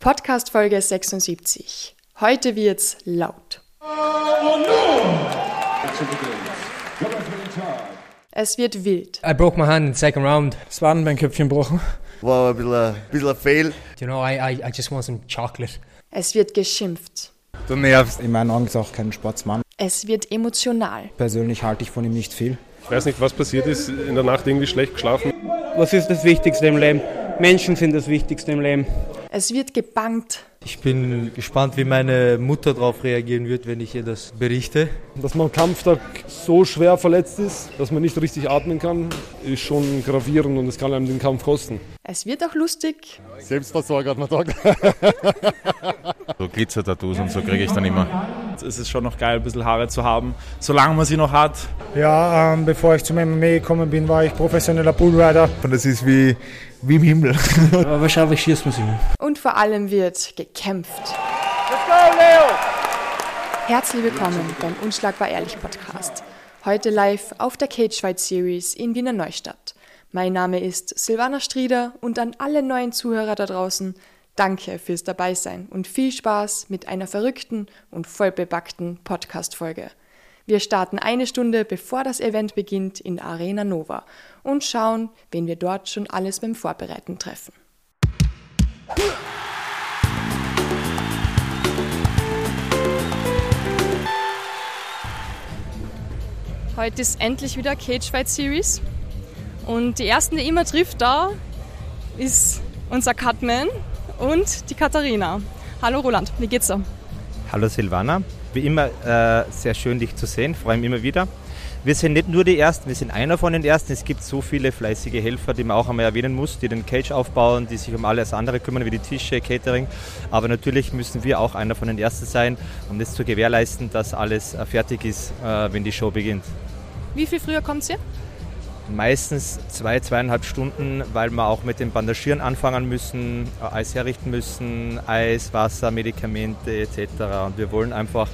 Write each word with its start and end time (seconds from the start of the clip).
Podcast 0.00 0.48
Folge 0.48 0.80
76. 0.80 1.94
Heute 2.22 2.56
wird's 2.56 2.96
laut. 3.04 3.60
Es 8.30 8.56
wird 8.56 8.82
wild. 8.86 9.20
I 9.22 9.34
broke 9.34 9.58
my 9.58 9.66
hand 9.66 9.88
in 9.88 9.92
the 9.92 9.98
second 9.98 10.24
round. 10.24 10.56
Das 10.68 10.80
Wadenbeinköpfchen 10.80 11.50
gebrochen. 11.50 11.80
War 12.22 12.48
ein 12.48 12.56
bisschen, 12.56 12.72
ein 12.72 12.94
bisschen 13.10 13.28
ein 13.28 13.36
Fail. 13.36 13.74
You 14.00 14.06
know, 14.06 14.24
I, 14.26 14.38
I, 14.38 14.62
I 14.66 14.70
just 14.74 14.90
want 14.90 15.04
some 15.04 15.20
chocolate. 15.28 15.74
Es 16.10 16.34
wird 16.34 16.54
geschimpft. 16.54 17.30
Du 17.68 17.76
nervst. 17.76 18.20
In 18.20 18.32
meinen 18.32 18.50
Augen 18.50 18.64
ist 18.64 18.76
auch 18.76 18.92
kein 18.92 19.12
Sportsmann. 19.12 19.60
Es 19.76 20.06
wird 20.06 20.32
emotional. 20.32 21.10
Persönlich 21.18 21.62
halte 21.62 21.82
ich 21.82 21.90
von 21.90 22.04
ihm 22.06 22.14
nicht 22.14 22.32
viel. 22.32 22.56
Ich 22.84 22.90
weiß 22.90 23.04
nicht, 23.04 23.20
was 23.20 23.34
passiert 23.34 23.66
ist. 23.66 23.90
In 23.90 24.14
der 24.14 24.24
Nacht 24.24 24.46
irgendwie 24.46 24.66
schlecht 24.66 24.94
geschlafen. 24.94 25.34
Was 25.76 25.92
ist 25.92 26.06
das 26.08 26.24
Wichtigste 26.24 26.68
im 26.68 26.78
Leben? 26.78 27.02
Menschen 27.38 27.76
sind 27.76 27.92
das 27.92 28.08
Wichtigste 28.08 28.52
im 28.52 28.60
Leben. 28.60 28.86
Es 29.32 29.54
wird 29.54 29.74
gebangt. 29.74 30.44
Ich 30.64 30.80
bin 30.80 31.32
gespannt, 31.34 31.76
wie 31.76 31.84
meine 31.84 32.36
Mutter 32.36 32.74
darauf 32.74 33.04
reagieren 33.04 33.46
wird, 33.46 33.64
wenn 33.64 33.78
ich 33.78 33.94
ihr 33.94 34.02
das 34.02 34.32
berichte. 34.36 34.88
Dass 35.14 35.36
man 35.36 35.46
am 35.46 35.52
Kampftag 35.52 36.00
so 36.26 36.64
schwer 36.64 36.98
verletzt 36.98 37.38
ist, 37.38 37.70
dass 37.78 37.92
man 37.92 38.02
nicht 38.02 38.20
richtig 38.20 38.50
atmen 38.50 38.80
kann, 38.80 39.08
ist 39.44 39.60
schon 39.60 40.02
gravierend 40.04 40.58
und 40.58 40.66
es 40.66 40.78
kann 40.78 40.92
einem 40.92 41.06
den 41.06 41.20
Kampf 41.20 41.44
kosten. 41.44 41.80
Es 42.02 42.26
wird 42.26 42.42
auch 42.42 42.56
lustig. 42.56 43.20
Selbstversorger 43.38 44.10
hat 44.10 44.18
man 44.18 44.28
gesagt. 44.28 44.56
So 46.38 46.48
Glitzer-Tattoos 46.48 47.18
und 47.18 47.30
so 47.30 47.42
kriege 47.42 47.64
ich 47.64 47.70
dann 47.70 47.84
immer. 47.84 48.54
Es 48.56 48.78
ist 48.78 48.88
schon 48.88 49.04
noch 49.04 49.18
geil, 49.18 49.36
ein 49.36 49.42
bisschen 49.42 49.62
Haare 49.62 49.88
zu 49.88 50.04
haben, 50.04 50.34
solange 50.58 50.94
man 50.94 51.04
sie 51.04 51.18
noch 51.18 51.32
hat. 51.32 51.58
Ja, 51.94 52.54
ähm, 52.54 52.64
bevor 52.64 52.94
ich 52.94 53.04
zum 53.04 53.16
MMA 53.16 53.58
gekommen 53.58 53.90
bin, 53.90 54.08
war 54.08 54.24
ich 54.24 54.34
professioneller 54.34 54.94
Bullrider. 54.94 55.50
Und 55.62 55.70
das 55.70 55.84
ist 55.84 56.06
wie, 56.06 56.34
wie 56.82 56.96
im 56.96 57.02
Himmel. 57.02 57.36
Aber 57.72 58.00
wahrscheinlich 58.00 58.42
schießt 58.42 58.64
man 58.66 58.74
sie. 58.74 58.82
Und 59.18 59.38
vor 59.38 59.56
allem 59.56 59.90
wird 59.90 60.34
gekämpft. 60.36 61.14
Herzlich 63.66 64.02
willkommen 64.02 64.56
beim 64.60 64.74
Unschlagbar 64.82 65.28
Ehrlich 65.28 65.60
Podcast. 65.60 66.24
Heute 66.64 66.90
live 66.90 67.34
auf 67.38 67.56
der 67.56 67.68
Cage 67.68 68.00
Fight 68.00 68.18
Series 68.18 68.74
in 68.74 68.94
Wiener 68.94 69.12
Neustadt. 69.12 69.74
Mein 70.12 70.32
Name 70.32 70.60
ist 70.60 70.98
Silvana 70.98 71.40
Strieder 71.40 71.92
und 72.00 72.18
an 72.18 72.34
alle 72.38 72.62
neuen 72.62 72.92
Zuhörer 72.92 73.36
da 73.36 73.46
draußen, 73.46 73.94
danke 74.34 74.78
fürs 74.78 75.04
Dabeisein 75.04 75.68
und 75.70 75.86
viel 75.86 76.10
Spaß 76.10 76.68
mit 76.68 76.88
einer 76.88 77.06
verrückten 77.06 77.66
und 77.90 78.06
vollbebackten 78.08 78.98
Podcast-Folge. 79.04 79.90
Wir 80.50 80.58
starten 80.58 80.98
eine 80.98 81.28
Stunde 81.28 81.64
bevor 81.64 82.02
das 82.02 82.18
Event 82.18 82.56
beginnt 82.56 82.98
in 82.98 83.20
Arena 83.20 83.62
Nova 83.62 84.04
und 84.42 84.64
schauen, 84.64 85.08
wen 85.30 85.46
wir 85.46 85.54
dort 85.54 85.88
schon 85.88 86.10
alles 86.10 86.40
beim 86.40 86.56
Vorbereiten 86.56 87.20
treffen. 87.20 87.52
Heute 96.76 97.00
ist 97.00 97.20
endlich 97.20 97.56
wieder 97.56 97.76
Cage 97.76 98.10
Fight 98.10 98.28
Series. 98.28 98.82
Und 99.68 100.00
die 100.00 100.08
ersten, 100.08 100.36
die 100.36 100.48
immer 100.48 100.64
trifft 100.64 101.00
da, 101.00 101.30
ist 102.18 102.60
unser 102.88 103.14
Cutman 103.14 103.68
und 104.18 104.68
die 104.68 104.74
Katharina. 104.74 105.40
Hallo 105.80 106.00
Roland, 106.00 106.32
wie 106.40 106.48
geht's 106.48 106.66
dir? 106.66 106.82
Hallo 107.52 107.68
Silvana, 107.68 108.22
wie 108.52 108.66
immer 108.66 108.86
äh, 108.86 109.44
sehr 109.50 109.74
schön 109.74 109.98
dich 109.98 110.16
zu 110.16 110.26
sehen, 110.26 110.54
freue 110.54 110.76
mich 110.76 110.86
immer 110.86 111.02
wieder. 111.02 111.28
Wir 111.82 111.94
sind 111.94 112.12
nicht 112.12 112.28
nur 112.28 112.44
die 112.44 112.58
Ersten, 112.58 112.88
wir 112.88 112.94
sind 112.94 113.10
einer 113.10 113.38
von 113.38 113.54
den 113.54 113.64
Ersten. 113.64 113.94
Es 113.94 114.04
gibt 114.04 114.22
so 114.22 114.42
viele 114.42 114.70
fleißige 114.70 115.14
Helfer, 115.14 115.54
die 115.54 115.64
man 115.64 115.78
auch 115.78 115.88
einmal 115.88 116.04
erwähnen 116.04 116.34
muss, 116.34 116.58
die 116.58 116.68
den 116.68 116.84
Cage 116.84 117.10
aufbauen, 117.10 117.66
die 117.70 117.78
sich 117.78 117.94
um 117.94 118.04
alles 118.04 118.34
andere 118.34 118.60
kümmern, 118.60 118.84
wie 118.84 118.90
die 118.90 118.98
Tische, 118.98 119.40
Catering. 119.40 119.86
Aber 120.30 120.46
natürlich 120.46 120.92
müssen 120.92 121.24
wir 121.24 121.40
auch 121.40 121.54
einer 121.54 121.74
von 121.74 121.88
den 121.88 121.98
Ersten 121.98 122.26
sein, 122.26 122.58
um 122.90 122.98
das 122.98 123.14
zu 123.14 123.24
gewährleisten, 123.24 123.88
dass 123.90 124.12
alles 124.12 124.52
äh, 124.52 124.66
fertig 124.66 125.06
ist, 125.06 125.32
äh, 125.42 125.72
wenn 125.72 125.82
die 125.82 125.92
Show 125.92 126.10
beginnt. 126.10 126.44
Wie 127.14 127.24
viel 127.24 127.40
früher 127.40 127.62
kommt's 127.62 127.86
hier? 127.86 127.98
Meistens 128.94 129.58
zwei, 129.68 130.00
zweieinhalb 130.00 130.44
Stunden, 130.44 131.02
weil 131.12 131.30
wir 131.30 131.46
auch 131.46 131.62
mit 131.62 131.80
dem 131.80 131.92
Bandagieren 131.92 132.40
anfangen 132.40 132.88
müssen, 132.88 133.48
äh, 133.62 133.74
Eis 133.74 133.94
herrichten 133.94 134.30
müssen, 134.30 135.00
Eis, 135.06 135.52
Wasser, 135.52 135.90
Medikamente 135.90 136.72
etc. 136.72 136.98
Und 137.46 137.58
wir 137.58 137.70
wollen 137.70 137.92
einfach 137.92 138.28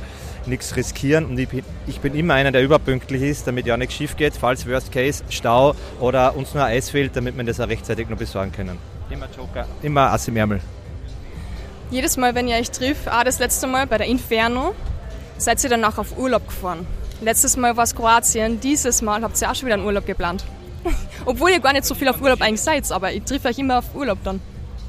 nichts 0.47 0.77
riskieren 0.77 1.27
und 1.27 1.39
ich 1.39 1.49
bin, 1.49 1.65
ich 1.87 2.01
bin 2.01 2.15
immer 2.15 2.35
einer, 2.35 2.53
der 2.53 2.63
überpünktlich 2.63 3.23
ist, 3.23 3.47
damit 3.47 3.67
ja 3.67 3.77
nichts 3.77 3.95
schief 3.95 4.17
geht, 4.17 4.35
falls 4.37 4.67
Worst 4.67 4.93
Case 4.93 5.25
Stau 5.29 5.75
oder 6.01 6.37
uns 6.37 6.55
nur 6.55 6.65
Eis 6.65 6.91
fehlt, 6.91 7.17
damit 7.17 7.37
wir 7.37 7.45
das 7.45 7.61
auch 7.61 7.69
rechtzeitig 7.69 8.09
noch 8.09 8.19
besorgen 8.19 8.53
können. 8.53 8.79
Immer 9.11 9.27
Joker, 9.37 9.67
immer 9.83 10.13
Ass 10.13 10.29
im 10.29 10.37
Ärmel. 10.37 10.61
Jedes 11.91 12.17
Mal, 12.17 12.35
wenn 12.35 12.49
ihr 12.49 12.57
euch 12.57 12.71
trifft, 12.71 13.09
ah, 13.09 13.23
das 13.23 13.39
letzte 13.39 13.67
Mal 13.67 13.87
bei 13.87 13.99
der 13.99 14.07
Inferno, 14.07 14.75
seid 15.39 15.63
ihr 15.63 15.71
danach 15.71 15.99
auf 15.99 16.19
Urlaub 16.19 16.47
gefahren. 16.47 16.87
Letztes 17.21 17.57
Mal 17.57 17.77
war 17.77 17.85
es 17.85 17.95
Kroatien, 17.95 18.61
dieses 18.61 19.01
Mal 19.01 19.23
habt 19.23 19.41
ihr 19.41 19.51
auch 19.51 19.55
schon 19.55 19.67
wieder 19.67 19.77
einen 19.77 19.87
Urlaub 19.87 20.05
geplant. 20.05 20.45
Obwohl 21.25 21.51
ihr 21.51 21.61
gar 21.61 21.73
nicht 21.73 21.85
so 21.85 21.95
viel 21.95 22.09
auf 22.09 22.21
Urlaub 22.21 22.41
eigentlich 22.43 22.61
seid, 22.61 22.91
aber 22.93 23.13
ich 23.13 23.23
treffe 23.23 23.49
euch 23.49 23.59
immer 23.59 23.79
auf 23.79 23.95
Urlaub 23.95 24.19
dann. 24.23 24.41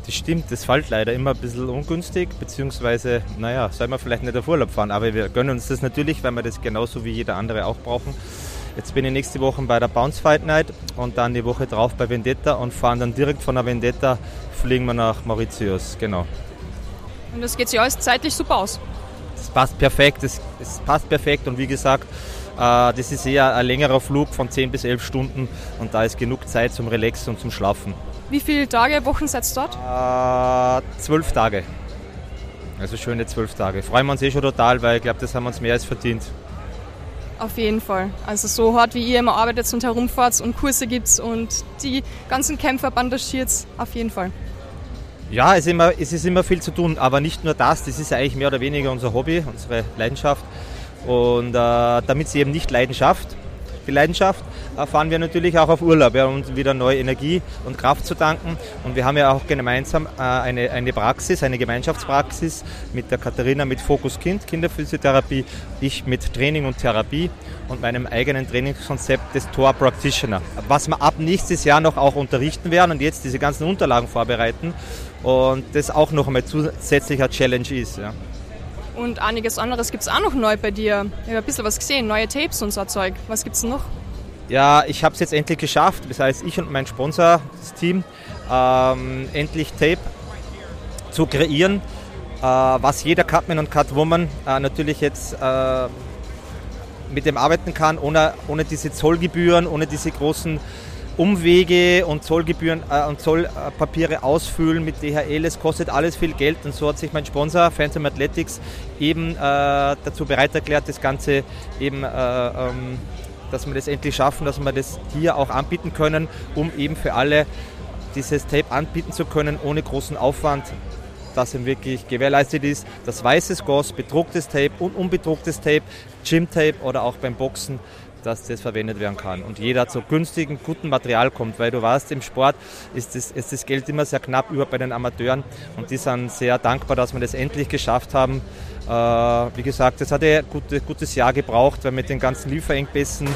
Das 0.05 0.15
stimmt, 0.15 0.51
das 0.51 0.65
fällt 0.65 0.89
leider 0.89 1.13
immer 1.13 1.31
ein 1.31 1.37
bisschen 1.37 1.67
ungünstig, 1.67 2.29
beziehungsweise, 2.39 3.23
naja, 3.37 3.69
soll 3.71 3.87
man 3.87 3.99
vielleicht 3.99 4.23
nicht 4.23 4.37
auf 4.37 4.47
Urlaub 4.47 4.71
fahren, 4.71 4.91
aber 4.91 5.13
wir 5.13 5.29
gönnen 5.29 5.51
uns 5.51 5.67
das 5.67 5.81
natürlich, 5.81 6.23
weil 6.23 6.31
wir 6.31 6.43
das 6.43 6.61
genauso 6.61 7.03
wie 7.03 7.11
jeder 7.11 7.35
andere 7.35 7.65
auch 7.65 7.77
brauchen. 7.77 8.13
Jetzt 8.75 8.93
bin 8.93 9.05
ich 9.05 9.11
nächste 9.11 9.39
Woche 9.39 9.61
bei 9.63 9.79
der 9.79 9.87
Bounce 9.87 10.21
Fight 10.21 10.45
Night 10.45 10.67
und 10.97 11.17
dann 11.17 11.33
die 11.33 11.43
Woche 11.43 11.65
drauf 11.65 11.95
bei 11.95 12.07
Vendetta 12.07 12.53
und 12.53 12.73
fahren 12.73 12.99
dann 12.99 13.15
direkt 13.15 13.41
von 13.41 13.55
der 13.55 13.65
Vendetta, 13.65 14.17
fliegen 14.61 14.85
wir 14.85 14.93
nach 14.93 15.25
Mauritius, 15.25 15.97
genau. 15.99 16.25
Und 17.33 17.41
das 17.41 17.57
geht 17.57 17.69
sich 17.69 17.79
alles 17.79 17.97
zeitlich 17.99 18.33
super 18.33 18.57
aus. 18.57 18.79
Das 19.47 19.53
passt 19.53 19.79
perfekt, 19.79 20.23
es, 20.23 20.41
es 20.59 20.79
passt 20.85 21.07
perfekt 21.07 21.47
und 21.47 21.57
wie 21.57 21.67
gesagt, 21.67 22.03
äh, 22.57 22.57
das 22.57 23.11
ist 23.11 23.25
eher 23.25 23.55
ein 23.55 23.65
längerer 23.65 24.01
Flug 24.01 24.33
von 24.33 24.49
10 24.49 24.71
bis 24.71 24.83
11 24.83 25.03
Stunden 25.03 25.47
und 25.79 25.93
da 25.93 26.03
ist 26.03 26.17
genug 26.17 26.47
Zeit 26.49 26.73
zum 26.73 26.89
Relaxen 26.89 27.29
und 27.33 27.39
zum 27.39 27.49
Schlafen. 27.49 27.93
Wie 28.29 28.41
viele 28.41 28.67
Tage, 28.67 29.05
Wochen 29.05 29.25
seid 29.27 29.45
ihr 29.45 29.55
dort? 29.55 29.75
Äh, 29.75 30.99
zwölf 30.99 31.31
Tage. 31.31 31.63
Also 32.77 32.97
schöne 32.97 33.25
zwölf 33.25 33.53
Tage. 33.53 33.81
Freuen 33.83 34.05
wir 34.05 34.11
uns 34.11 34.21
eh 34.21 34.31
schon 34.31 34.41
total, 34.41 34.81
weil 34.81 34.97
ich 34.97 35.03
glaube, 35.03 35.19
das 35.21 35.33
haben 35.33 35.43
wir 35.43 35.47
uns 35.47 35.61
mehr 35.61 35.73
als 35.73 35.85
verdient. 35.85 36.23
Auf 37.39 37.57
jeden 37.57 37.79
Fall. 37.79 38.09
Also 38.25 38.49
so 38.49 38.77
hart 38.77 38.95
wie 38.95 39.03
ihr 39.03 39.19
immer 39.19 39.35
arbeitet 39.35 39.71
und 39.73 39.83
herumfahrt 39.83 40.41
und 40.41 40.57
Kurse 40.57 40.87
gibt 40.87 41.19
und 41.19 41.63
die 41.81 42.03
ganzen 42.29 42.57
Kämpfer 42.57 42.91
bandagiert, 42.91 43.49
auf 43.77 43.95
jeden 43.95 44.09
Fall. 44.09 44.31
Ja, 45.29 45.53
es 45.55 45.65
ist, 45.65 45.67
immer, 45.67 45.91
es 45.99 46.13
ist 46.13 46.25
immer 46.25 46.43
viel 46.43 46.61
zu 46.61 46.71
tun, 46.71 46.97
aber 46.97 47.19
nicht 47.19 47.43
nur 47.43 47.53
das, 47.53 47.83
das 47.83 47.99
ist 47.99 48.13
eigentlich 48.13 48.35
mehr 48.37 48.47
oder 48.47 48.61
weniger 48.61 48.91
unser 48.91 49.13
Hobby, 49.13 49.43
unsere 49.45 49.83
Leidenschaft. 49.97 50.43
Und 51.05 51.49
äh, 51.49 51.53
damit 51.53 52.29
sie 52.29 52.39
eben 52.39 52.51
nicht 52.51 52.71
Leidenschaft, 52.71 53.35
die 53.87 53.91
Leidenschaft, 53.91 54.43
äh, 54.77 54.85
fahren 54.85 55.09
wir 55.09 55.19
natürlich 55.19 55.57
auch 55.57 55.69
auf 55.69 55.81
Urlaub, 55.81 56.13
ja, 56.13 56.25
um 56.25 56.55
wieder 56.55 56.73
neue 56.73 56.99
Energie 56.99 57.41
und 57.65 57.77
Kraft 57.77 58.05
zu 58.05 58.15
tanken. 58.15 58.57
Und 58.83 58.95
wir 58.95 59.05
haben 59.05 59.17
ja 59.17 59.31
auch 59.31 59.47
gemeinsam 59.47 60.07
äh, 60.17 60.21
eine, 60.21 60.69
eine 60.71 60.93
Praxis, 60.93 61.41
eine 61.43 61.57
Gemeinschaftspraxis 61.57 62.63
mit 62.93 63.09
der 63.09 63.17
Katharina 63.17 63.65
mit 63.65 63.81
Fokus 63.81 64.19
Kind, 64.19 64.45
Kinderphysiotherapie, 64.45 65.45
ich 65.81 66.05
mit 66.05 66.33
Training 66.33 66.65
und 66.65 66.77
Therapie 66.77 67.29
und 67.67 67.81
meinem 67.81 68.05
eigenen 68.05 68.47
Trainingskonzept 68.47 69.35
des 69.35 69.49
Tor 69.51 69.73
Practitioner. 69.73 70.41
Was 70.67 70.87
wir 70.87 71.01
ab 71.01 71.15
nächstes 71.17 71.63
Jahr 71.63 71.79
noch 71.79 71.97
auch 71.97 72.15
unterrichten 72.15 72.71
werden 72.71 72.91
und 72.91 73.01
jetzt 73.01 73.23
diese 73.23 73.39
ganzen 73.39 73.67
Unterlagen 73.67 74.07
vorbereiten 74.07 74.73
und 75.23 75.63
das 75.73 75.89
auch 75.91 76.11
noch 76.11 76.27
einmal 76.27 76.45
zusätzlicher 76.45 77.29
Challenge 77.29 77.69
ist. 77.71 77.97
Ja. 77.97 78.13
Und 78.97 79.19
einiges 79.19 79.59
anderes 79.59 79.91
gibt 79.91 80.01
es 80.01 80.09
auch 80.09 80.19
noch 80.19 80.33
neu 80.33 80.57
bei 80.57 80.71
dir. 80.71 81.05
Ich 81.23 81.27
habe 81.29 81.37
ein 81.37 81.43
bisschen 81.43 81.63
was 81.63 81.77
gesehen, 81.77 82.07
neue 82.07 82.27
Tapes 82.27 82.63
und 82.63 82.71
so 82.71 82.83
Zeug. 82.85 83.13
Was 83.27 83.43
gibt 83.43 83.55
es 83.55 83.63
noch? 83.63 83.83
Ja, 84.49 84.83
ich 84.87 85.03
habe 85.03 85.13
es 85.13 85.19
jetzt 85.19 85.33
endlich 85.33 85.59
geschafft, 85.59 86.03
das 86.09 86.19
heißt 86.19 86.43
ich 86.43 86.57
und 86.57 86.71
mein 86.71 86.87
Sponsor, 86.87 87.41
das 87.59 87.73
Team, 87.75 88.03
ähm, 88.51 89.29
endlich 89.33 89.71
Tape 89.73 89.99
zu 91.11 91.27
kreieren, 91.27 91.81
äh, 92.39 92.41
was 92.41 93.03
jeder 93.03 93.23
Cutman 93.23 93.59
und 93.59 93.69
Cutwoman 93.69 94.29
äh, 94.47 94.59
natürlich 94.59 95.01
jetzt 95.01 95.33
äh, 95.33 95.87
mit 97.13 97.25
dem 97.25 97.37
arbeiten 97.37 97.73
kann, 97.73 97.99
ohne, 97.99 98.33
ohne 98.47 98.65
diese 98.65 98.91
Zollgebühren, 98.91 99.67
ohne 99.67 99.85
diese 99.85 100.09
großen 100.11 100.59
Umwege 101.17 102.05
und 102.05 102.23
Zollgebühren 102.23 102.83
äh, 102.91 103.03
und 103.05 103.19
Zollpapiere 103.19 104.21
ausfüllen 104.21 104.85
mit 104.85 105.01
DHL. 105.01 105.45
Es 105.45 105.59
kostet 105.59 105.89
alles 105.89 106.15
viel 106.15 106.33
Geld 106.33 106.57
und 106.63 106.75
so 106.75 106.89
hat 106.89 106.99
sich 106.99 107.11
mein 107.11 107.25
Sponsor 107.25 107.71
Phantom 107.71 108.05
Athletics 108.05 108.61
eben 108.99 109.31
äh, 109.31 109.35
dazu 109.35 110.25
bereit 110.25 110.53
erklärt, 110.53 110.87
das 110.87 111.01
Ganze 111.01 111.43
eben, 111.79 112.03
äh, 112.03 112.07
ähm, 112.07 112.99
dass 113.49 113.65
wir 113.65 113.73
das 113.73 113.87
endlich 113.87 114.15
schaffen, 114.15 114.45
dass 114.45 114.59
wir 114.59 114.71
das 114.71 114.99
hier 115.19 115.35
auch 115.35 115.49
anbieten 115.49 115.91
können, 115.91 116.27
um 116.53 116.71
eben 116.77 116.95
für 116.95 117.13
alle 117.13 117.47
dieses 118.13 118.45
Tape 118.45 118.69
anbieten 118.69 119.11
zu 119.11 119.25
können, 119.25 119.57
ohne 119.63 119.81
großen 119.81 120.17
Aufwand 120.17 120.65
dass 121.37 121.53
ihm 121.53 121.67
wirklich 121.67 122.07
gewährleistet 122.07 122.63
ist, 122.63 122.87
dass 123.05 123.23
weißes 123.23 123.63
Goss, 123.63 123.93
bedrucktes 123.93 124.47
Tape 124.47 124.71
und 124.79 124.95
unbedrucktes 124.95 125.57
Tape, 125.61 125.83
Gym 126.25 126.49
Tape 126.49 126.73
oder 126.81 127.03
auch 127.03 127.15
beim 127.17 127.35
Boxen 127.35 127.79
dass 128.23 128.43
das 128.43 128.61
verwendet 128.61 128.99
werden 128.99 129.17
kann 129.17 129.43
und 129.43 129.59
jeder 129.59 129.87
zu 129.87 130.01
günstigen, 130.01 130.59
guten 130.63 130.89
Material 130.89 131.31
kommt, 131.31 131.59
weil 131.59 131.71
du 131.71 131.81
weißt, 131.81 132.11
im 132.11 132.21
Sport 132.21 132.55
ist 132.93 133.15
das, 133.15 133.31
ist 133.31 133.51
das 133.51 133.65
Geld 133.65 133.87
immer 133.89 134.05
sehr 134.05 134.19
knapp 134.19 134.51
über 134.51 134.65
bei 134.65 134.77
den 134.77 134.91
Amateuren 134.91 135.43
und 135.75 135.89
die 135.89 135.97
sind 135.97 136.31
sehr 136.31 136.57
dankbar, 136.57 136.95
dass 136.95 137.13
wir 137.13 137.19
das 137.19 137.33
endlich 137.33 137.69
geschafft 137.69 138.13
haben. 138.13 138.41
Äh, 138.87 138.91
wie 139.57 139.63
gesagt, 139.63 139.99
das 139.99 140.11
hat 140.11 140.23
ein 140.23 140.45
gute, 140.49 140.79
gutes 140.79 141.13
Jahr 141.15 141.33
gebraucht, 141.33 141.83
weil 141.83 141.91
mit 141.91 142.09
den 142.09 142.19
ganzen 142.19 142.49
Lieferengpässen 142.51 143.27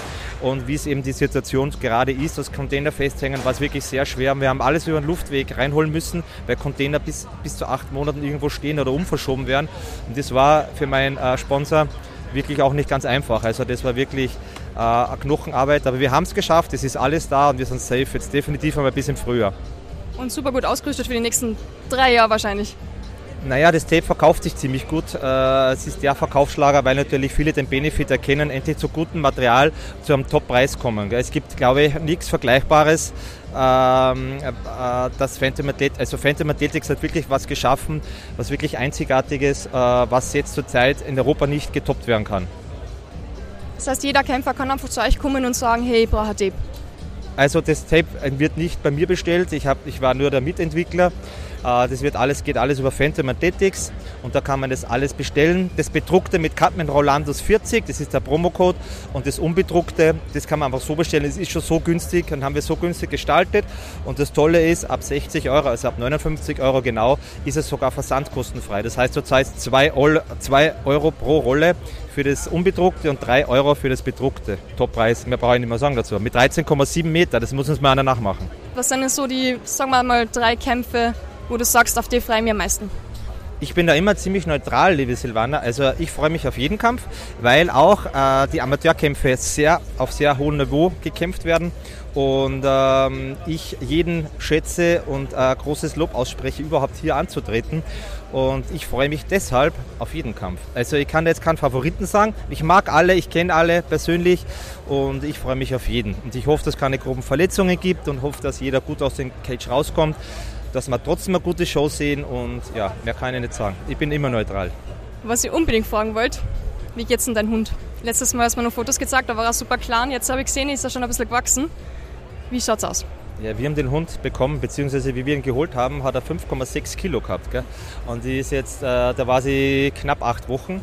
und 0.42 0.68
wie 0.68 0.76
es 0.76 0.88
eben 0.88 1.04
die 1.04 1.12
Situation 1.12 1.72
gerade 1.80 2.14
ist, 2.14 2.38
das 2.38 2.52
Container 2.52 2.92
festhängen, 2.92 3.44
war 3.44 3.52
es 3.52 3.60
wirklich 3.60 3.84
sehr 3.84 4.06
schwer. 4.06 4.34
Wir 4.40 4.50
haben 4.50 4.62
alles 4.62 4.88
über 4.88 5.02
den 5.02 5.08
Luftweg 5.08 5.58
reinholen 5.58 5.92
müssen, 5.92 6.24
weil 6.48 6.56
Container 6.56 7.00
bis, 7.00 7.28
bis 7.44 7.58
zu 7.58 7.66
acht 7.66 7.92
Monaten 7.92 8.24
irgendwo 8.24 8.50
stehen 8.50 8.80
oder 8.80 8.92
umverschoben 8.92 9.46
werden. 9.46 9.68
Und 10.08 10.18
das 10.18 10.34
war 10.34 10.70
für 10.76 10.88
meinen 10.88 11.18
äh, 11.18 11.38
Sponsor 11.38 11.88
wirklich 12.34 12.62
auch 12.62 12.74
nicht 12.74 12.90
ganz 12.90 13.06
einfach. 13.06 13.44
Also 13.44 13.66
das 13.66 13.84
war 13.84 13.96
wirklich 13.96 14.32
äh, 14.76 14.80
eine 14.80 15.18
Knochenarbeit, 15.18 15.86
aber 15.88 16.00
wir 16.00 16.12
haben 16.12 16.24
es 16.24 16.34
geschafft, 16.34 16.74
es 16.74 16.84
ist 16.84 16.98
alles 16.98 17.30
da 17.30 17.50
und 17.50 17.60
wir 17.60 17.66
sind 17.66 17.82
safe 17.82 18.08
jetzt 18.14 18.34
definitiv 18.34 18.78
einmal 18.78 18.92
bis 18.92 19.08
im 19.08 19.16
Frühjahr. 19.16 19.54
Und 20.18 20.32
super 20.32 20.52
gut 20.52 20.66
ausgerüstet 20.66 21.08
für 21.08 21.14
die 21.14 21.20
nächsten 21.20 21.58
drei 21.90 22.14
Jahre 22.14 22.30
wahrscheinlich. 22.30 22.76
Naja, 23.44 23.72
das 23.72 23.88
Tape 23.88 24.04
verkauft 24.04 24.44
sich 24.44 24.56
ziemlich 24.56 24.88
gut. 24.88 25.16
Äh, 25.16 25.72
es 25.72 25.88
ist 25.88 26.04
der 26.04 26.14
Verkaufsschlager, 26.14 26.86
weil 26.86 26.96
natürlich 26.96 27.34
viele 27.34 27.52
den 27.52 27.66
Benefit 27.66 28.12
erkennen, 28.12 28.52
endlich 28.52 28.78
zu 28.78 28.88
gutem 28.88 29.20
Material 29.20 29.72
zu 30.04 30.14
einem 30.14 30.28
Top-Preis 30.28 30.78
kommen. 30.78 31.12
Es 31.12 31.32
gibt, 31.32 31.58
glaube 31.58 31.82
ich, 31.82 32.00
nichts 32.00 32.30
Vergleichbares. 32.30 33.14
Ähm, 33.56 34.38
äh, 34.38 35.10
das 35.18 35.40
Phantom 35.40 35.70
Athletics, 35.70 36.00
also 36.00 36.18
Phantom 36.18 36.52
Athletics 36.52 36.90
hat 36.92 37.02
wirklich 37.02 37.30
was 37.30 37.48
geschaffen, 37.48 38.02
was 38.38 38.52
wirklich 38.52 38.78
Einzigartiges, 38.78 39.66
äh, 39.66 39.72
was 39.72 40.34
jetzt 40.34 40.54
zurzeit 40.54 41.02
in 41.02 41.18
Europa 41.18 41.48
nicht 41.48 41.74
getoppt 41.74 42.06
werden 42.06 42.26
kann. 42.26 42.48
Das 43.82 43.88
heißt, 43.88 44.04
jeder 44.04 44.22
Kämpfer 44.22 44.54
kann 44.54 44.70
einfach 44.70 44.90
zu 44.90 45.02
euch 45.02 45.18
kommen 45.18 45.44
und 45.44 45.56
sagen, 45.56 45.82
hey, 45.82 46.04
ich 46.04 46.10
brauche 46.10 46.30
ein 46.30 46.38
Tape. 46.38 46.54
Also 47.36 47.62
das 47.62 47.88
Tape 47.88 48.06
wird 48.38 48.56
nicht 48.56 48.84
bei 48.84 48.92
mir 48.92 49.08
bestellt, 49.08 49.52
ich, 49.54 49.66
hab, 49.66 49.80
ich 49.88 50.02
war 50.02 50.14
nur 50.14 50.30
der 50.30 50.40
Mitentwickler. 50.40 51.12
Äh, 51.64 51.88
das 51.88 52.02
wird 52.02 52.16
alles, 52.16 52.44
geht 52.44 52.58
alles 52.58 52.80
über 52.80 52.92
Phantom 52.92 53.30
Athletics 53.30 53.92
und 54.24 54.36
da 54.36 54.42
kann 54.42 54.60
man 54.60 54.70
das 54.70 54.86
alles 54.86 55.14
bestellen. 55.14 55.70
Das 55.78 55.90
bedruckte 55.90 56.40
mit 56.40 56.56
Catman 56.56 56.90
Rolandos 56.90 57.42
40, 57.42 57.86
das 57.86 58.02
ist 58.02 58.14
der 58.14 58.20
Promocode 58.20 58.76
und 59.14 59.28
das 59.28 59.40
unbedruckte, 59.40 60.16
das 60.34 60.48
kann 60.48 60.60
man 60.60 60.74
einfach 60.74 60.86
so 60.86 60.96
bestellen. 60.96 61.26
Es 61.26 61.38
ist 61.38 61.52
schon 61.52 61.62
so 61.62 61.80
günstig 61.80 62.32
und 62.32 62.44
haben 62.44 62.56
wir 62.56 62.62
so 62.62 62.76
günstig 62.76 63.10
gestaltet 63.10 63.66
und 64.06 64.20
das 64.20 64.34
Tolle 64.34 64.68
ist, 64.68 64.86
ab 64.86 65.04
60 65.04 65.50
Euro, 65.50 65.70
also 65.70 65.88
ab 65.88 65.98
59 65.98 66.62
Euro 66.62 66.82
genau, 66.82 67.18
ist 67.46 67.58
es 67.58 67.68
sogar 67.68 67.92
versandkostenfrei. 67.92 68.82
Das 68.82 68.98
heißt, 68.98 69.16
du 69.16 69.22
zahlst 69.22 69.62
2 69.62 69.94
Euro 69.94 71.12
pro 71.12 71.40
Rolle 71.40 71.76
für 72.14 72.24
das 72.24 72.48
unbedruckte 72.48 73.10
und 73.10 73.26
3 73.26 73.48
Euro 73.48 73.76
für 73.76 73.90
das 73.90 74.02
bedruckte. 74.02 74.58
Toppreis, 74.78 75.26
mehr 75.26 75.38
brauche 75.38 75.56
ich 75.56 75.60
nicht 75.62 75.70
mehr 75.70 75.78
sagen 75.78 75.96
dazu. 75.96 76.20
Mit 76.20 76.36
13,7 76.36 77.06
Meter, 77.06 77.40
das 77.40 77.54
muss 77.54 77.70
uns 77.70 77.80
mal 77.80 77.92
einer 77.92 78.04
nachmachen. 78.04 78.50
Was 78.76 78.90
sind 78.90 79.02
denn 79.02 79.10
so 79.10 79.28
die, 79.28 79.60
sagen 79.64 79.92
wir 79.92 80.04
mal, 80.04 80.28
drei 80.32 80.56
Kämpfe, 80.56 81.14
wo 81.52 81.58
du 81.58 81.66
sagst, 81.66 82.00
auf 82.00 82.08
die 82.08 82.22
freue 82.22 82.38
ich 82.38 82.44
mich 82.44 82.52
am 82.52 82.58
meisten? 82.58 82.90
Ich 83.60 83.76
bin 83.76 83.86
da 83.86 83.94
immer 83.94 84.16
ziemlich 84.16 84.48
neutral, 84.48 84.96
liebe 84.96 85.16
Silvana. 85.16 85.60
Also 85.60 85.92
ich 86.00 86.10
freue 86.10 86.32
mich 86.32 86.48
auf 86.48 86.58
jeden 86.58 86.80
Kampf, 86.80 87.04
weil 87.42 87.70
auch 87.70 88.08
äh, 88.08 88.48
die 88.52 88.60
Amateurkämpfe 88.60 89.38
sehr 89.38 89.82
auf 90.00 90.12
sehr 90.12 90.40
hohem 90.40 90.58
Niveau 90.58 90.92
gekämpft 91.04 91.46
werden 91.46 91.72
und 92.16 92.64
ähm, 92.66 93.38
ich 93.46 93.78
jeden 93.80 94.26
schätze 94.40 95.04
und 95.04 95.34
äh, 95.34 95.56
großes 95.56 95.96
Lob 95.96 96.16
ausspreche, 96.16 96.64
überhaupt 96.64 96.96
hier 97.00 97.16
anzutreten. 97.18 97.84
Und 98.32 98.66
ich 98.74 98.88
freue 98.88 99.10
mich 99.10 99.26
deshalb 99.26 99.74
auf 100.00 100.16
jeden 100.16 100.34
Kampf. 100.34 100.60
Also 100.74 100.96
ich 100.96 101.08
kann 101.08 101.28
jetzt 101.28 101.42
keinen 101.42 101.58
Favoriten 101.58 102.06
sagen. 102.06 102.34
Ich 102.50 102.64
mag 102.64 102.92
alle, 102.92 103.14
ich 103.14 103.30
kenne 103.30 103.54
alle 103.54 103.82
persönlich 103.84 104.46
und 104.88 105.24
ich 105.24 105.38
freue 105.38 105.58
mich 105.58 105.76
auf 105.76 105.88
jeden. 105.88 106.16
Und 106.24 106.34
ich 106.34 106.48
hoffe, 106.48 106.64
dass 106.64 106.76
es 106.76 106.80
keine 106.80 106.98
groben 106.98 107.22
Verletzungen 107.22 107.80
gibt 107.80 108.08
und 108.08 108.22
hoffe, 108.22 108.42
dass 108.42 108.60
jeder 108.60 108.82
gut 108.82 109.02
aus 109.02 109.16
dem 109.16 109.32
Cage 109.44 109.70
rauskommt 109.70 110.16
dass 110.74 110.88
wir 110.88 111.02
trotzdem 111.04 111.36
eine 111.36 111.44
gute 111.44 111.66
Show 111.66 111.90
sehen 111.90 112.24
und 112.24 112.62
ja, 112.76 112.94
mehr 113.04 113.14
kann 113.14 113.34
ich 113.36 113.42
nicht 113.42 113.54
sagen. 113.54 113.76
Ich 113.88 113.98
bin 113.98 114.12
immer 114.12 114.30
neutral. 114.30 114.72
Was 115.24 115.44
ich 115.44 115.52
unbedingt 115.52 115.86
fragen 115.86 116.16
wollte, 116.16 116.40
wie 116.96 117.06
geht's 117.06 117.26
denn 117.26 117.36
dein 117.36 117.50
Hund? 117.50 117.72
Letztes 118.04 118.34
Mal 118.34 118.46
hast 118.46 118.56
du 118.56 118.62
mir 118.62 118.68
noch 118.68 118.74
Fotos 118.74 118.98
gezeigt, 118.98 119.30
da 119.30 119.38
war 119.38 119.46
er 119.46 119.54
super 119.54 119.78
klein. 119.78 120.12
Jetzt 120.12 120.30
habe 120.30 120.40
ich 120.40 120.48
gesehen, 120.48 120.70
ist 120.70 120.84
er 120.84 120.90
schon 120.90 121.04
ein 121.04 121.10
bisschen 121.10 121.26
gewachsen. 121.26 121.70
Wie 122.50 122.60
schaut's 122.60 122.84
aus? 122.84 123.06
Ja, 123.42 123.58
wir 123.58 123.66
haben 123.66 123.76
den 123.76 123.90
Hund 123.90 124.22
bekommen, 124.22 124.60
beziehungsweise 124.60 125.16
wie 125.16 125.26
wir 125.26 125.36
ihn 125.36 125.42
geholt 125.42 125.76
haben, 125.76 126.04
hat 126.04 126.16
er 126.16 126.22
5,6 126.22 126.96
Kilo 126.96 127.22
gehabt. 127.22 127.50
Gell? 127.52 127.64
Und 128.06 128.24
die 128.24 128.40
ist 128.40 128.52
jetzt, 128.52 128.84
äh, 128.84 129.14
da 129.14 129.26
war 129.26 129.42
sie 129.42 129.92
knapp 130.00 130.22
acht 130.22 130.48
Wochen. 130.48 130.82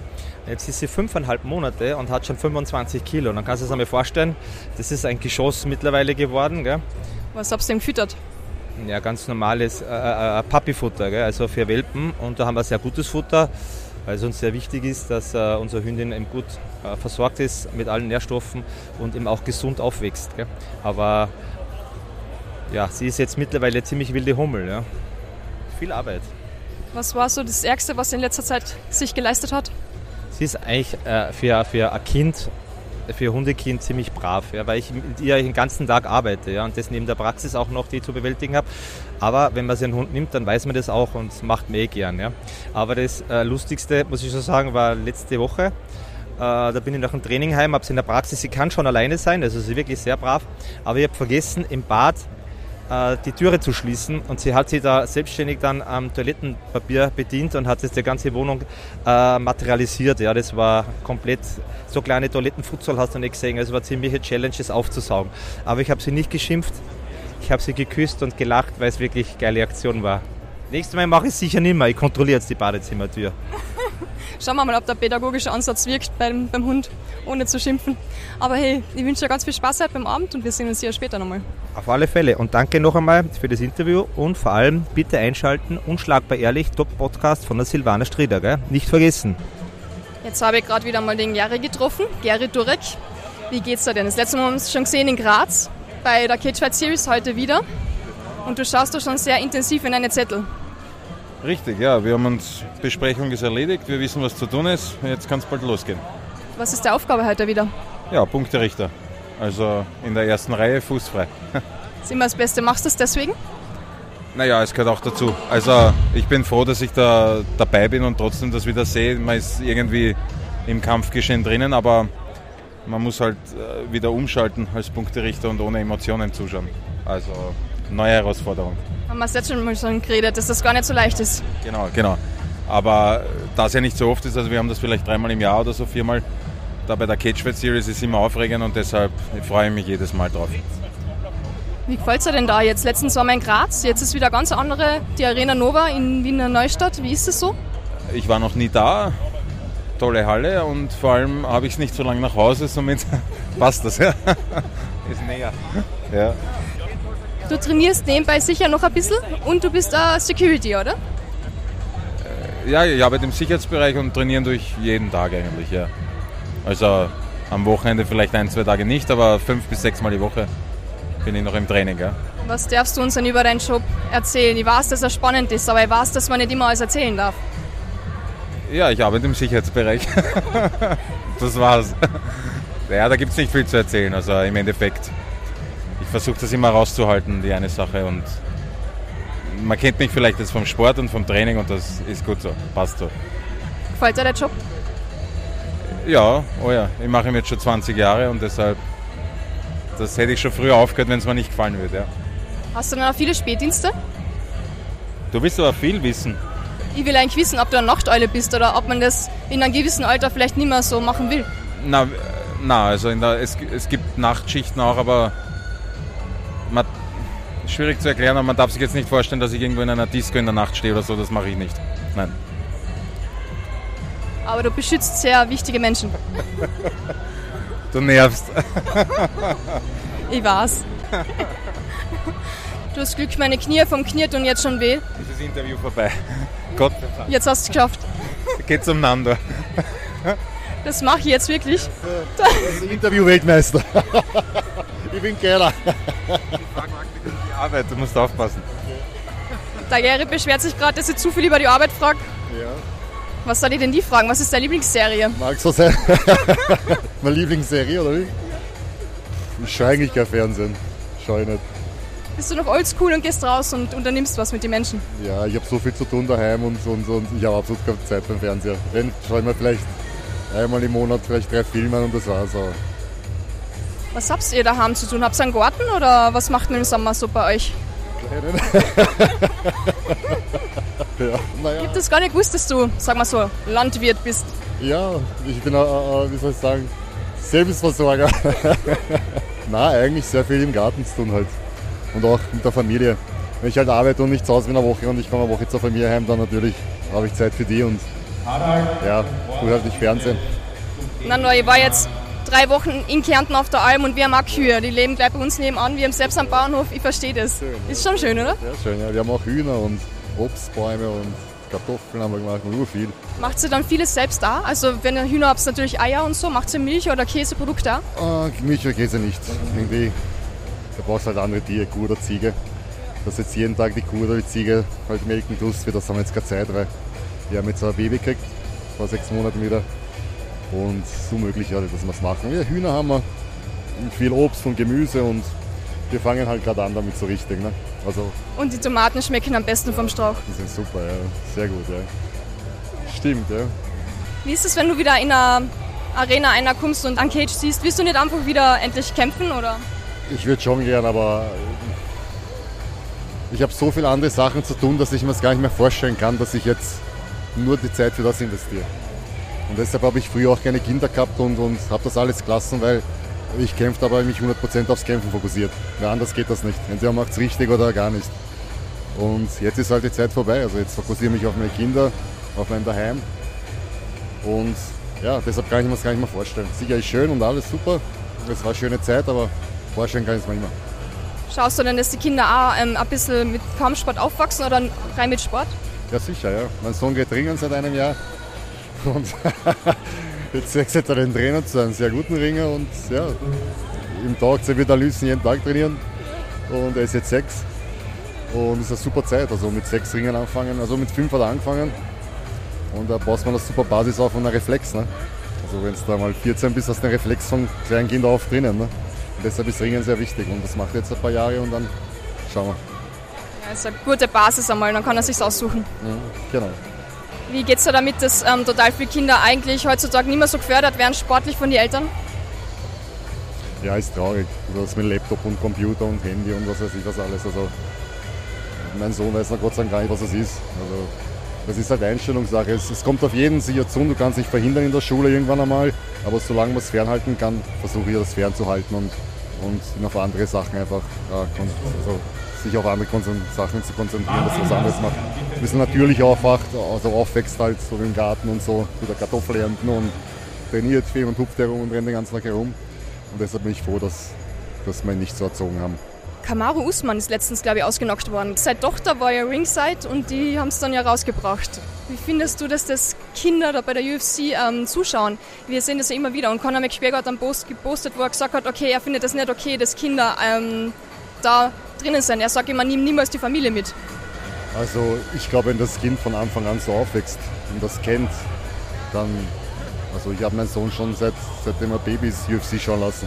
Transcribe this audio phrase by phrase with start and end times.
[0.48, 3.30] Jetzt ist sie fünfeinhalb Monate und hat schon 25 Kilo.
[3.30, 4.34] Und dann kannst du es dir vorstellen,
[4.76, 6.64] das ist ein Geschoss mittlerweile geworden.
[6.64, 6.80] Gell?
[7.34, 8.16] Was habt ihr denn gefüttert?
[8.86, 11.24] Ja, ganz normales äh, äh, Papifutter, gell?
[11.24, 12.12] also für Welpen.
[12.20, 13.48] Und da haben wir sehr gutes Futter,
[14.06, 16.44] weil es uns sehr wichtig ist, dass äh, unsere Hündin eben gut
[16.84, 18.62] äh, versorgt ist mit allen Nährstoffen
[18.98, 20.36] und eben auch gesund aufwächst.
[20.36, 20.46] Gell?
[20.82, 21.28] Aber
[22.72, 24.68] ja, sie ist jetzt mittlerweile ziemlich wilde Hummel.
[24.68, 24.84] Ja?
[25.78, 26.22] Viel Arbeit.
[26.94, 29.70] Was war so das Ärgste, was sie in letzter Zeit sich geleistet hat?
[30.30, 32.48] Sie ist eigentlich äh, für, für ein Kind
[33.14, 36.76] für Hundekind ziemlich brav, ja, weil ich mit ihr den ganzen Tag arbeite ja, und
[36.76, 38.66] das neben der Praxis auch noch die zu bewältigen habe.
[39.20, 41.86] Aber wenn man sich einen Hund nimmt, dann weiß man das auch und macht eh
[41.86, 42.18] gern.
[42.18, 42.32] Ja.
[42.72, 45.72] Aber das äh, Lustigste, muss ich schon sagen, war letzte Woche.
[46.36, 48.70] Äh, da bin ich nach dem Training heim, habe sie in der Praxis, sie kann
[48.70, 50.44] schon alleine sein, also sie ist wirklich sehr brav.
[50.84, 52.14] Aber ich habe vergessen, im Bad
[52.90, 57.66] die Türe zu schließen und sie hat sich da selbstständig dann am Toilettenpapier bedient und
[57.66, 58.62] hat jetzt die ganze Wohnung
[59.04, 60.20] äh, materialisiert.
[60.20, 61.40] Ja, das war komplett,
[61.88, 65.30] so kleine Toilettenfutsal hast du nicht gesehen, also war ziemliche Challenge, das aufzusaugen.
[65.66, 66.72] Aber ich habe sie nicht geschimpft,
[67.42, 70.22] ich habe sie geküsst und gelacht, weil es wirklich eine geile Aktion war.
[70.70, 73.32] Nächstes Mal mache ich es sicher nicht mehr, ich kontrolliere jetzt die Badezimmertür.
[74.40, 76.90] Schauen wir mal, ob der pädagogische Ansatz wirkt beim, beim Hund,
[77.26, 77.96] ohne zu schimpfen.
[78.38, 80.80] Aber hey, ich wünsche dir ganz viel Spaß heute beim Abend und wir sehen uns
[80.80, 81.40] hier später nochmal.
[81.74, 85.78] Auf alle Fälle und danke noch einmal für das Interview und vor allem bitte einschalten,
[85.86, 88.58] unschlagbar ehrlich, Top-Podcast von der Silvana Strieder, gell?
[88.68, 89.36] nicht vergessen.
[90.22, 92.80] Jetzt habe ich gerade wieder mal den Gary getroffen, Gary Durek.
[93.50, 94.04] Wie geht's dir denn?
[94.04, 95.70] Das letzte Mal haben wir uns schon gesehen in Graz
[96.04, 97.62] bei der Cage Fight Series heute wieder.
[98.48, 100.42] Und du schaust doch schon sehr intensiv in deine Zettel.
[101.44, 102.02] Richtig, ja.
[102.02, 104.94] Wir haben uns, Besprechung ist erledigt, wir wissen, was zu tun ist.
[105.02, 105.98] Jetzt kann es bald losgehen.
[106.56, 107.68] Was ist die Aufgabe heute wieder?
[108.10, 108.88] Ja, Punkterichter.
[109.38, 111.28] Also in der ersten Reihe fußfrei.
[112.02, 112.62] Ist immer das Beste.
[112.62, 113.34] Machst du es deswegen?
[114.34, 115.34] Naja, es gehört auch dazu.
[115.50, 119.16] Also ich bin froh, dass ich da dabei bin und trotzdem das wieder sehe.
[119.16, 120.16] Man ist irgendwie
[120.66, 122.08] im Kampfgeschehen drinnen, aber
[122.86, 126.68] man muss halt äh, wieder umschalten als Punkterichter und ohne Emotionen zuschauen.
[127.04, 127.32] Also
[127.90, 128.76] neue Herausforderung.
[129.08, 131.42] Haben wir es jetzt schon mal schon geredet, dass das gar nicht so leicht ist.
[131.64, 132.18] Genau, genau.
[132.68, 133.22] Aber
[133.56, 135.60] da es ja nicht so oft ist, also wir haben das vielleicht dreimal im Jahr
[135.60, 136.22] oder so, viermal,
[136.86, 139.10] da bei der Catchfight Series ist immer aufregend und deshalb
[139.46, 140.48] freue ich mich jedes Mal drauf.
[141.86, 142.84] Wie gefällt es dir denn da jetzt?
[142.84, 146.50] Letztens waren wir in Graz, jetzt ist wieder ganz andere, die Arena Nova in Wiener
[146.50, 147.02] Neustadt.
[147.02, 147.54] Wie ist es so?
[148.12, 149.12] Ich war noch nie da.
[149.98, 153.00] tolle Halle und vor allem habe ich es nicht so lange nach Hause, somit
[153.58, 153.98] passt das.
[153.98, 154.10] Ja.
[155.10, 155.52] Ist näher.
[156.12, 156.34] Ja.
[157.48, 160.94] Du trainierst nebenbei sicher noch ein bisschen und du bist äh, Security, oder?
[162.68, 165.88] ja, ich arbeite im Sicherheitsbereich und trainieren durch jeden Tag eigentlich, ja.
[166.64, 167.08] Also
[167.50, 170.46] am Wochenende vielleicht ein, zwei Tage nicht, aber fünf bis sechs Mal die Woche
[171.24, 172.14] bin ich noch im Training, ja.
[172.46, 174.56] Was darfst du uns denn über deinen Job erzählen?
[174.56, 177.16] Ich weiß, dass er spannend ist, aber ich weiß, dass man nicht immer alles erzählen
[177.16, 177.34] darf.
[178.70, 180.06] Ja, ich arbeite im Sicherheitsbereich.
[181.40, 181.94] das war's.
[182.90, 185.10] Ja, da gibt es nicht viel zu erzählen, also im Endeffekt.
[186.08, 188.22] Ich versuche das immer rauszuhalten, die eine Sache und
[189.62, 192.50] man kennt mich vielleicht jetzt vom Sport und vom Training und das ist gut so,
[192.74, 193.10] passt so.
[193.92, 194.50] Gefällt dir der Job?
[196.06, 198.78] Ja, oh ja, ich mache ihn jetzt schon 20 Jahre und deshalb,
[199.98, 201.98] das hätte ich schon früher aufgehört, wenn es mir nicht gefallen würde.
[201.98, 202.04] Ja.
[202.74, 203.90] Hast du dann auch viele Spätdienste?
[205.30, 206.38] Du willst aber viel wissen.
[206.96, 209.74] Ich will eigentlich wissen, ob du eine Nachteule bist oder ob man das in einem
[209.74, 211.44] gewissen Alter vielleicht nicht mehr so machen will.
[211.84, 212.08] Na,
[212.62, 215.32] na also der, es, es gibt Nachtschichten auch, aber
[216.70, 216.86] man,
[217.66, 220.06] schwierig zu erklären, aber man darf sich jetzt nicht vorstellen, dass ich irgendwo in einer
[220.06, 221.74] Disco in der Nacht stehe oder so, das mache ich nicht.
[222.16, 222.32] Nein.
[224.46, 226.10] Aber du beschützt sehr wichtige Menschen.
[227.92, 228.46] du nervst.
[230.30, 230.84] ich weiß.
[232.94, 234.94] Du hast Glück, meine Knie vom Knie tun jetzt schon weh.
[234.94, 236.10] Ist das Interview vorbei?
[236.76, 236.92] Gott
[237.28, 238.00] Jetzt hast du es geschafft.
[238.66, 239.38] Geht's umeinander.
[240.84, 241.88] Das mache ich jetzt wirklich.
[242.36, 243.82] Das ist Interview-Weltmeister.
[245.12, 245.72] ich bin Keller.
[246.28, 248.62] Die Arbeit, du musst aufpassen.
[249.90, 252.18] Der Gary beschwert sich gerade, dass ich zu viel über die Arbeit frage.
[252.58, 252.68] Ja.
[253.44, 254.28] Was soll ich denn die fragen?
[254.28, 255.30] Was ist deine Lieblingsserie?
[255.38, 255.96] Magst du sein?
[257.22, 258.26] Meine Lieblingsserie, oder wie?
[259.64, 260.74] Ich schaue eigentlich kein Fernsehen.
[261.24, 261.60] Schau ich nicht.
[262.36, 265.00] Bist du noch oldschool und gehst raus und unternimmst was mit den Menschen?
[265.24, 268.04] Ja, ich habe so viel zu tun daheim und, und, und ich habe absolut keine
[268.04, 268.76] Zeit beim Fernseher.
[268.92, 269.80] Wenn, schaue ich mir vielleicht
[270.54, 272.72] einmal im Monat vielleicht drei Filme und das war's auch.
[274.14, 275.22] Was habt ihr daheim zu tun?
[275.22, 277.72] Habt ihr einen Garten oder was macht man im Sommer so bei euch?
[281.18, 281.82] ja, naja.
[281.82, 284.44] Gibt es gar nicht gewusst, dass du, sag mal so, Landwirt bist?
[284.80, 285.12] Ja,
[285.46, 286.88] ich bin, äh, wie soll ich sagen,
[287.40, 288.28] Selbstversorger.
[289.70, 291.46] Na, eigentlich sehr viel im Garten zu tun halt.
[292.14, 293.16] Und auch mit der Familie.
[293.60, 295.52] Wenn ich halt arbeite und nicht zu Hause bin eine Woche und ich komme eine
[295.52, 296.74] Woche zur Familie heim, dann natürlich
[297.12, 298.00] habe ich Zeit für die und
[299.04, 299.24] ja,
[299.60, 300.38] tue halt nicht Fernsehen.
[301.26, 302.08] Na, no, ich war jetzt
[302.48, 304.80] drei Wochen in Kärnten auf der Alm und wir haben auch Kühe.
[304.80, 305.96] Die leben gleich bei uns nebenan.
[305.96, 306.86] Wir haben selbst einen Bauernhof.
[306.90, 307.58] Ich verstehe das.
[307.58, 308.50] Schön, ist schon schön, oder?
[308.50, 309.00] Ja, schön.
[309.00, 309.12] Ja.
[309.12, 310.00] Wir haben auch Hühner und
[310.38, 311.34] Obstbäume und
[311.70, 313.08] Kartoffeln haben wir gemacht, nur viel.
[313.40, 314.62] Macht ihr dann vieles selbst da?
[314.64, 316.48] Also wenn ihr Hühner habt, natürlich Eier und so.
[316.50, 318.46] Macht ihr Milch oder Käseprodukte da?
[318.46, 319.40] Äh, Milch oder Käse nicht.
[319.76, 320.10] Irgendwie,
[320.96, 322.54] da brauchst du halt andere Tiere, Kuh oder Ziege.
[323.24, 326.16] Dass jetzt jeden Tag die Kuh oder die Ziege halt melken tust, für das haben
[326.16, 326.86] wir jetzt keine Zeit, weil
[327.50, 328.40] wir haben jetzt ein Baby gekriegt,
[328.96, 329.82] vor sechs Monaten wieder.
[330.72, 332.52] Und so möglich, ja, dass wir es machen.
[332.52, 333.22] Ja, Hühner haben wir,
[334.16, 335.42] viel Obst und Gemüse und
[336.10, 337.60] wir fangen halt gerade an damit so richtig.
[337.60, 337.72] Ne?
[338.06, 340.36] Also, Und die Tomaten schmecken am besten vom Strauch.
[340.48, 341.12] die sind super, ja.
[341.54, 341.96] Sehr gut, ja.
[343.16, 343.64] Stimmt, ja.
[344.44, 345.62] Wie ist es, wenn du wieder in einer
[346.14, 347.82] Arena einer kommst und an Cage siehst?
[347.82, 349.76] Willst du nicht einfach wieder endlich kämpfen oder?
[350.30, 351.46] Ich würde schon gern, aber
[353.50, 355.70] ich habe so viele andere Sachen zu tun, dass ich mir das gar nicht mehr
[355.70, 356.96] vorstellen kann, dass ich jetzt
[357.56, 358.84] nur die Zeit für das investiere.
[359.68, 362.80] Und deshalb habe ich früher auch keine Kinder gehabt und, und habe das alles gelassen,
[362.80, 363.02] weil
[363.58, 365.70] ich kämpfe, aber mich 100% aufs Kämpfen fokussiert.
[366.00, 366.78] Ja, anders geht das nicht.
[366.90, 368.28] Entweder macht es richtig oder gar nicht.
[369.18, 370.60] Und jetzt ist halt die Zeit vorbei.
[370.62, 372.12] Also jetzt fokussiere ich mich auf meine Kinder,
[372.56, 373.20] auf mein Daheim.
[374.44, 374.76] Und
[375.22, 376.68] ja, deshalb kann ich mir das gar nicht mehr vorstellen.
[376.78, 378.00] Sicher ist schön und alles super.
[378.50, 379.48] Es war eine schöne Zeit, aber
[379.94, 380.70] vorstellen kann ich es mir nicht mehr.
[381.54, 384.80] Schaust du denn, dass die Kinder auch ähm, ein bisschen mit Kampfsport aufwachsen oder
[385.16, 385.66] rein mit Sport?
[386.12, 386.62] Ja, sicher, ja.
[386.82, 388.14] Mein Sohn geht ringen seit einem Jahr.
[389.04, 389.26] Und
[390.52, 392.68] jetzt wechselt er den Trainer zu einem sehr guten Ringer.
[392.68, 393.26] Und ja,
[394.24, 395.96] im Tag wird er Lüssen jeden Tag trainieren.
[396.70, 397.62] Und er ist jetzt sechs.
[398.52, 399.50] Und es ist eine super Zeit.
[399.50, 400.80] Also mit sechs Ringen anfangen.
[400.80, 401.92] Also mit fünf hat er angefangen.
[402.94, 404.94] Und da baut man eine super Basis auf und einen Reflex.
[404.94, 405.06] Ne?
[405.64, 408.48] Also wenn du da mal 14 bist, hast du den Reflex von kleinen Kindern auf
[408.48, 408.78] drinnen.
[408.78, 408.84] Ne?
[408.84, 410.48] Und deshalb ist Ringen sehr wichtig.
[410.48, 411.86] Und das macht er jetzt ein paar Jahre und dann
[412.52, 412.76] schauen wir.
[413.66, 415.84] Ja, ist eine gute Basis einmal, dann kann er sich aussuchen.
[416.02, 416.14] Ja,
[416.60, 416.70] genau.
[417.50, 420.58] Wie geht es dir damit, dass ähm, total viele Kinder eigentlich heutzutage nicht mehr so
[420.58, 422.08] gefördert werden, sportlich von den Eltern?
[423.82, 424.46] Ja, ist traurig.
[424.68, 427.44] Also das mit Laptop und Computer und Handy und was weiß ich was alles.
[427.46, 427.68] Also
[428.98, 430.52] mein Sohn weiß noch Gott sei Dank gar nicht, was es ist.
[430.80, 431.06] Also
[431.66, 432.72] das ist halt Einstellungssache.
[432.72, 435.60] Es, es kommt auf jeden sicher zu, du kannst nicht verhindern in der Schule irgendwann
[435.60, 435.92] einmal,
[436.26, 439.10] aber solange man es fernhalten kann, versuche ich das fernzuhalten und,
[439.62, 441.00] und auf andere Sachen einfach,
[441.30, 442.18] kon- also
[442.68, 443.08] sich auf andere
[443.56, 445.16] Sachen zu konzentrieren, dass was anderes macht.
[445.54, 449.88] ein bisschen natürlich aufwacht, also aufwächst halt so im Garten und so, wieder Kartoffeln ernten
[449.88, 450.10] und
[450.70, 452.74] trainiert viel und hupft herum und rennt den ganzen Tag herum.
[453.32, 454.30] Und deshalb bin ich froh, dass,
[454.86, 455.94] dass wir ihn nicht so erzogen haben.
[456.42, 458.56] Kamaru Usman ist letztens, glaube ich, ausgenockt worden.
[458.56, 461.70] Seine Tochter war ja Ringside und die haben es dann ja rausgebracht.
[462.08, 465.36] Wie findest du, dass das Kinder da bei der UFC ähm, zuschauen?
[465.66, 468.30] Wir sehen das ja immer wieder und Conor McGregor hat dann Post gepostet, wo er
[468.30, 470.94] gesagt hat, okay, er findet das nicht okay, dass Kinder ähm,
[471.42, 472.40] da drinnen sind.
[472.40, 473.94] Er sagt immer, nimm niemals die Familie mit.
[474.78, 477.38] Also ich glaube, wenn das Kind von Anfang an so aufwächst
[477.72, 478.30] und das kennt,
[479.12, 479.28] dann,
[480.14, 483.26] also ich habe meinen Sohn schon seit, seitdem er Babys UFC schauen lassen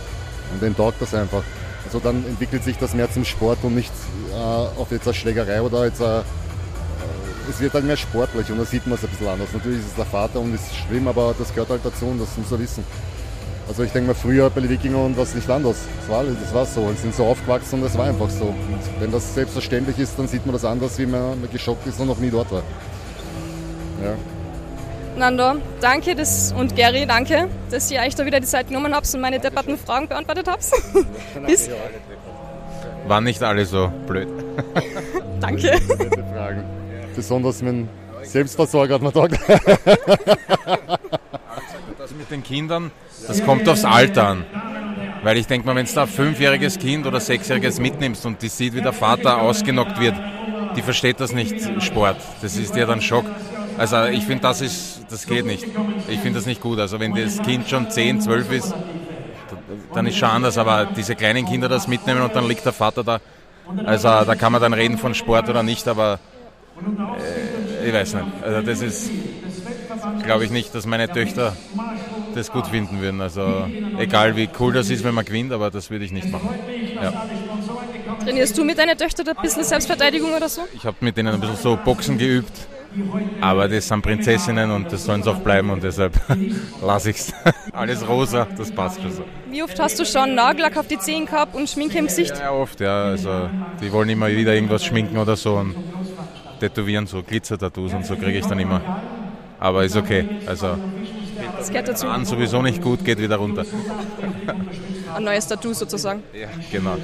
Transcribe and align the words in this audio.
und 0.54 0.62
den 0.62 0.76
taugt 0.76 1.02
das 1.02 1.14
einfach. 1.14 1.44
Also 1.86 2.00
dann 2.00 2.26
entwickelt 2.26 2.64
sich 2.64 2.78
das 2.78 2.94
mehr 2.94 3.12
zum 3.12 3.26
Sport 3.26 3.60
und 3.64 3.76
nicht 3.76 3.92
äh, 4.32 4.36
auf 4.36 4.92
jetzt 4.92 5.08
eine 5.08 5.14
Schlägerei 5.14 5.62
oder 5.62 5.86
jetzt 5.86 6.02
eine, 6.02 6.20
äh, 6.20 7.50
es 7.50 7.60
wird 7.60 7.74
halt 7.74 7.86
mehr 7.86 7.98
sportlich 7.98 8.50
und 8.52 8.60
da 8.60 8.66
sieht 8.66 8.86
man 8.86 8.96
es 8.98 9.04
ein 9.04 9.10
bisschen 9.10 9.28
anders. 9.28 9.50
Natürlich 9.52 9.80
ist 9.80 9.88
es 9.88 9.96
der 9.96 10.06
Vater 10.06 10.40
und 10.40 10.54
ist 10.54 10.76
schlimm, 10.76 11.08
aber 11.08 11.34
das 11.38 11.50
gehört 11.50 11.70
halt 11.70 11.82
dazu 11.84 12.06
und 12.06 12.20
das 12.20 12.30
muss 12.38 12.52
er 12.52 12.60
wissen. 12.60 12.84
Also 13.72 13.84
ich 13.84 13.92
denke 13.94 14.08
mal, 14.08 14.14
früher 14.16 14.50
bei 14.50 14.60
den 14.60 14.70
Wikingern 14.70 15.16
war 15.16 15.24
es 15.24 15.34
nicht 15.34 15.50
anders. 15.50 15.78
Das 16.02 16.10
war, 16.10 16.26
das 16.26 16.54
war 16.54 16.66
so. 16.66 16.90
Sie 16.90 17.04
sind 17.04 17.16
so 17.16 17.24
aufgewachsen 17.24 17.80
und 17.80 17.86
es 17.86 17.98
war 17.98 18.04
einfach 18.04 18.30
so. 18.30 18.48
Und 18.48 18.82
wenn 19.00 19.14
das 19.14 19.34
selbstverständlich 19.34 19.98
ist, 19.98 20.20
dann 20.20 20.28
sieht 20.28 20.46
man 20.46 20.52
das 20.52 20.66
anders, 20.66 21.00
wie 21.00 21.06
man 21.06 21.42
geschockt 21.54 21.88
ist 21.88 21.98
und 21.98 22.08
noch 22.08 22.18
nie 22.18 22.30
dort 22.30 22.52
war. 22.52 22.64
Ja. 24.04 24.14
Nando, 25.16 25.62
danke 25.80 26.16
das, 26.16 26.52
und 26.52 26.76
Gary, 26.76 27.06
danke, 27.06 27.48
dass 27.70 27.90
ihr 27.92 28.02
euch 28.02 28.14
da 28.14 28.26
wieder 28.26 28.42
die 28.42 28.46
Zeit 28.46 28.68
genommen 28.68 28.94
habt 28.94 29.14
und 29.14 29.22
meine 29.22 29.40
depperten 29.40 29.78
Fragen 29.78 30.10
beantwortet 30.10 30.50
habt. 30.50 30.66
Bis. 31.48 31.70
Waren 33.08 33.24
nicht 33.24 33.42
alle 33.42 33.66
so 33.66 33.90
blöd. 34.06 34.28
danke. 35.40 35.80
Fragen. 36.34 36.66
Besonders 37.16 37.64
wenn 37.64 37.88
Selbstversorger 38.24 38.96
hat 38.96 39.02
man 39.02 39.14
gesagt. 39.14 39.40
Das 42.12 42.18
mit 42.18 42.30
den 42.30 42.44
Kindern, 42.44 42.92
das 43.26 43.42
kommt 43.46 43.70
aufs 43.70 43.86
Alter 43.86 44.28
an. 44.28 44.46
Weil 45.24 45.38
ich 45.38 45.48
denke 45.48 45.66
mal, 45.66 45.78
wenn 45.78 45.86
du 45.86 45.94
da 45.94 46.02
ein 46.02 46.10
fünfjähriges 46.10 46.78
Kind 46.78 47.06
oder 47.06 47.22
sechsjähriges 47.22 47.80
mitnimmst 47.80 48.26
und 48.26 48.42
die 48.42 48.50
sieht, 48.50 48.74
wie 48.74 48.82
der 48.82 48.92
Vater 48.92 49.40
ausgenockt 49.40 49.98
wird, 49.98 50.16
die 50.76 50.82
versteht 50.82 51.22
das 51.22 51.32
nicht, 51.32 51.56
Sport. 51.82 52.18
Das 52.42 52.58
ist 52.58 52.76
ja 52.76 52.86
dann 52.86 53.02
Schock. 53.02 53.24
Also 53.78 54.04
ich 54.06 54.26
finde, 54.26 54.42
das 54.42 54.60
ist, 54.60 55.06
das 55.10 55.26
geht 55.26 55.46
nicht. 55.46 55.66
Ich 56.10 56.20
finde 56.20 56.40
das 56.40 56.46
nicht 56.46 56.60
gut. 56.60 56.80
Also 56.80 57.00
wenn 57.00 57.16
das 57.16 57.42
Kind 57.44 57.70
schon 57.70 57.90
10, 57.90 58.20
12 58.20 58.52
ist, 58.52 58.76
dann 59.94 60.06
ist 60.06 60.18
schon 60.18 60.30
anders. 60.30 60.58
Aber 60.58 60.90
diese 60.94 61.16
kleinen 61.16 61.46
Kinder 61.46 61.70
das 61.70 61.88
mitnehmen 61.88 62.24
und 62.24 62.36
dann 62.36 62.46
liegt 62.46 62.66
der 62.66 62.74
Vater 62.74 63.06
da. 63.06 63.22
Also 63.86 64.10
da 64.10 64.36
kann 64.36 64.52
man 64.52 64.62
dann 64.62 64.74
reden 64.74 64.98
von 64.98 65.16
Sport 65.16 65.48
oder 65.48 65.64
nicht, 65.64 65.88
aber 65.88 66.20
äh, 67.82 67.88
ich 67.88 67.94
weiß 67.94 68.16
nicht. 68.16 68.26
Also 68.44 68.62
das 68.62 68.82
ist, 68.82 69.12
glaube 70.24 70.46
ich 70.46 70.52
nicht, 70.52 70.74
dass 70.76 70.86
meine 70.86 71.12
Töchter 71.12 71.56
das 72.36 72.52
gut 72.52 72.68
finden 72.68 73.02
würden. 73.02 73.22
Also 73.22 73.68
egal 73.98 74.36
wie 74.36 74.50
cool 74.60 74.74
das 74.74 74.90
ist, 74.90 75.04
wenn 75.04 75.14
man 75.14 75.26
gewinnt, 75.26 75.52
aber 75.52 75.70
das 75.72 75.90
würde 75.90 76.06
ich 76.06 76.12
nicht 76.12 76.32
machen. 76.32 76.50
Ja. 77.02 77.28
Trainierst 78.24 78.58
du 78.58 78.64
mit 78.64 78.78
deiner 78.78 78.96
Töchter 78.96 79.24
ein 79.28 79.42
bisschen 79.42 79.64
Selbstverteidigung 79.64 80.34
oder 80.34 80.50
so? 80.50 80.62
Ich 80.74 80.86
habe 80.86 80.98
mit 81.02 81.18
denen 81.18 81.34
ein 81.34 81.40
bisschen 81.40 81.58
so 81.58 81.78
Boxen 81.78 82.18
geübt. 82.18 82.52
Aber 83.40 83.70
das 83.70 83.88
sind 83.88 84.02
Prinzessinnen 84.02 84.70
und 84.70 84.92
das 84.92 85.06
sollen 85.06 85.24
sie 85.24 85.32
auch 85.32 85.40
bleiben 85.40 85.70
und 85.70 85.82
deshalb 85.82 86.14
lasse 86.82 87.12
ich 87.12 87.18
es. 87.18 87.34
Alles 87.72 88.06
rosa, 88.08 88.46
das 88.58 88.70
passt 88.70 89.02
schon 89.02 89.14
so. 89.14 89.24
Wie 89.50 89.64
oft 89.64 89.80
hast 89.80 89.98
du 89.98 90.06
schon 90.06 90.36
Nagellack 90.36 90.76
auf 90.78 90.88
die 90.88 91.00
Zehen 91.00 91.26
gehabt 91.26 91.56
und 91.56 91.70
Schminke 91.70 91.98
im 91.98 92.08
Gesicht? 92.08 92.38
Ja, 92.38 92.52
oft, 92.52 92.82
ja. 92.82 93.06
Also 93.06 93.50
die 93.82 93.92
wollen 93.94 94.10
immer 94.10 94.28
wieder 94.28 94.54
irgendwas 94.54 94.84
schminken 94.84 95.18
oder 95.18 95.38
so 95.38 95.56
und 95.56 95.74
tätowieren, 96.60 97.08
so 97.08 97.24
Glitzer-Tattoos 97.24 97.94
und 97.94 98.06
so 98.06 98.16
kriege 98.16 98.40
ich 98.40 98.46
dann 98.46 98.60
immer. 98.60 98.82
Aber 99.62 99.86
ist 99.86 99.96
okay. 99.96 100.28
Also 100.48 100.76
das 101.56 101.70
gehört 101.70 101.88
dazu. 101.88 102.08
An 102.08 102.26
sowieso 102.26 102.64
nicht 102.64 102.82
gut, 102.82 103.06
geht 103.06 103.20
wieder 103.20 103.36
runter. 103.36 103.64
Ein 105.16 105.24
neues 105.24 105.48
Tattoo 105.48 105.72
sozusagen. 105.74 106.24
Ja, 106.34 106.48
genau. 106.72 106.98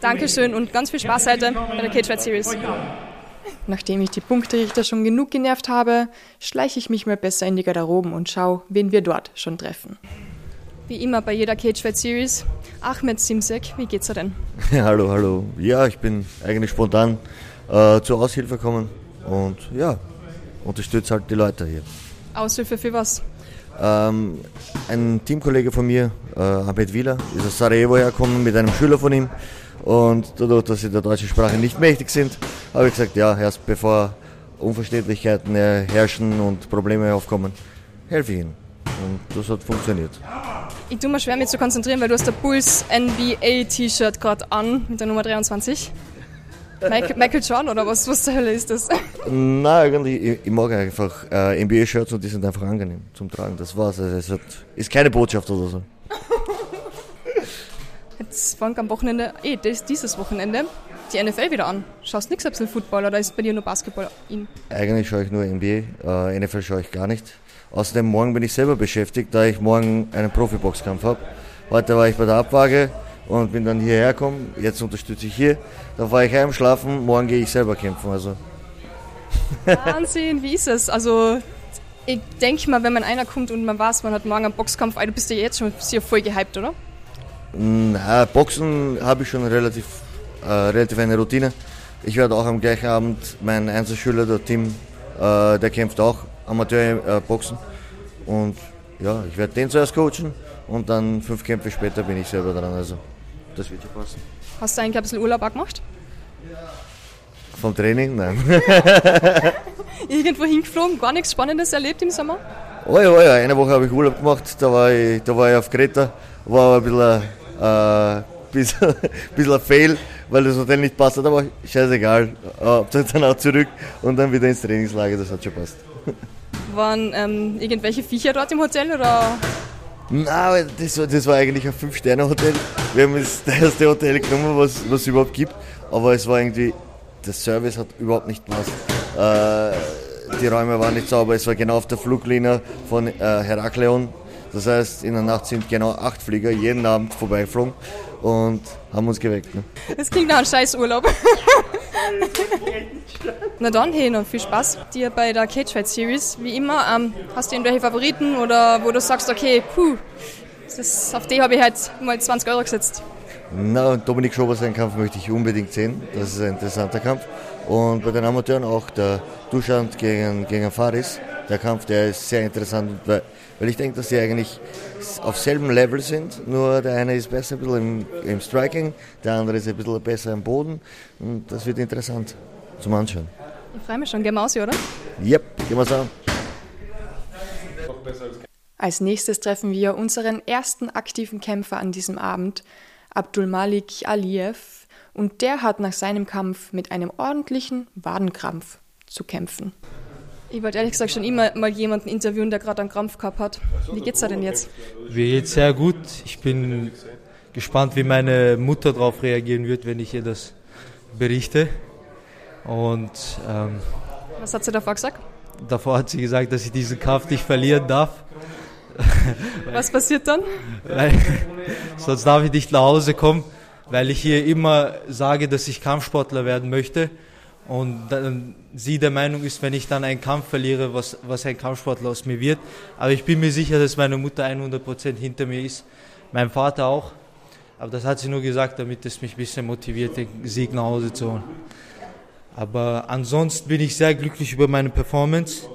Dankeschön 0.00 0.52
und 0.52 0.72
ganz 0.72 0.90
viel 0.90 0.98
Spaß 0.98 1.28
heute 1.28 1.52
bei 1.52 1.80
der 1.80 1.90
Cage 1.90 2.08
Fight 2.08 2.20
Series. 2.20 2.56
Nachdem 3.68 4.00
ich 4.00 4.10
die 4.10 4.20
Punkterichter 4.20 4.82
schon 4.82 5.04
genug 5.04 5.30
genervt 5.30 5.68
habe, 5.68 6.08
schleiche 6.40 6.80
ich 6.80 6.90
mich 6.90 7.06
mal 7.06 7.16
besser 7.16 7.46
in 7.46 7.54
die 7.54 7.62
Garderoben 7.62 8.12
und 8.12 8.28
schaue, 8.28 8.62
wen 8.68 8.90
wir 8.90 9.00
dort 9.00 9.30
schon 9.36 9.56
treffen. 9.56 9.96
Wie 10.88 10.96
immer 10.96 11.22
bei 11.22 11.34
jeder 11.34 11.54
Cage 11.54 11.80
Fight 11.80 11.96
Series. 11.96 12.44
Ahmed 12.80 13.20
Simsek, 13.20 13.74
wie 13.76 13.86
geht's 13.86 14.08
dir 14.08 14.14
denn? 14.14 14.32
Ja, 14.72 14.84
hallo, 14.84 15.08
hallo. 15.08 15.44
Ja, 15.56 15.86
ich 15.86 15.98
bin 15.98 16.26
eigentlich 16.44 16.70
spontan 16.70 17.18
äh, 17.68 18.00
zur 18.00 18.20
Aushilfe 18.20 18.56
gekommen 18.56 18.90
und 19.24 19.56
ja, 19.72 19.98
unterstütze 20.66 21.14
halt 21.14 21.24
die 21.30 21.34
Leute 21.34 21.66
hier. 21.66 21.82
Aushilfe 22.34 22.76
für 22.76 22.92
was? 22.92 23.22
Ähm, 23.80 24.38
ein 24.88 25.20
Teamkollege 25.24 25.70
von 25.70 25.86
mir, 25.86 26.10
äh, 26.34 26.40
Ahmed 26.40 26.92
Wieler, 26.92 27.16
ist 27.36 27.46
aus 27.46 27.58
Sarajevo 27.58 27.96
hergekommen 27.96 28.42
mit 28.42 28.56
einem 28.56 28.72
Schüler 28.72 28.98
von 28.98 29.12
ihm. 29.12 29.28
Und 29.84 30.32
dadurch, 30.36 30.64
dass 30.64 30.80
sie 30.80 30.90
der 30.90 31.02
deutschen 31.02 31.28
Sprache 31.28 31.56
nicht 31.56 31.78
mächtig 31.78 32.10
sind, 32.10 32.38
habe 32.74 32.88
ich 32.88 32.94
gesagt, 32.94 33.16
ja, 33.16 33.38
erst 33.38 33.64
bevor 33.66 34.14
Unverständlichkeiten 34.58 35.54
herrschen 35.54 36.40
und 36.40 36.68
Probleme 36.70 37.12
aufkommen, 37.14 37.52
helfe 38.08 38.32
ich 38.32 38.38
ihnen. 38.40 38.54
Und 39.04 39.20
das 39.36 39.48
hat 39.50 39.62
funktioniert. 39.62 40.10
Ich 40.88 40.98
tue 40.98 41.10
mir 41.10 41.20
schwer, 41.20 41.36
mich 41.36 41.48
zu 41.48 41.58
konzentrieren, 41.58 42.00
weil 42.00 42.08
du 42.08 42.14
hast 42.14 42.26
der 42.26 42.32
Bulls 42.32 42.84
NBA 42.90 43.64
T-Shirt 43.64 44.20
gerade 44.20 44.50
an 44.50 44.86
mit 44.88 45.00
der 45.00 45.06
Nummer 45.06 45.22
23. 45.22 45.92
Michael, 46.80 47.16
Michael 47.16 47.40
John 47.42 47.68
oder 47.68 47.86
was, 47.86 48.06
was 48.08 48.24
zur 48.24 48.34
Hölle 48.34 48.52
ist 48.52 48.70
das? 48.70 48.88
Nein, 49.26 49.66
eigentlich, 49.66 50.22
ich, 50.22 50.38
ich 50.44 50.50
mag 50.50 50.72
einfach 50.72 51.30
äh, 51.30 51.64
NBA-Shirts 51.64 52.12
und 52.12 52.22
die 52.22 52.28
sind 52.28 52.44
einfach 52.44 52.62
angenehm 52.62 53.02
zum 53.14 53.30
Tragen. 53.30 53.56
Das 53.56 53.76
war's. 53.76 53.98
Also 54.00 54.16
es 54.16 54.30
hat, 54.30 54.40
ist 54.74 54.90
keine 54.90 55.10
Botschaft 55.10 55.48
oder 55.50 55.68
so. 55.68 55.82
Jetzt 58.18 58.58
fängt 58.58 58.78
am 58.78 58.88
Wochenende, 58.88 59.32
eh, 59.42 59.56
dieses 59.56 60.18
Wochenende, 60.18 60.64
die 61.12 61.22
NFL 61.22 61.50
wieder 61.50 61.66
an. 61.66 61.84
Schaust 62.02 62.30
nichts 62.30 62.44
bisschen 62.44 62.68
Football 62.68 63.06
oder 63.06 63.18
ist 63.18 63.36
bei 63.36 63.42
dir 63.42 63.52
nur 63.52 63.62
Basketball 63.62 64.08
in? 64.28 64.48
Eigentlich 64.70 65.08
schaue 65.08 65.22
ich 65.22 65.30
nur 65.30 65.44
NBA, 65.44 65.82
äh, 66.04 66.38
NFL 66.38 66.62
schaue 66.62 66.80
ich 66.80 66.90
gar 66.90 67.06
nicht. 67.06 67.24
Außerdem 67.72 68.06
morgen 68.06 68.32
bin 68.32 68.42
ich 68.42 68.52
selber 68.52 68.76
beschäftigt, 68.76 69.34
da 69.34 69.44
ich 69.44 69.60
morgen 69.60 70.08
einen 70.12 70.30
Profiboxkampf 70.30 71.02
habe. 71.02 71.18
Heute 71.70 71.96
war 71.96 72.08
ich 72.08 72.16
bei 72.16 72.24
der 72.24 72.36
Abwaage 72.36 72.90
und 73.28 73.52
bin 73.52 73.64
dann 73.64 73.80
hierher 73.80 74.12
gekommen. 74.12 74.54
Jetzt 74.60 74.80
unterstütze 74.82 75.26
ich 75.26 75.34
hier. 75.34 75.58
Dann 75.96 76.10
fahre 76.10 76.26
ich 76.26 76.32
heim 76.32 76.52
schlafen, 76.52 77.04
morgen 77.04 77.26
gehe 77.26 77.42
ich 77.42 77.50
selber 77.50 77.76
kämpfen. 77.76 78.10
Also. 78.10 78.36
Wahnsinn, 79.64 80.42
wie 80.42 80.54
ist 80.54 80.68
es? 80.68 80.88
Also 80.88 81.38
ich 82.06 82.20
denke 82.40 82.70
mal, 82.70 82.82
wenn 82.82 82.92
man 82.92 83.02
einer 83.02 83.24
kommt 83.24 83.50
und 83.50 83.64
man 83.64 83.78
weiß, 83.78 84.02
man 84.04 84.12
hat 84.12 84.24
morgen 84.24 84.44
einen 84.44 84.54
Boxkampf, 84.54 84.96
du 84.96 85.12
bist 85.12 85.28
ja 85.30 85.36
jetzt 85.36 85.58
schon 85.58 85.72
sehr 85.78 86.00
voll 86.00 86.22
gehypt, 86.22 86.56
oder? 86.56 86.72
Na, 87.52 88.24
Boxen 88.26 88.98
habe 89.00 89.22
ich 89.22 89.28
schon 89.28 89.44
relativ, 89.44 89.84
äh, 90.44 90.48
relativ 90.48 90.98
eine 90.98 91.16
Routine. 91.16 91.52
Ich 92.04 92.16
werde 92.16 92.34
auch 92.34 92.46
am 92.46 92.60
gleichen 92.60 92.86
Abend 92.86 93.36
meinen 93.42 93.68
Einzelschüler, 93.68 94.26
der 94.26 94.44
Tim, 94.44 94.74
äh, 95.18 95.58
der 95.58 95.70
kämpft 95.70 95.98
auch 95.98 96.18
Amateur 96.46 97.16
äh, 97.16 97.20
Boxen. 97.20 97.58
Und 98.26 98.56
ja, 99.00 99.24
ich 99.28 99.36
werde 99.36 99.54
den 99.54 99.70
zuerst 99.70 99.94
coachen 99.94 100.32
und 100.68 100.88
dann 100.88 101.22
fünf 101.22 101.42
Kämpfe 101.44 101.70
später 101.70 102.02
bin 102.02 102.20
ich 102.20 102.28
selber 102.28 102.52
dran. 102.52 102.72
Also 102.72 102.98
das 103.56 103.70
wird 103.70 103.82
schon 103.82 103.90
passen. 103.92 104.20
Hast 104.60 104.76
du 104.76 104.82
eigentlich 104.82 104.96
ein 104.96 105.02
bisschen 105.02 105.18
Urlaub 105.18 105.42
auch 105.42 105.52
gemacht? 105.52 105.82
Vom 107.60 107.74
Training? 107.74 108.16
Nein. 108.16 108.38
Irgendwo 110.08 110.44
hingeflogen, 110.44 110.98
gar 110.98 111.12
nichts 111.12 111.32
Spannendes 111.32 111.72
erlebt 111.72 112.02
im 112.02 112.10
Sommer? 112.10 112.38
Oh 112.86 113.00
ja, 113.00 113.10
oh 113.10 113.20
ja, 113.20 113.34
eine 113.34 113.56
Woche 113.56 113.70
habe 113.70 113.86
ich 113.86 113.92
Urlaub 113.92 114.18
gemacht, 114.18 114.44
da 114.60 114.70
war 114.70 114.92
ich, 114.92 115.22
da 115.22 115.36
war 115.36 115.50
ich 115.50 115.56
auf 115.56 115.68
Kreta, 115.70 116.12
war 116.44 116.76
aber 116.76 116.86
ein 116.86 117.22
bisschen, 117.32 118.22
äh, 118.22 118.22
bisschen, 118.52 118.94
bisschen 119.34 119.52
ein 119.54 119.60
Fail, 119.60 119.98
weil 120.28 120.44
das 120.44 120.56
Hotel 120.56 120.76
nicht 120.76 120.96
passt 120.96 121.16
hat, 121.16 121.26
aber 121.26 121.44
scheißegal, 121.64 122.28
äh, 122.60 123.04
dann 123.12 123.24
auch 123.24 123.36
zurück 123.36 123.68
und 124.02 124.16
dann 124.16 124.30
wieder 124.30 124.48
ins 124.48 124.60
Trainingslager, 124.60 125.16
das 125.16 125.30
hat 125.32 125.42
schon 125.42 125.52
passt. 125.52 125.76
Waren 126.74 127.12
ähm, 127.14 127.56
irgendwelche 127.58 128.02
Viecher 128.02 128.32
dort 128.32 128.52
im 128.52 128.60
Hotel 128.60 128.92
oder? 128.92 129.36
Nein, 130.08 130.70
das, 130.78 130.98
war, 130.98 131.06
das 131.06 131.26
war 131.26 131.34
eigentlich 131.36 131.66
ein 131.66 131.72
Fünf-Sterne-Hotel. 131.72 132.52
Wir 132.94 133.04
haben 133.04 133.14
das 133.14 133.42
erste 133.46 133.88
Hotel 133.88 134.20
genommen, 134.20 134.56
was 134.56 134.82
es 134.88 135.06
überhaupt 135.06 135.32
gibt. 135.32 135.52
Aber 135.90 136.14
es 136.14 136.26
war 136.26 136.38
irgendwie, 136.38 136.72
der 137.24 137.32
Service 137.32 137.76
hat 137.76 137.88
überhaupt 137.98 138.28
nicht 138.28 138.44
gepasst. 138.44 138.70
Äh, 139.16 139.76
die 140.40 140.46
Räume 140.46 140.78
waren 140.78 140.94
nicht 140.94 141.08
sauber. 141.08 141.34
Es 141.34 141.46
war 141.46 141.56
genau 141.56 141.76
auf 141.76 141.86
der 141.86 141.98
Fluglinie 141.98 142.60
von 142.88 143.08
äh, 143.08 143.12
Herakleon. 143.18 144.08
Das 144.52 144.66
heißt, 144.66 145.04
in 145.04 145.14
der 145.14 145.22
Nacht 145.22 145.46
sind 145.46 145.68
genau 145.68 145.92
acht 145.92 146.22
Flieger 146.22 146.50
jeden 146.50 146.86
Abend 146.86 147.12
vorbeiflogen 147.14 147.74
und 148.22 148.62
haben 148.92 149.08
uns 149.08 149.20
geweckt. 149.20 149.54
Ne? 149.54 149.62
Das 149.96 150.10
klingt 150.10 150.28
nach 150.28 150.38
einem 150.38 150.46
scheiß 150.46 150.74
Urlaub. 150.76 151.06
Na 153.58 153.70
dann, 153.70 153.92
hey, 153.92 154.10
noch 154.10 154.26
viel 154.26 154.40
Spaß 154.40 154.78
dir 154.94 155.10
bei 155.10 155.32
der 155.32 155.46
Cage 155.46 155.72
Fight 155.72 155.88
Series. 155.88 156.36
Wie 156.40 156.56
immer, 156.56 156.84
ähm, 156.94 157.12
hast 157.34 157.50
du 157.50 157.56
irgendwelche 157.56 157.80
Favoriten 157.80 158.36
oder 158.36 158.84
wo 158.84 158.90
du 158.90 159.00
sagst, 159.00 159.30
okay, 159.30 159.62
puh, 159.74 159.96
das, 160.76 161.14
auf 161.14 161.26
die 161.26 161.40
habe 161.40 161.54
ich 161.54 161.62
halt 161.62 161.74
mal 162.00 162.20
20 162.20 162.48
Euro 162.50 162.62
gesetzt? 162.62 163.02
Na, 163.52 163.96
Dominik 163.96 164.34
Schober, 164.34 164.56
seinen 164.56 164.74
Kampf 164.74 164.96
möchte 164.96 165.18
ich 165.18 165.30
unbedingt 165.30 165.72
sehen. 165.72 166.02
Das 166.12 166.34
ist 166.34 166.40
ein 166.40 166.54
interessanter 166.54 167.00
Kampf. 167.00 167.22
Und 167.68 168.04
bei 168.04 168.10
den 168.10 168.24
Amateuren 168.24 168.64
auch 168.64 168.90
der 168.90 169.22
Duschand 169.50 169.96
gegen, 169.98 170.46
gegen 170.46 170.70
Faris. 170.70 171.20
Der 171.48 171.58
Kampf, 171.58 171.84
der 171.84 172.08
ist 172.08 172.28
sehr 172.28 172.42
interessant, 172.42 172.92
weil, 173.04 173.22
weil 173.58 173.68
ich 173.68 173.76
denke, 173.76 173.96
dass 173.96 174.08
sie 174.08 174.18
eigentlich 174.18 174.60
auf 175.22 175.36
selben 175.36 175.70
Level 175.70 176.00
sind. 176.00 176.46
Nur 176.46 176.82
der 176.82 176.96
eine 176.96 177.14
ist 177.14 177.30
besser 177.30 177.56
ein 177.56 177.60
bisschen 177.60 178.06
im, 178.22 178.28
im 178.28 178.40
Striking, 178.40 178.92
der 179.24 179.34
andere 179.34 179.56
ist 179.56 179.68
ein 179.68 179.76
bisschen 179.76 180.00
besser 180.02 180.32
im 180.32 180.42
Boden. 180.42 180.80
Und 181.18 181.50
das 181.50 181.66
wird 181.66 181.78
interessant 181.78 182.34
zum 182.80 182.94
Anschauen. 182.94 183.28
Ich 183.76 183.82
freue 183.82 183.98
mich 183.98 184.10
schon. 184.10 184.22
Gehen 184.22 184.34
wir 184.34 184.42
aus, 184.42 184.56
oder? 184.56 184.72
Yep, 185.22 185.68
gehen 185.68 185.76
wir 185.76 185.90
an. 185.90 186.08
Als 188.78 189.00
nächstes 189.00 189.40
treffen 189.40 189.72
wir 189.72 189.96
unseren 189.96 190.46
ersten 190.46 190.90
aktiven 190.90 191.40
Kämpfer 191.40 191.78
an 191.78 191.92
diesem 191.92 192.18
Abend, 192.18 192.62
Abdul 193.10 193.46
Malik 193.46 194.06
Aliyev, 194.06 194.86
und 195.14 195.40
der 195.40 195.62
hat 195.62 195.80
nach 195.80 195.94
seinem 195.94 196.26
Kampf 196.26 196.74
mit 196.74 196.92
einem 196.92 197.10
ordentlichen 197.16 197.86
Wadenkrampf 197.94 198.78
zu 199.06 199.24
kämpfen. 199.24 199.72
Ich 200.50 200.62
wollte 200.62 200.78
ehrlich 200.78 200.92
gesagt 200.92 201.10
schon 201.10 201.24
immer 201.24 201.56
mal 201.56 201.70
jemanden 201.70 202.08
interviewen, 202.08 202.50
der 202.50 202.58
gerade 202.58 202.80
einen 202.80 202.88
Krampf 202.88 203.18
gehabt 203.18 203.38
hat. 203.38 203.60
Wie 203.92 204.00
geht's 204.00 204.20
da 204.20 204.28
denn 204.28 204.42
jetzt? 204.42 204.68
Mir 205.10 205.26
geht's 205.26 205.52
sehr 205.52 205.72
gut. 205.72 205.96
Ich 206.24 206.38
bin 206.38 206.92
gespannt, 207.52 207.96
wie 207.96 208.04
meine 208.04 208.56
Mutter 208.56 208.92
darauf 208.92 209.22
reagieren 209.22 209.66
wird, 209.66 209.86
wenn 209.86 209.98
ich 209.98 210.14
ihr 210.14 210.22
das 210.22 210.54
berichte. 211.18 211.68
Und 212.64 213.10
ähm, 213.48 213.80
was 214.40 214.54
hat 214.54 214.64
sie 214.64 214.72
davor 214.72 214.94
gesagt? 214.94 215.20
Davor 215.68 215.98
hat 215.98 216.10
sie 216.10 216.20
gesagt, 216.20 216.52
dass 216.52 216.64
ich 216.64 216.72
diesen 216.72 217.00
Kampf 217.00 217.30
nicht 217.30 217.42
verlieren 217.42 217.86
darf. 217.88 218.10
Was 219.72 219.90
passiert 219.90 220.26
dann? 220.26 220.40
Weil, 220.84 221.12
sonst 221.96 222.24
darf 222.24 222.44
ich 222.44 222.52
nicht 222.52 222.72
nach 222.72 222.80
Hause 222.80 223.14
kommen, 223.14 223.44
weil 223.90 224.10
ich 224.10 224.20
hier 224.20 224.44
immer 224.46 224.94
sage, 225.08 225.48
dass 225.48 225.68
ich 225.68 225.80
Kampfsportler 225.80 226.44
werden 226.44 226.70
möchte. 226.70 227.10
Und 227.68 228.08
dann 228.10 228.54
sie 228.74 228.98
der 228.98 229.10
Meinung 229.10 229.42
ist, 229.42 229.60
wenn 229.62 229.72
ich 229.72 229.88
dann 229.88 230.04
einen 230.04 230.20
Kampf 230.20 230.48
verliere, 230.48 230.94
was, 230.94 231.18
was 231.22 231.44
ein 231.46 231.58
Kampfsportler 231.58 232.10
aus 232.10 232.24
mir 232.24 232.38
wird. 232.38 232.58
Aber 232.98 233.10
ich 233.10 233.24
bin 233.24 233.40
mir 233.40 233.50
sicher, 233.50 233.78
dass 233.78 233.96
meine 233.96 234.16
Mutter 234.16 234.44
100% 234.44 235.16
hinter 235.16 235.46
mir 235.46 235.62
ist. 235.62 235.84
Mein 236.32 236.50
Vater 236.50 236.86
auch. 236.86 237.12
Aber 237.78 237.90
das 237.90 238.04
hat 238.04 238.20
sie 238.20 238.28
nur 238.28 238.40
gesagt, 238.40 238.78
damit 238.78 239.04
es 239.04 239.20
mich 239.20 239.34
ein 239.34 239.36
bisschen 239.36 239.66
motiviert, 239.66 240.16
den 240.16 240.28
Sieg 240.44 240.72
nach 240.72 240.84
Hause 240.84 241.12
zu 241.12 241.32
holen. 241.32 241.44
Aber 242.54 243.04
ansonsten 243.08 243.68
bin 243.68 243.80
ich 243.80 243.96
sehr 243.96 244.14
glücklich 244.14 244.52
über 244.52 244.66
meine 244.68 244.88
Performance. 244.88 245.68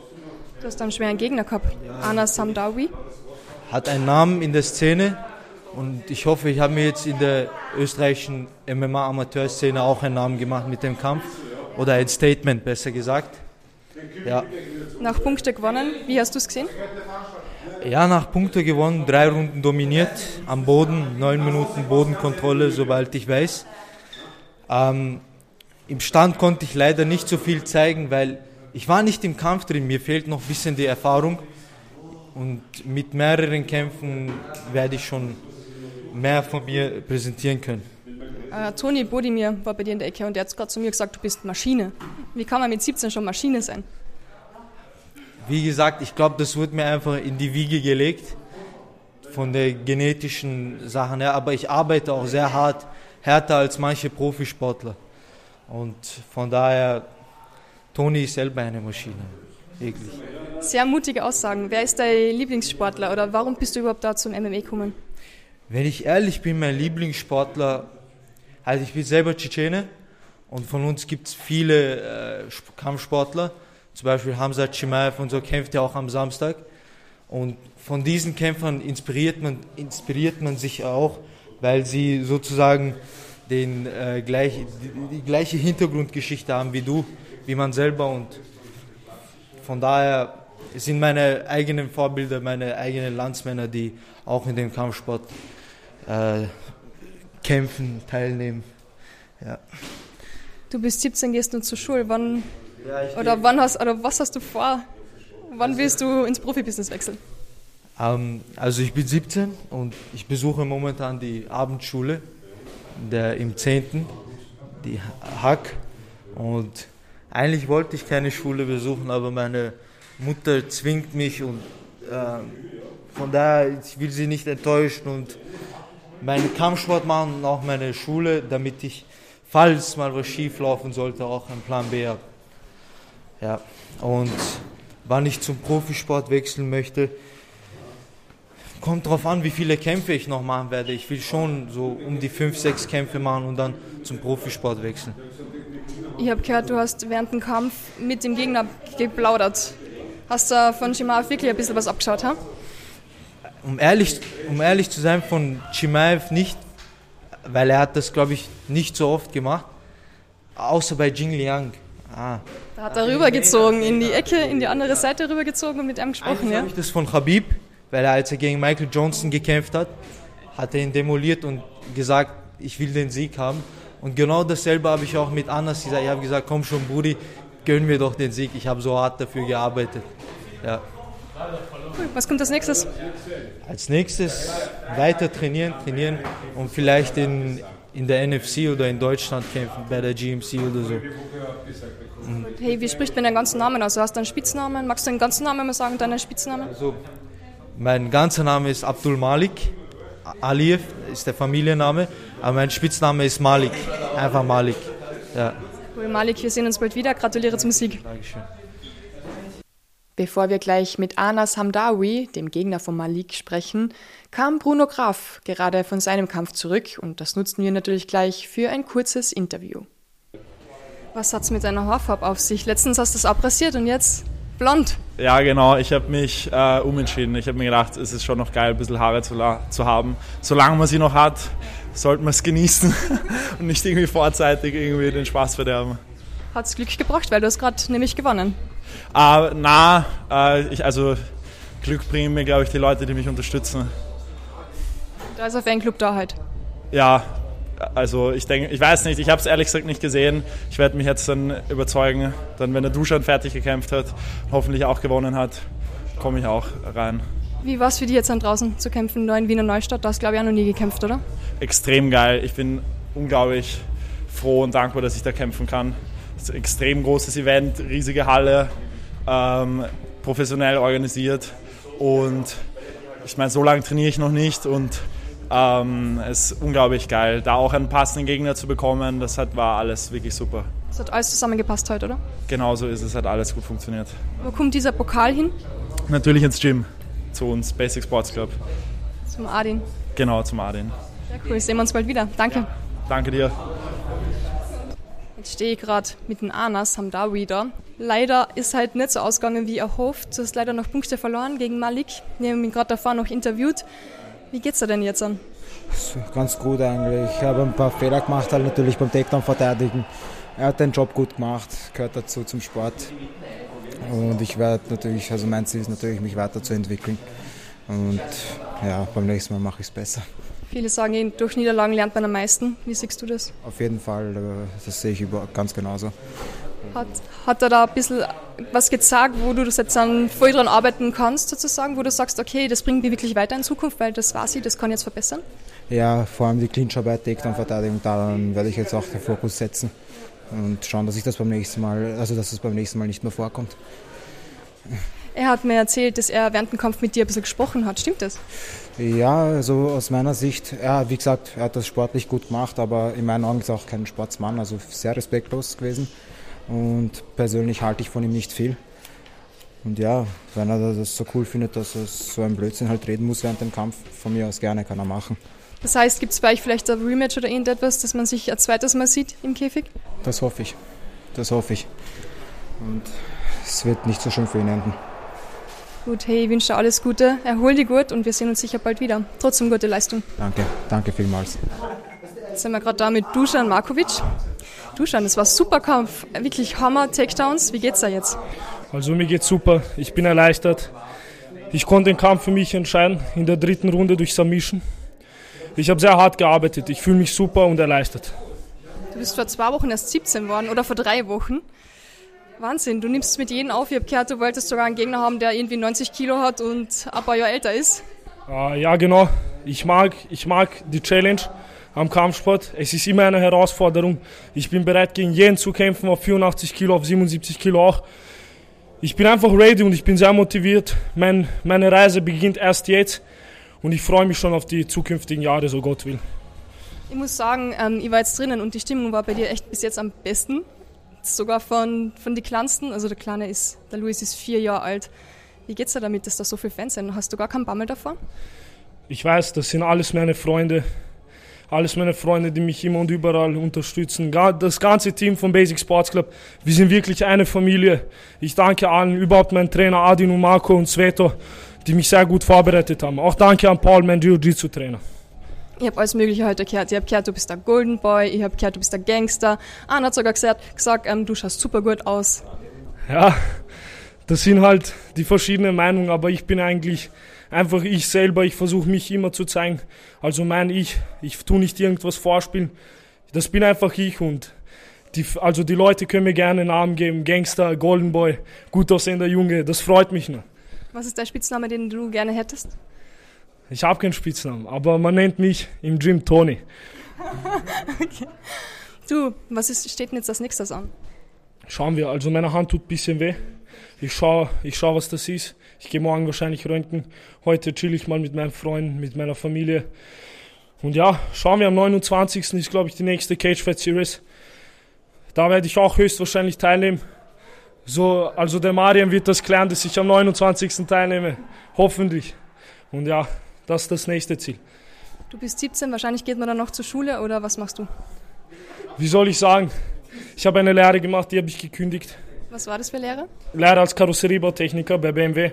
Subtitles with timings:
[0.61, 2.09] Du hast einen schweren Gegner gehabt, ja.
[2.09, 2.89] Anas Samdawi.
[3.71, 5.17] Hat einen Namen in der Szene
[5.75, 10.67] und ich hoffe, ich habe mir jetzt in der österreichischen MMA-Amateurszene auch einen Namen gemacht
[10.67, 11.23] mit dem Kampf
[11.77, 13.37] oder ein Statement, besser gesagt.
[14.25, 14.43] Ja.
[14.99, 16.67] Nach Punkte gewonnen, wie hast du es gesehen?
[17.87, 20.11] Ja, nach Punkte gewonnen, drei Runden dominiert,
[20.45, 23.65] am Boden, neun Minuten Bodenkontrolle, sobald ich weiß.
[24.69, 25.19] Ähm,
[25.87, 28.39] Im Stand konnte ich leider nicht so viel zeigen, weil
[28.73, 31.39] ich war nicht im Kampf drin, mir fehlt noch ein bisschen die Erfahrung.
[32.33, 34.31] Und mit mehreren Kämpfen
[34.71, 35.35] werde ich schon
[36.13, 37.90] mehr von mir präsentieren können.
[38.51, 40.91] Äh, Toni Bodimir war bei dir in der Ecke und der hat gerade zu mir
[40.91, 41.93] gesagt, du bist Maschine.
[42.33, 43.83] Wie kann man mit 17 schon Maschine sein?
[45.47, 48.35] Wie gesagt, ich glaube, das wird mir einfach in die Wiege gelegt
[49.31, 52.85] von der genetischen Sachen her, aber ich arbeite auch sehr hart,
[53.21, 54.95] härter als manche Profisportler.
[55.69, 55.95] Und
[56.33, 57.05] von daher
[57.93, 59.15] Toni ist selber eine Maschine.
[59.79, 60.11] Wirklich.
[60.59, 61.71] Sehr mutige Aussagen.
[61.71, 64.93] Wer ist dein Lieblingssportler oder warum bist du überhaupt da zum MMA gekommen?
[65.69, 67.89] Wenn ich ehrlich bin, mein Lieblingssportler,
[68.63, 69.87] also ich bin selber Tschetschene
[70.49, 72.43] und von uns gibt es viele äh,
[72.75, 73.51] Kampfsportler.
[73.93, 76.55] Zum Beispiel Hamza Chimaev und so kämpft ja auch am Samstag.
[77.27, 81.19] Und von diesen Kämpfern inspiriert man, inspiriert man sich auch,
[81.61, 82.95] weil sie sozusagen
[83.49, 87.05] den, äh, gleich, die, die gleiche Hintergrundgeschichte haben wie du
[87.45, 88.27] wie man selber und
[89.63, 90.33] von daher
[90.75, 95.21] sind meine eigenen Vorbilder, meine eigenen Landsmänner, die auch in dem Kampfsport
[96.07, 96.43] äh,
[97.43, 98.63] kämpfen, teilnehmen.
[99.43, 99.59] Ja.
[100.69, 102.07] Du bist 17, gehst nun zur Schule.
[102.07, 102.43] Wann
[102.87, 104.81] ja, oder wann hast oder was hast du vor?
[105.55, 107.17] Wann willst du ins Profibusiness wechseln?
[107.99, 112.21] Ähm, also ich bin 17 und ich besuche momentan die Abendschule
[113.11, 114.05] der, im 10.
[114.85, 114.99] die
[115.41, 115.75] Hack
[116.35, 116.87] und
[117.29, 119.73] eigentlich wollte ich keine Schule besuchen, aber meine
[120.19, 121.59] Mutter zwingt mich und
[122.09, 122.39] äh,
[123.13, 125.37] von daher, ich will sie nicht enttäuschen und
[126.21, 129.05] meinen Kampfsport machen und auch meine Schule, damit ich,
[129.49, 132.19] falls mal was schief laufen sollte, auch einen Plan B habe.
[133.41, 133.59] Ja,
[134.01, 134.31] und
[135.05, 137.09] wann ich zum Profisport wechseln möchte,
[138.81, 140.91] kommt darauf an, wie viele Kämpfe ich noch machen werde.
[140.91, 145.13] Ich will schon so um die fünf, sechs Kämpfe machen und dann zum Profisport wechseln.
[146.17, 148.65] Ich habe gehört, du hast während dem Kampf mit dem Gegner
[148.97, 149.73] geplaudert.
[150.29, 152.35] Hast du von Chimaev wirklich ein bisschen was abgeschaut, ha?
[153.63, 154.19] Um ehrlich,
[154.49, 156.57] um ehrlich zu sein, von Chimaev nicht,
[157.45, 159.65] weil er hat das, glaube ich, nicht so oft gemacht.
[160.55, 161.71] Außer bei Jing Liang.
[162.13, 162.39] Ah.
[162.75, 166.11] Da hat er rübergezogen, in die Ecke, in die andere Seite rübergezogen und mit ihm
[166.11, 166.65] gesprochen, Eigentlich ja?
[166.65, 167.45] ich das von Habib,
[167.89, 169.87] weil er, als er gegen Michael Johnson gekämpft hat,
[170.57, 171.63] hat er ihn demoliert und
[171.95, 173.63] gesagt, ich will den Sieg haben.
[174.01, 176.01] Und genau dasselbe habe ich auch mit Anas gesagt.
[176.03, 177.15] Ich habe gesagt, komm schon, Brudi,
[177.65, 178.51] gönn mir doch den Sieg.
[178.55, 180.03] Ich habe so hart dafür gearbeitet.
[180.65, 180.81] Ja.
[182.13, 182.87] Was kommt als nächstes?
[183.67, 184.49] Als nächstes
[184.95, 186.19] weiter trainieren, trainieren
[186.55, 187.61] und vielleicht in,
[187.93, 190.93] in der NFC oder in Deutschland kämpfen, bei der GMC oder so.
[190.93, 192.45] Mhm.
[192.59, 193.97] Hey, wie spricht man deinen ganzen Namen aus?
[193.97, 194.87] Hast du einen Spitznamen?
[194.87, 196.67] Magst du deinen ganzen Namen mal sagen, deinen Spitznamen?
[196.67, 196.93] Also,
[197.77, 199.73] mein ganzer Name ist Abdul Malik.
[200.39, 202.07] Aliyev ist der Familienname,
[202.41, 203.71] aber mein Spitzname ist Malik.
[204.15, 204.75] Einfach Malik.
[205.35, 205.53] Ja.
[205.95, 207.13] Cool, Malik, wir sehen uns bald wieder.
[207.13, 208.03] Gratuliere zum Sieg.
[208.03, 208.41] Dankeschön.
[210.15, 213.93] Bevor wir gleich mit Anas Hamdawi, dem Gegner von Malik, sprechen,
[214.29, 218.69] kam Bruno Graf gerade von seinem Kampf zurück und das nutzten wir natürlich gleich für
[218.69, 219.83] ein kurzes Interview.
[221.13, 222.65] Was hat's mit deiner Haarfarbe auf sich?
[222.65, 224.25] Letztens hast du es abrasiert und jetzt
[224.57, 224.97] blond.
[225.17, 225.77] Ja, genau.
[225.77, 227.35] Ich habe mich äh, umentschieden.
[227.35, 229.35] Ich habe mir gedacht, es ist schon noch geil, ein bisschen Haare zu,
[229.69, 230.15] zu haben.
[230.41, 231.39] Solange man sie noch hat,
[231.93, 232.93] sollte man es genießen
[233.59, 235.97] und nicht irgendwie vorzeitig irgendwie den Spaß verderben.
[236.53, 238.55] Hat es Glück gebracht, weil du hast gerade nämlich gewonnen.
[239.13, 241.15] Äh, na, äh, ich, also
[241.81, 243.89] Glück bringen mir, glaube ich, die Leute, die mich unterstützen.
[245.37, 246.35] Da ist ein Fanclub da halt.
[246.91, 247.23] Ja,
[247.95, 250.43] also ich denke, ich weiß nicht, ich habe es ehrlich gesagt nicht gesehen.
[250.69, 254.05] Ich werde mich jetzt dann überzeugen, dann wenn der Duschan fertig gekämpft hat,
[254.51, 255.61] hoffentlich auch gewonnen hat,
[256.19, 257.21] komme ich auch rein.
[257.63, 260.03] Wie war es für dich jetzt dann draußen zu kämpfen, in Wiener Neustadt?
[260.03, 261.19] Da hast glaube ich auch noch nie gekämpft, oder?
[261.59, 262.43] Extrem geil.
[262.43, 262.81] Ich bin
[263.13, 263.79] unglaublich
[264.27, 265.95] froh und dankbar, dass ich da kämpfen kann.
[266.49, 268.69] Extrem großes Event, riesige Halle,
[269.27, 269.85] ähm,
[270.23, 271.53] professionell organisiert
[271.99, 272.55] und
[273.25, 274.99] ich meine, so lange trainiere ich noch nicht und
[275.49, 279.19] ähm, es ist unglaublich geil, da auch einen passenden Gegner zu bekommen.
[279.19, 280.63] Das hat, war alles wirklich super.
[280.89, 282.17] Es hat alles zusammengepasst heute, oder?
[282.47, 284.07] Genau so ist es, hat alles gut funktioniert.
[284.43, 285.51] Wo kommt dieser Pokal hin?
[286.07, 286.85] Natürlich ins Gym,
[287.33, 288.49] zu uns, Basic Sports Club.
[289.27, 289.81] Zum Adin.
[290.15, 290.91] Genau, zum Adin.
[291.29, 292.27] Sehr cool, sehen wir uns bald wieder.
[292.37, 292.59] Danke.
[292.59, 292.67] Ja.
[293.07, 293.51] Danke dir.
[295.41, 297.65] Jetzt stehe ich gerade mit dem Anas Hamdawi da.
[297.97, 300.37] Leider ist halt nicht so ausgegangen wie erhofft.
[300.37, 302.05] Du hast leider noch Punkte verloren gegen Malik.
[302.37, 303.83] Wir haben ihn gerade davor noch interviewt.
[304.51, 305.39] Wie geht's dir denn jetzt an?
[306.35, 307.27] Ganz gut eigentlich.
[307.37, 310.05] Ich habe ein paar Fehler gemacht, halt natürlich beim Takedown verteidigen.
[310.57, 312.93] Er hat den Job gut gemacht, gehört dazu zum Sport.
[314.11, 317.17] Und ich werde natürlich, also mein Ziel ist natürlich, mich weiterzuentwickeln.
[317.87, 318.21] Und
[318.85, 320.21] ja, beim nächsten Mal mache ich es besser.
[320.71, 322.77] Viele sagen, durch Niederlagen lernt man am meisten.
[322.85, 323.51] Wie siehst du das?
[323.65, 324.33] Auf jeden Fall,
[324.85, 326.13] das sehe ich ganz genauso.
[326.95, 327.07] Hat,
[327.45, 328.23] hat er da ein bisschen
[328.71, 332.39] was gezeigt, wo du das jetzt dann voll dran arbeiten kannst, sozusagen, wo du sagst,
[332.39, 334.95] okay, das bringt mich wirklich weiter in Zukunft, weil das war sie, das kann ich
[334.95, 335.41] jetzt verbessern?
[335.89, 339.91] Ja, vor allem die Clincharbeit, Takedown-Verteidigung, daran werde ich jetzt auch den Fokus setzen
[340.51, 343.23] und schauen, dass ich das beim nächsten Mal, also dass es beim nächsten Mal nicht
[343.23, 343.75] mehr vorkommt.
[345.33, 347.99] Er hat mir erzählt, dass er während dem Kampf mit dir ein bisschen gesprochen hat.
[347.99, 348.37] Stimmt das?
[348.97, 353.13] Ja, also aus meiner Sicht, ja, wie gesagt, er hat das sportlich gut gemacht, aber
[353.15, 356.07] in meinen Augen ist er auch kein Sportsmann, also sehr respektlos gewesen.
[356.67, 358.75] Und persönlich halte ich von ihm nicht viel.
[359.83, 363.25] Und ja, wenn er das so cool findet, dass er so ein Blödsinn halt reden
[363.25, 365.37] muss während dem Kampf, von mir aus gerne kann er machen.
[365.81, 368.57] Das heißt, gibt es bei euch vielleicht ein Rematch oder irgendetwas, dass man sich ein
[368.59, 369.85] zweites Mal sieht im Käfig?
[370.23, 370.75] Das hoffe ich.
[371.33, 371.87] Das hoffe ich.
[372.79, 373.01] Und
[373.65, 374.93] es wird nicht so schön für ihn enden.
[376.03, 378.79] Gut, hey, ich wünsche dir alles Gute, erhol dich gut und wir sehen uns sicher
[378.79, 379.23] bald wieder.
[379.37, 380.23] Trotzdem gute Leistung.
[380.35, 381.59] Danke, danke vielmals.
[382.49, 384.07] Jetzt sind wir gerade da mit Dusan Markovic.
[384.95, 387.71] Dusan, das war super Kampf, wirklich Hammer Takedowns.
[387.71, 388.35] Wie geht's da jetzt?
[388.91, 390.89] Also mir geht's super, ich bin erleichtert.
[391.71, 394.81] Ich konnte den Kampf für mich entscheiden in der dritten Runde durch Submission.
[395.75, 398.33] Ich habe sehr hart gearbeitet, ich fühle mich super und erleichtert.
[399.13, 401.61] Du bist vor zwei Wochen erst 17 worden oder vor drei Wochen.
[402.61, 403.89] Wahnsinn, du nimmst mit jedem auf.
[403.89, 407.07] Ich habe gehört, du wolltest sogar einen Gegner haben, der irgendwie 90 Kilo hat und
[407.11, 408.03] ein paar Jahre älter ist.
[408.47, 409.29] Uh, ja, genau.
[409.65, 411.41] Ich mag, ich mag die Challenge
[411.95, 412.73] am Kampfsport.
[412.77, 414.19] Es ist immer eine Herausforderung.
[414.53, 418.03] Ich bin bereit, gegen jeden zu kämpfen, auf 84 Kilo, auf 77 Kilo auch.
[419.01, 420.95] Ich bin einfach ready und ich bin sehr motiviert.
[421.15, 423.23] Mein, meine Reise beginnt erst jetzt
[423.81, 426.19] und ich freue mich schon auf die zukünftigen Jahre, so Gott will.
[427.09, 429.67] Ich muss sagen, ähm, ich war jetzt drinnen und die Stimmung war bei dir echt
[429.69, 430.61] bis jetzt am besten.
[431.21, 432.91] Sogar von, von den Kleinsten.
[432.91, 435.09] Also der Kleine ist, der Luis ist vier Jahre alt.
[435.67, 437.13] Wie geht's dir damit, dass da so viele Fans sind?
[437.15, 438.17] Hast du gar keinen Bammel davor?
[439.07, 440.83] Ich weiß, das sind alles meine Freunde
[441.71, 444.29] alles meine Freunde, die mich immer und überall unterstützen.
[444.29, 446.31] Das ganze Team vom Basic Sports Club,
[446.65, 448.07] wir sind wirklich eine Familie.
[448.41, 451.31] Ich danke allen, überhaupt meinen Trainer Adin und Marco und Sveto,
[451.87, 453.19] die mich sehr gut vorbereitet haben.
[453.19, 454.99] Auch danke an Paul, mein Jiu-Jitsu-Trainer.
[455.81, 456.91] Ich habe alles Mögliche heute gehört.
[456.91, 459.57] Ich habe gehört, du bist der Golden Boy, ich habe gehört, du bist der Gangster.
[459.87, 462.43] Anna hat sogar gesagt, gesagt ähm, du schaust super gut aus.
[463.09, 463.35] Ja,
[464.27, 467.09] das sind halt die verschiedenen Meinungen, aber ich bin eigentlich
[467.49, 469.81] einfach ich selber, ich versuche mich immer zu zeigen.
[470.21, 472.69] Also mein Ich, ich tue nicht irgendwas vorspielen.
[473.33, 474.53] Das bin einfach ich und
[475.15, 477.23] die, also die Leute können mir gerne Namen geben.
[477.23, 478.37] Gangster, Golden Boy,
[478.69, 480.43] gut aussehender Junge, das freut mich nur.
[480.93, 482.77] Was ist der Spitzname, den du gerne hättest?
[483.71, 486.57] Ich habe keinen Spitznamen, aber man nennt mich im Gym Tony.
[488.01, 488.27] okay.
[489.07, 490.89] Du, was ist, steht denn jetzt als nächstes an?
[491.67, 493.33] Schauen wir, also meine Hand tut ein bisschen weh.
[494.01, 495.55] Ich schaue, ich schau, was das ist.
[495.79, 497.05] Ich gehe morgen wahrscheinlich röntgen.
[497.45, 499.85] Heute chill ich mal mit meinen Freunden, mit meiner Familie.
[500.81, 502.53] Und ja, schauen wir, am 29.
[502.55, 504.21] ist, glaube ich, die nächste Cage Fight Series.
[505.33, 506.99] Da werde ich auch höchstwahrscheinlich teilnehmen.
[507.85, 510.85] So, also der Marian wird das klären, dass ich am 29.
[510.87, 511.37] teilnehme.
[511.77, 512.35] Hoffentlich.
[512.91, 513.27] Und ja,
[513.71, 514.59] das ist das nächste Ziel.
[515.29, 517.87] Du bist 17, wahrscheinlich geht man dann noch zur Schule oder was machst du?
[518.97, 519.71] Wie soll ich sagen?
[520.35, 522.17] Ich habe eine Lehre gemacht, die habe ich gekündigt.
[522.49, 523.29] Was war das für Lehre?
[523.53, 525.51] Lehre als Karosseriebautechniker bei BMW.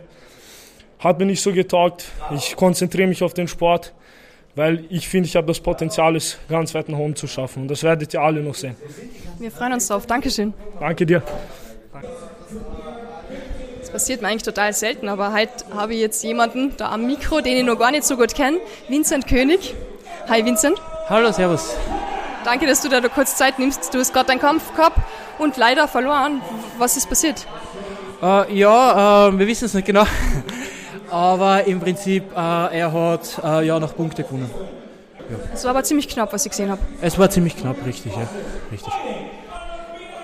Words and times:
Hat 0.98 1.20
mir 1.20 1.26
nicht 1.26 1.40
so 1.40 1.52
getaugt. 1.52 2.06
Ich 2.34 2.56
konzentriere 2.56 3.06
mich 3.06 3.22
auf 3.22 3.34
den 3.34 3.46
Sport, 3.46 3.94
weil 4.56 4.84
ich 4.90 5.08
finde, 5.08 5.28
ich 5.28 5.36
habe 5.36 5.46
das 5.46 5.60
Potenzial, 5.60 6.16
es 6.16 6.38
ganz 6.48 6.74
weit 6.74 6.88
nach 6.88 6.98
oben 6.98 7.14
zu 7.14 7.28
schaffen. 7.28 7.62
Und 7.62 7.68
das 7.68 7.84
werdet 7.84 8.12
ihr 8.14 8.20
alle 8.20 8.42
noch 8.42 8.56
sehen. 8.56 8.74
Wir 9.38 9.52
freuen 9.52 9.74
uns 9.74 9.86
drauf. 9.86 10.06
Dankeschön. 10.06 10.52
Danke 10.80 11.06
dir. 11.06 11.22
Das 13.88 14.02
passiert 14.02 14.20
mir 14.20 14.28
eigentlich 14.28 14.42
total 14.42 14.74
selten, 14.74 15.08
aber 15.08 15.32
heute 15.32 15.64
habe 15.74 15.94
ich 15.94 16.00
jetzt 16.00 16.22
jemanden 16.22 16.76
da 16.76 16.90
am 16.90 17.06
Mikro, 17.06 17.40
den 17.40 17.56
ich 17.56 17.64
noch 17.64 17.78
gar 17.78 17.90
nicht 17.90 18.04
so 18.04 18.18
gut 18.18 18.34
kenne. 18.34 18.58
Vincent 18.86 19.26
König. 19.26 19.74
Hi 20.28 20.44
Vincent. 20.44 20.78
Hallo, 21.08 21.32
servus. 21.32 21.74
Danke, 22.44 22.66
dass 22.66 22.82
du 22.82 22.90
da 22.90 23.00
kurz 23.08 23.36
Zeit 23.36 23.58
nimmst. 23.58 23.94
Du 23.94 23.98
hast 23.98 24.12
gerade 24.12 24.26
deinen 24.26 24.40
Kampf 24.40 24.74
gehabt 24.76 24.98
und 25.38 25.56
leider 25.56 25.88
verloren. 25.88 26.42
Was 26.76 26.98
ist 26.98 27.08
passiert? 27.08 27.46
Äh, 28.22 28.58
ja, 28.58 29.28
äh, 29.28 29.38
wir 29.38 29.46
wissen 29.46 29.64
es 29.64 29.72
nicht 29.72 29.86
genau. 29.86 30.04
aber 31.10 31.64
im 31.64 31.80
Prinzip, 31.80 32.24
äh, 32.36 32.78
er 32.78 32.92
hat 32.92 33.42
äh, 33.42 33.66
ja 33.66 33.80
noch 33.80 33.96
Punkte 33.96 34.22
gewonnen. 34.22 34.50
Ja. 35.30 35.36
Es 35.54 35.64
war 35.64 35.70
aber 35.70 35.82
ziemlich 35.84 36.08
knapp, 36.08 36.30
was 36.34 36.44
ich 36.44 36.50
gesehen 36.50 36.70
habe. 36.70 36.82
Es 37.00 37.18
war 37.18 37.30
ziemlich 37.30 37.56
knapp, 37.56 37.76
richtig, 37.86 38.12
ja. 38.14 38.28
Richtig. 38.70 38.92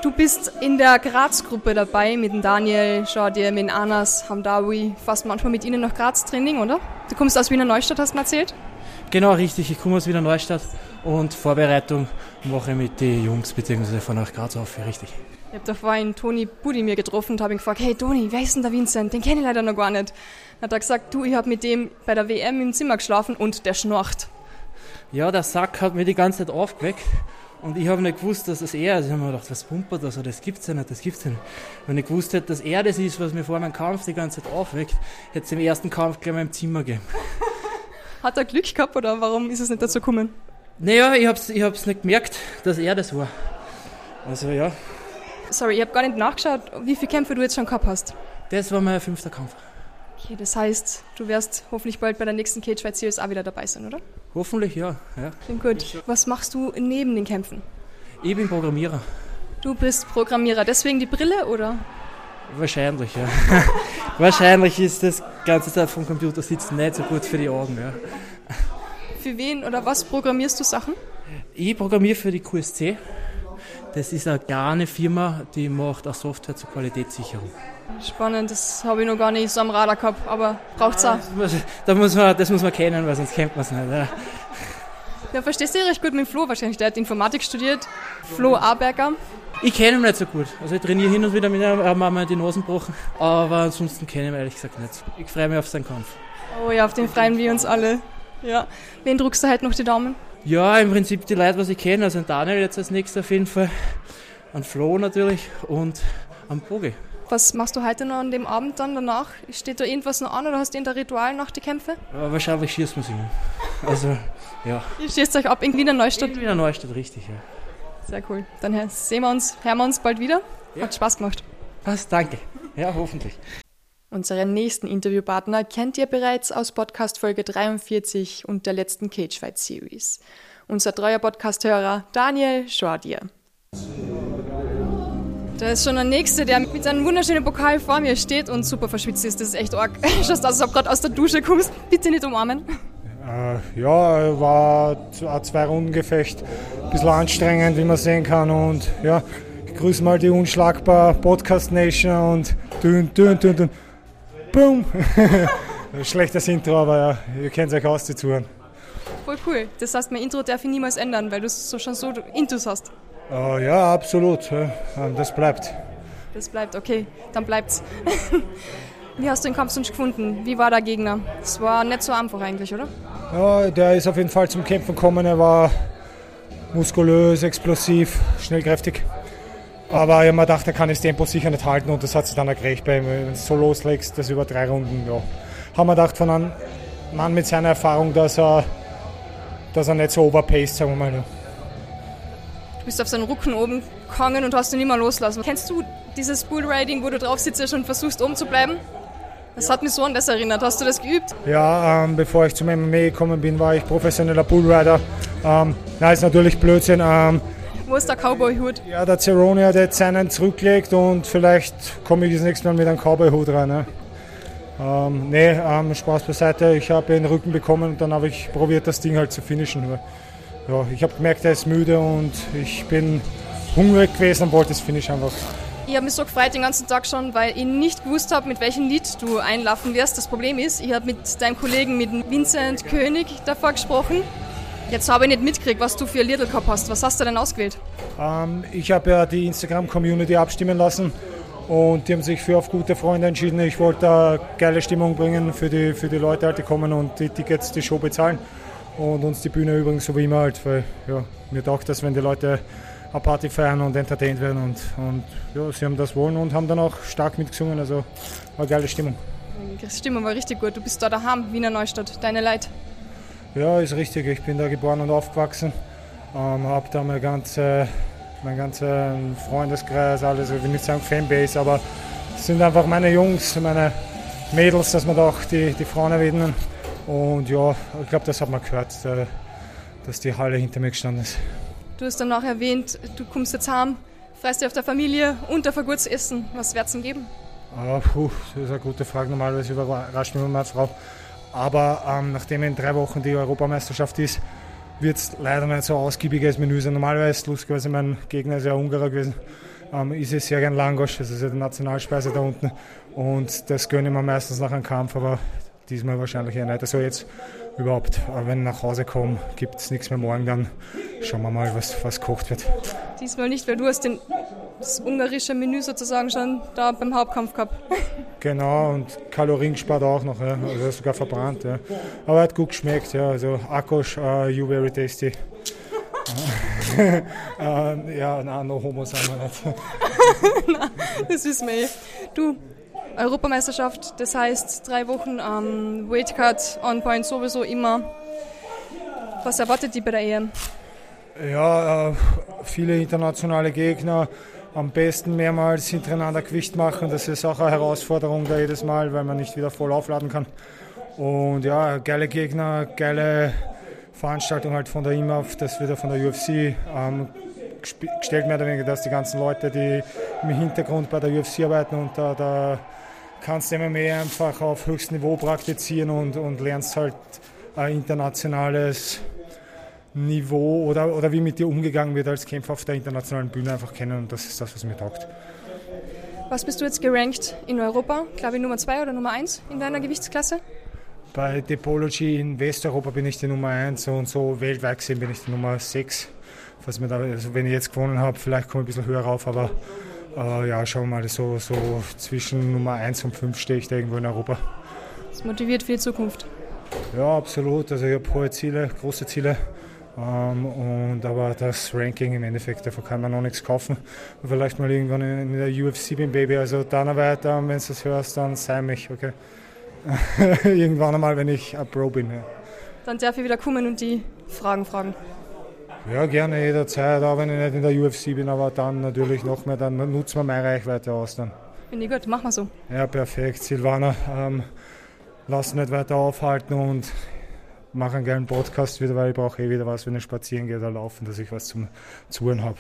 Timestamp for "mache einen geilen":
427.95-428.47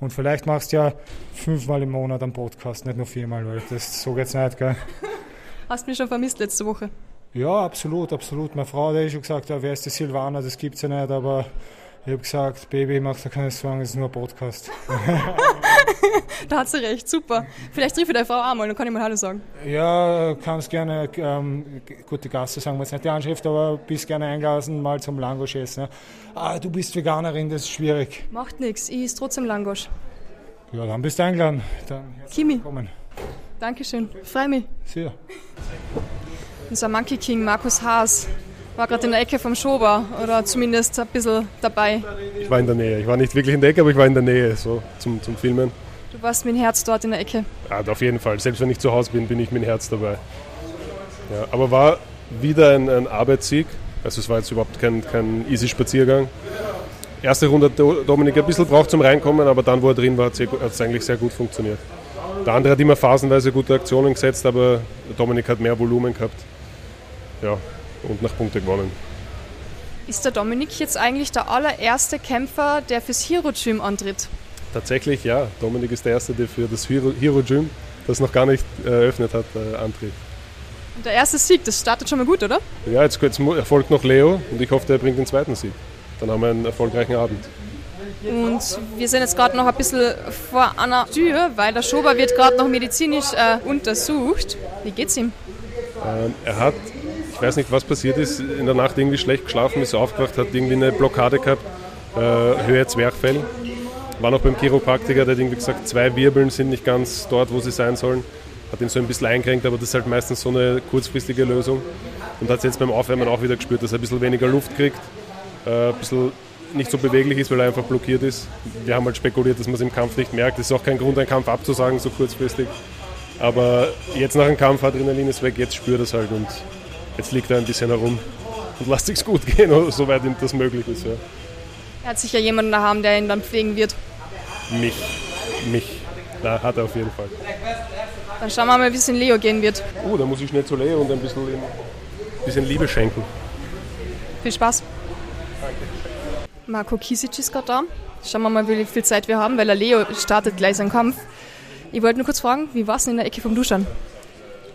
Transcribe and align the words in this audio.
Und 0.00 0.12
vielleicht 0.12 0.46
machst 0.46 0.72
du 0.72 0.76
ja 0.76 0.92
fünfmal 1.34 1.82
im 1.82 1.90
Monat 1.90 2.22
einen 2.22 2.32
Podcast, 2.32 2.86
nicht 2.86 2.96
nur 2.96 3.06
viermal, 3.06 3.46
weil 3.46 3.62
das 3.70 4.02
so 4.02 4.14
geht's 4.14 4.34
nicht, 4.34 4.58
gell? 4.58 4.76
Hast 5.68 5.86
du 5.86 5.90
mich 5.90 5.98
schon 5.98 6.08
vermisst 6.08 6.38
letzte 6.38 6.66
Woche? 6.66 6.90
Ja, 7.34 7.64
absolut, 7.64 8.12
absolut. 8.12 8.54
Meine 8.54 8.66
Frau 8.66 8.90
hat 8.90 8.96
eh 8.96 9.08
schon 9.08 9.22
gesagt, 9.22 9.48
ja, 9.48 9.62
wer 9.62 9.72
ist 9.72 9.86
die 9.86 9.90
Silvana, 9.90 10.42
das 10.42 10.58
gibt's 10.58 10.82
ja 10.82 10.88
nicht, 10.88 11.10
aber 11.10 11.46
ich 12.04 12.12
habe 12.12 12.22
gesagt, 12.22 12.68
Baby, 12.68 12.98
mach 12.98 13.16
da 13.20 13.28
keine 13.28 13.50
Sorgen, 13.50 13.80
es 13.80 13.90
ist 13.90 13.96
nur 13.96 14.08
ein 14.08 14.12
Podcast. 14.12 14.68
da 16.48 16.58
hat 16.58 16.68
sie 16.68 16.78
recht, 16.78 17.08
super. 17.08 17.46
Vielleicht 17.70 17.96
rief 17.96 18.08
ich 18.08 18.14
deine 18.14 18.26
Frau 18.26 18.40
auch 18.40 18.54
mal, 18.54 18.66
dann 18.66 18.76
kann 18.76 18.88
ich 18.88 18.92
mal 18.92 19.02
Hallo 19.02 19.14
sagen. 19.14 19.40
Ja, 19.64 20.34
kannst 20.42 20.68
gerne, 20.68 21.08
ähm, 21.16 21.80
gute 22.08 22.28
Gasse 22.28 22.58
sagen 22.58 22.76
wir 22.76 22.82
jetzt 22.82 22.90
nicht 22.90 23.04
die 23.04 23.08
Anschrift, 23.08 23.46
aber 23.46 23.76
bist 23.76 24.08
gerne 24.08 24.26
eingeladen, 24.26 24.82
mal 24.82 25.00
zum 25.00 25.20
Langosch 25.20 25.54
essen. 25.54 25.86
Ah, 26.34 26.58
du 26.58 26.70
bist 26.70 26.96
Veganerin, 26.96 27.48
das 27.48 27.62
ist 27.62 27.70
schwierig. 27.70 28.24
Macht 28.32 28.58
nichts, 28.58 28.88
ich 28.88 29.04
esse 29.04 29.16
trotzdem 29.18 29.44
Langosch. 29.44 29.88
Ja, 30.72 30.84
dann 30.86 31.02
bist 31.02 31.20
du 31.20 31.22
eingeladen. 31.22 31.62
Dann 31.86 32.14
Kimi. 32.28 32.54
Willkommen. 32.54 32.88
Dankeschön, 33.60 34.08
freue 34.24 34.48
mich. 34.48 34.64
Sehr. 34.86 35.12
Unser 36.68 36.88
Monkey 36.88 37.16
King, 37.16 37.44
Markus 37.44 37.80
Haas, 37.80 38.26
war 38.76 38.86
gerade 38.86 39.04
in 39.06 39.12
der 39.12 39.20
Ecke 39.20 39.38
vom 39.38 39.54
Schober 39.54 40.04
oder 40.22 40.44
zumindest 40.44 40.98
ein 40.98 41.06
bisschen 41.08 41.48
dabei. 41.60 42.02
Ich 42.40 42.50
war 42.50 42.58
in 42.58 42.66
der 42.66 42.74
Nähe. 42.74 43.00
Ich 43.00 43.06
war 43.06 43.16
nicht 43.16 43.34
wirklich 43.34 43.54
in 43.54 43.60
der 43.60 43.70
Ecke, 43.70 43.82
aber 43.82 43.90
ich 43.90 43.96
war 43.96 44.06
in 44.06 44.14
der 44.14 44.22
Nähe 44.22 44.56
so 44.56 44.82
zum, 44.98 45.22
zum 45.22 45.36
Filmen. 45.36 45.70
Du 46.12 46.22
warst 46.22 46.44
mit 46.44 46.54
dem 46.54 46.60
Herz 46.60 46.84
dort 46.84 47.04
in 47.04 47.10
der 47.10 47.20
Ecke. 47.20 47.44
Ja, 47.70 47.82
auf 47.90 48.00
jeden 48.00 48.18
Fall. 48.18 48.38
Selbst 48.40 48.60
wenn 48.60 48.70
ich 48.70 48.78
zu 48.78 48.92
Hause 48.92 49.10
bin, 49.12 49.26
bin 49.28 49.40
ich 49.40 49.50
mit 49.50 49.62
dem 49.62 49.66
Herz 49.66 49.88
dabei. 49.88 50.18
Ja, 51.32 51.46
aber 51.50 51.70
war 51.70 51.98
wieder 52.40 52.74
ein, 52.74 52.88
ein 52.88 53.06
Arbeitssieg. 53.06 53.66
Also 54.04 54.20
es 54.20 54.28
war 54.28 54.38
jetzt 54.38 54.50
überhaupt 54.50 54.80
kein, 54.80 55.04
kein 55.04 55.46
easy 55.50 55.68
Spaziergang. 55.68 56.28
Erste 57.22 57.46
Runde 57.46 57.66
hat 57.66 57.78
Dominik 57.78 58.36
ein 58.36 58.44
bisschen 58.44 58.66
braucht 58.66 58.90
zum 58.90 59.00
Reinkommen, 59.00 59.46
aber 59.46 59.62
dann, 59.62 59.80
wo 59.80 59.88
er 59.88 59.94
drin 59.94 60.18
war, 60.18 60.26
hat 60.26 60.40
es 60.40 60.80
eigentlich 60.80 61.04
sehr 61.04 61.16
gut 61.16 61.32
funktioniert. 61.32 61.78
Der 62.44 62.54
andere 62.54 62.72
hat 62.72 62.80
immer 62.80 62.96
phasenweise 62.96 63.52
gute 63.52 63.74
Aktionen 63.74 64.14
gesetzt, 64.14 64.44
aber 64.44 64.80
Dominik 65.16 65.48
hat 65.48 65.60
mehr 65.60 65.78
Volumen 65.78 66.12
gehabt. 66.12 66.34
Ja, 67.40 67.56
und 68.04 68.22
nach 68.22 68.36
Punkte 68.36 68.60
gewonnen. 68.60 68.90
Ist 70.06 70.24
der 70.24 70.32
Dominik 70.32 70.78
jetzt 70.78 70.96
eigentlich 70.96 71.30
der 71.30 71.48
allererste 71.48 72.18
Kämpfer, 72.18 72.82
der 72.88 73.00
fürs 73.00 73.28
Hero 73.28 73.52
Gym 73.52 73.80
antritt? 73.80 74.28
Tatsächlich 74.72 75.22
ja. 75.24 75.46
Dominik 75.60 75.92
ist 75.92 76.04
der 76.04 76.12
Erste, 76.12 76.32
der 76.32 76.48
für 76.48 76.66
das 76.66 76.88
Hero, 76.88 77.12
Hero 77.18 77.42
Gym, 77.42 77.70
das 78.06 78.18
noch 78.20 78.32
gar 78.32 78.46
nicht 78.46 78.64
eröffnet 78.84 79.32
hat, 79.32 79.44
äh, 79.54 79.76
antritt. 79.76 80.12
Und 80.96 81.06
der 81.06 81.12
erste 81.12 81.38
Sieg, 81.38 81.64
das 81.64 81.80
startet 81.80 82.08
schon 82.08 82.18
mal 82.18 82.24
gut, 82.24 82.42
oder? 82.42 82.58
Ja, 82.86 83.02
jetzt, 83.02 83.20
jetzt 83.22 83.38
erfolgt 83.38 83.90
noch 83.90 84.02
Leo 84.02 84.40
und 84.50 84.60
ich 84.60 84.70
hoffe, 84.70 84.86
der 84.86 84.98
bringt 84.98 85.18
den 85.18 85.26
zweiten 85.26 85.54
Sieg. 85.54 85.72
Dann 86.20 86.30
haben 86.30 86.40
wir 86.40 86.50
einen 86.50 86.64
erfolgreichen 86.64 87.14
Abend. 87.14 87.44
Und 88.24 88.60
wir 88.96 89.08
sind 89.08 89.20
jetzt 89.20 89.36
gerade 89.36 89.56
noch 89.56 89.66
ein 89.66 89.74
bisschen 89.74 90.14
vor 90.50 90.78
einer 90.78 91.06
Tür, 91.10 91.50
weil 91.56 91.72
der 91.72 91.82
Schober 91.82 92.16
wird 92.16 92.36
gerade 92.36 92.56
noch 92.56 92.68
medizinisch 92.68 93.32
äh, 93.32 93.58
untersucht. 93.64 94.56
Wie 94.84 94.92
geht's 94.92 95.16
ihm? 95.16 95.32
Ähm, 96.04 96.34
er 96.44 96.56
hat 96.56 96.74
weiß 97.42 97.56
nicht, 97.56 97.70
was 97.70 97.84
passiert 97.84 98.16
ist. 98.16 98.40
In 98.40 98.66
der 98.66 98.74
Nacht 98.74 98.96
irgendwie 98.96 99.18
schlecht 99.18 99.44
geschlafen, 99.44 99.82
ist 99.82 99.94
aufgewacht, 99.94 100.38
hat 100.38 100.48
irgendwie 100.52 100.74
eine 100.74 100.92
Blockade 100.92 101.38
gehabt, 101.38 101.62
äh, 102.16 102.66
Höhe 102.66 102.86
Zwerchfell. 102.86 103.40
War 104.20 104.30
noch 104.30 104.40
beim 104.40 104.56
Chiropraktiker, 104.56 105.24
der 105.24 105.34
hat 105.34 105.40
irgendwie 105.40 105.56
gesagt, 105.56 105.88
zwei 105.88 106.14
Wirbeln 106.14 106.50
sind 106.50 106.70
nicht 106.70 106.84
ganz 106.84 107.26
dort, 107.28 107.52
wo 107.52 107.60
sie 107.60 107.72
sein 107.72 107.96
sollen. 107.96 108.24
Hat 108.70 108.80
ihn 108.80 108.88
so 108.88 109.00
ein 109.00 109.06
bisschen 109.06 109.26
eingerenkt, 109.26 109.66
aber 109.66 109.76
das 109.76 109.88
ist 109.88 109.94
halt 109.94 110.06
meistens 110.06 110.40
so 110.40 110.48
eine 110.48 110.80
kurzfristige 110.90 111.44
Lösung. 111.44 111.82
Und 112.40 112.48
hat 112.48 112.58
es 112.58 112.64
jetzt 112.64 112.78
beim 112.78 112.90
Aufwärmen 112.90 113.28
auch 113.28 113.42
wieder 113.42 113.56
gespürt, 113.56 113.82
dass 113.82 113.92
er 113.92 113.98
ein 113.98 114.00
bisschen 114.00 114.20
weniger 114.20 114.46
Luft 114.46 114.74
kriegt, 114.76 114.98
äh, 115.66 115.88
ein 115.88 115.94
bisschen 115.94 116.32
nicht 116.74 116.90
so 116.90 116.98
beweglich 116.98 117.38
ist, 117.38 117.50
weil 117.50 117.60
er 117.60 117.66
einfach 117.66 117.82
blockiert 117.82 118.22
ist. 118.22 118.46
Wir 118.84 118.94
haben 118.94 119.04
halt 119.04 119.16
spekuliert, 119.16 119.58
dass 119.58 119.66
man 119.66 119.74
es 119.74 119.80
im 119.80 119.92
Kampf 119.92 120.16
nicht 120.16 120.32
merkt. 120.32 120.58
Das 120.58 120.66
ist 120.66 120.72
auch 120.72 120.82
kein 120.82 120.96
Grund, 120.96 121.18
einen 121.18 121.28
Kampf 121.28 121.48
abzusagen, 121.48 121.98
so 121.98 122.08
kurzfristig. 122.08 122.66
Aber 123.38 123.88
jetzt 124.14 124.36
nach 124.36 124.46
dem 124.46 124.56
Kampf, 124.56 124.82
Adrenalin 124.84 125.28
ist 125.28 125.42
weg, 125.42 125.54
jetzt 125.58 125.74
spürt 125.74 125.98
er 125.98 126.04
es 126.04 126.14
halt 126.14 126.30
und 126.30 126.46
jetzt 127.16 127.32
liegt 127.32 127.50
er 127.50 127.58
ein 127.58 127.64
bisschen 127.64 127.90
herum 127.90 128.18
und 128.78 128.88
lasst 128.88 129.06
sich's 129.06 129.24
gut 129.24 129.44
gehen, 129.46 129.90
soweit 129.90 130.24
ihm 130.24 130.36
das 130.40 130.52
möglich 130.52 130.86
ist. 130.88 131.04
Ja. 131.04 131.12
Er 132.04 132.10
hat 132.10 132.18
sicher 132.18 132.38
jemanden 132.38 132.72
daheim, 132.72 133.02
der 133.02 133.18
ihn 133.18 133.28
dann 133.28 133.42
pflegen 133.42 133.76
wird. 133.76 133.94
Mich. 134.70 134.94
Mich. 135.70 136.00
Da 136.42 136.60
hat 136.60 136.76
er 136.76 136.84
auf 136.84 136.96
jeden 136.96 137.10
Fall. 137.12 137.28
Dann 138.40 138.50
schauen 138.50 138.66
wir 138.66 138.78
mal, 138.78 138.92
wie 138.92 138.96
es 138.96 139.08
in 139.08 139.14
Leo 139.14 139.38
gehen 139.38 139.62
wird. 139.62 139.82
Oh, 140.04 140.16
da 140.16 140.24
muss 140.24 140.40
ich 140.40 140.50
schnell 140.50 140.64
zu 140.64 140.74
Leo 140.74 141.00
und 141.00 141.12
ein 141.12 141.20
bisschen, 141.20 141.46
ein 141.46 141.62
bisschen 142.44 142.66
Liebe 142.66 142.88
schenken. 142.88 143.22
Viel 144.42 144.50
Spaß. 144.52 144.82
Marco 146.66 146.96
Kisic 146.96 147.38
ist 147.38 147.52
gerade 147.52 147.66
da. 147.66 147.82
Schauen 148.24 148.42
wir 148.42 148.50
mal, 148.50 148.66
wie 148.66 148.84
viel 148.84 149.04
Zeit 149.04 149.28
wir 149.28 149.38
haben, 149.38 149.56
weil 149.58 149.66
der 149.66 149.76
Leo 149.76 150.04
startet 150.18 150.56
gleich 150.56 150.76
seinen 150.76 150.90
Kampf. 150.90 151.16
Ich 151.92 152.02
wollte 152.02 152.18
nur 152.18 152.24
kurz 152.24 152.40
fragen, 152.40 152.68
wie 152.72 152.86
war 152.86 152.96
es 152.96 153.06
in 153.06 153.16
der 153.16 153.26
Ecke 153.26 153.40
vom 153.40 153.54
Duschan? 153.54 153.86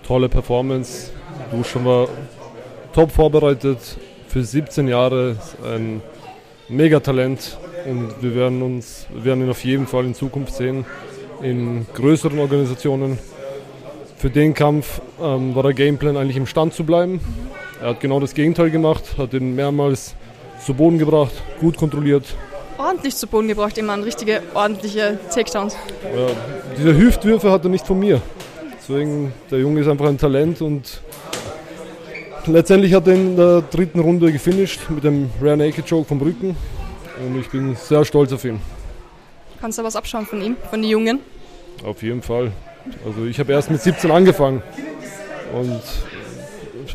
Tolle 0.05 0.29
Performance. 0.29 1.11
Duschan 1.51 1.85
war 1.85 2.07
top 2.93 3.11
vorbereitet 3.11 3.79
für 4.27 4.43
17 4.43 4.87
Jahre. 4.87 5.37
Ein 5.63 6.01
Megatalent 6.69 7.57
und 7.85 8.21
wir 8.21 8.35
werden, 8.35 8.61
uns, 8.61 9.07
wir 9.13 9.25
werden 9.25 9.43
ihn 9.43 9.49
auf 9.49 9.63
jeden 9.63 9.87
Fall 9.87 10.05
in 10.05 10.13
Zukunft 10.13 10.53
sehen 10.53 10.85
in 11.41 11.85
größeren 11.93 12.39
Organisationen. 12.39 13.19
Für 14.17 14.29
den 14.29 14.53
Kampf 14.53 15.01
ähm, 15.21 15.55
war 15.55 15.63
der 15.63 15.73
Gameplan 15.73 16.17
eigentlich 16.17 16.37
im 16.37 16.47
Stand 16.47 16.73
zu 16.73 16.83
bleiben. 16.83 17.21
Er 17.81 17.89
hat 17.89 17.99
genau 17.99 18.19
das 18.19 18.33
Gegenteil 18.33 18.71
gemacht, 18.71 19.03
hat 19.17 19.33
ihn 19.33 19.55
mehrmals 19.55 20.15
zu 20.65 20.73
Boden 20.73 20.97
gebracht, 20.97 21.33
gut 21.59 21.77
kontrolliert. 21.77 22.25
Ordentlich 22.79 23.15
zu 23.15 23.27
Boden 23.27 23.47
gebracht, 23.47 23.77
immer 23.77 24.03
richtige, 24.03 24.41
ordentliche 24.53 25.19
Takedowns. 25.33 25.75
Ja, 26.03 26.27
diese 26.77 26.97
Hüftwürfe 26.97 27.51
hat 27.51 27.63
er 27.63 27.69
nicht 27.69 27.85
von 27.85 27.99
mir. 27.99 28.21
Deswegen, 28.79 29.33
der 29.51 29.59
Junge 29.59 29.81
ist 29.81 29.87
einfach 29.87 30.07
ein 30.07 30.17
Talent 30.17 30.61
und 30.61 31.01
letztendlich 32.47 32.93
hat 32.93 33.07
er 33.07 33.13
in 33.13 33.35
der 33.35 33.61
dritten 33.61 33.99
Runde 33.99 34.31
gefinisht 34.31 34.89
mit 34.89 35.03
dem 35.03 35.29
Rare 35.41 35.57
Naked 35.57 35.87
Choke 35.87 36.07
vom 36.07 36.21
Rücken. 36.21 36.55
Und 37.25 37.39
ich 37.39 37.49
bin 37.49 37.75
sehr 37.75 38.05
stolz 38.05 38.31
auf 38.31 38.45
ihn. 38.45 38.59
Kannst 39.59 39.79
du 39.79 39.83
was 39.83 39.95
abschauen 39.95 40.25
von 40.25 40.41
ihm, 40.41 40.55
von 40.69 40.81
den 40.81 40.89
Jungen? 40.89 41.19
Auf 41.83 42.03
jeden 42.03 42.21
Fall. 42.21 42.51
Also 43.05 43.25
ich 43.25 43.39
habe 43.39 43.51
erst 43.51 43.71
mit 43.71 43.81
17 43.81 44.11
angefangen. 44.11 44.61
Und 45.53 45.81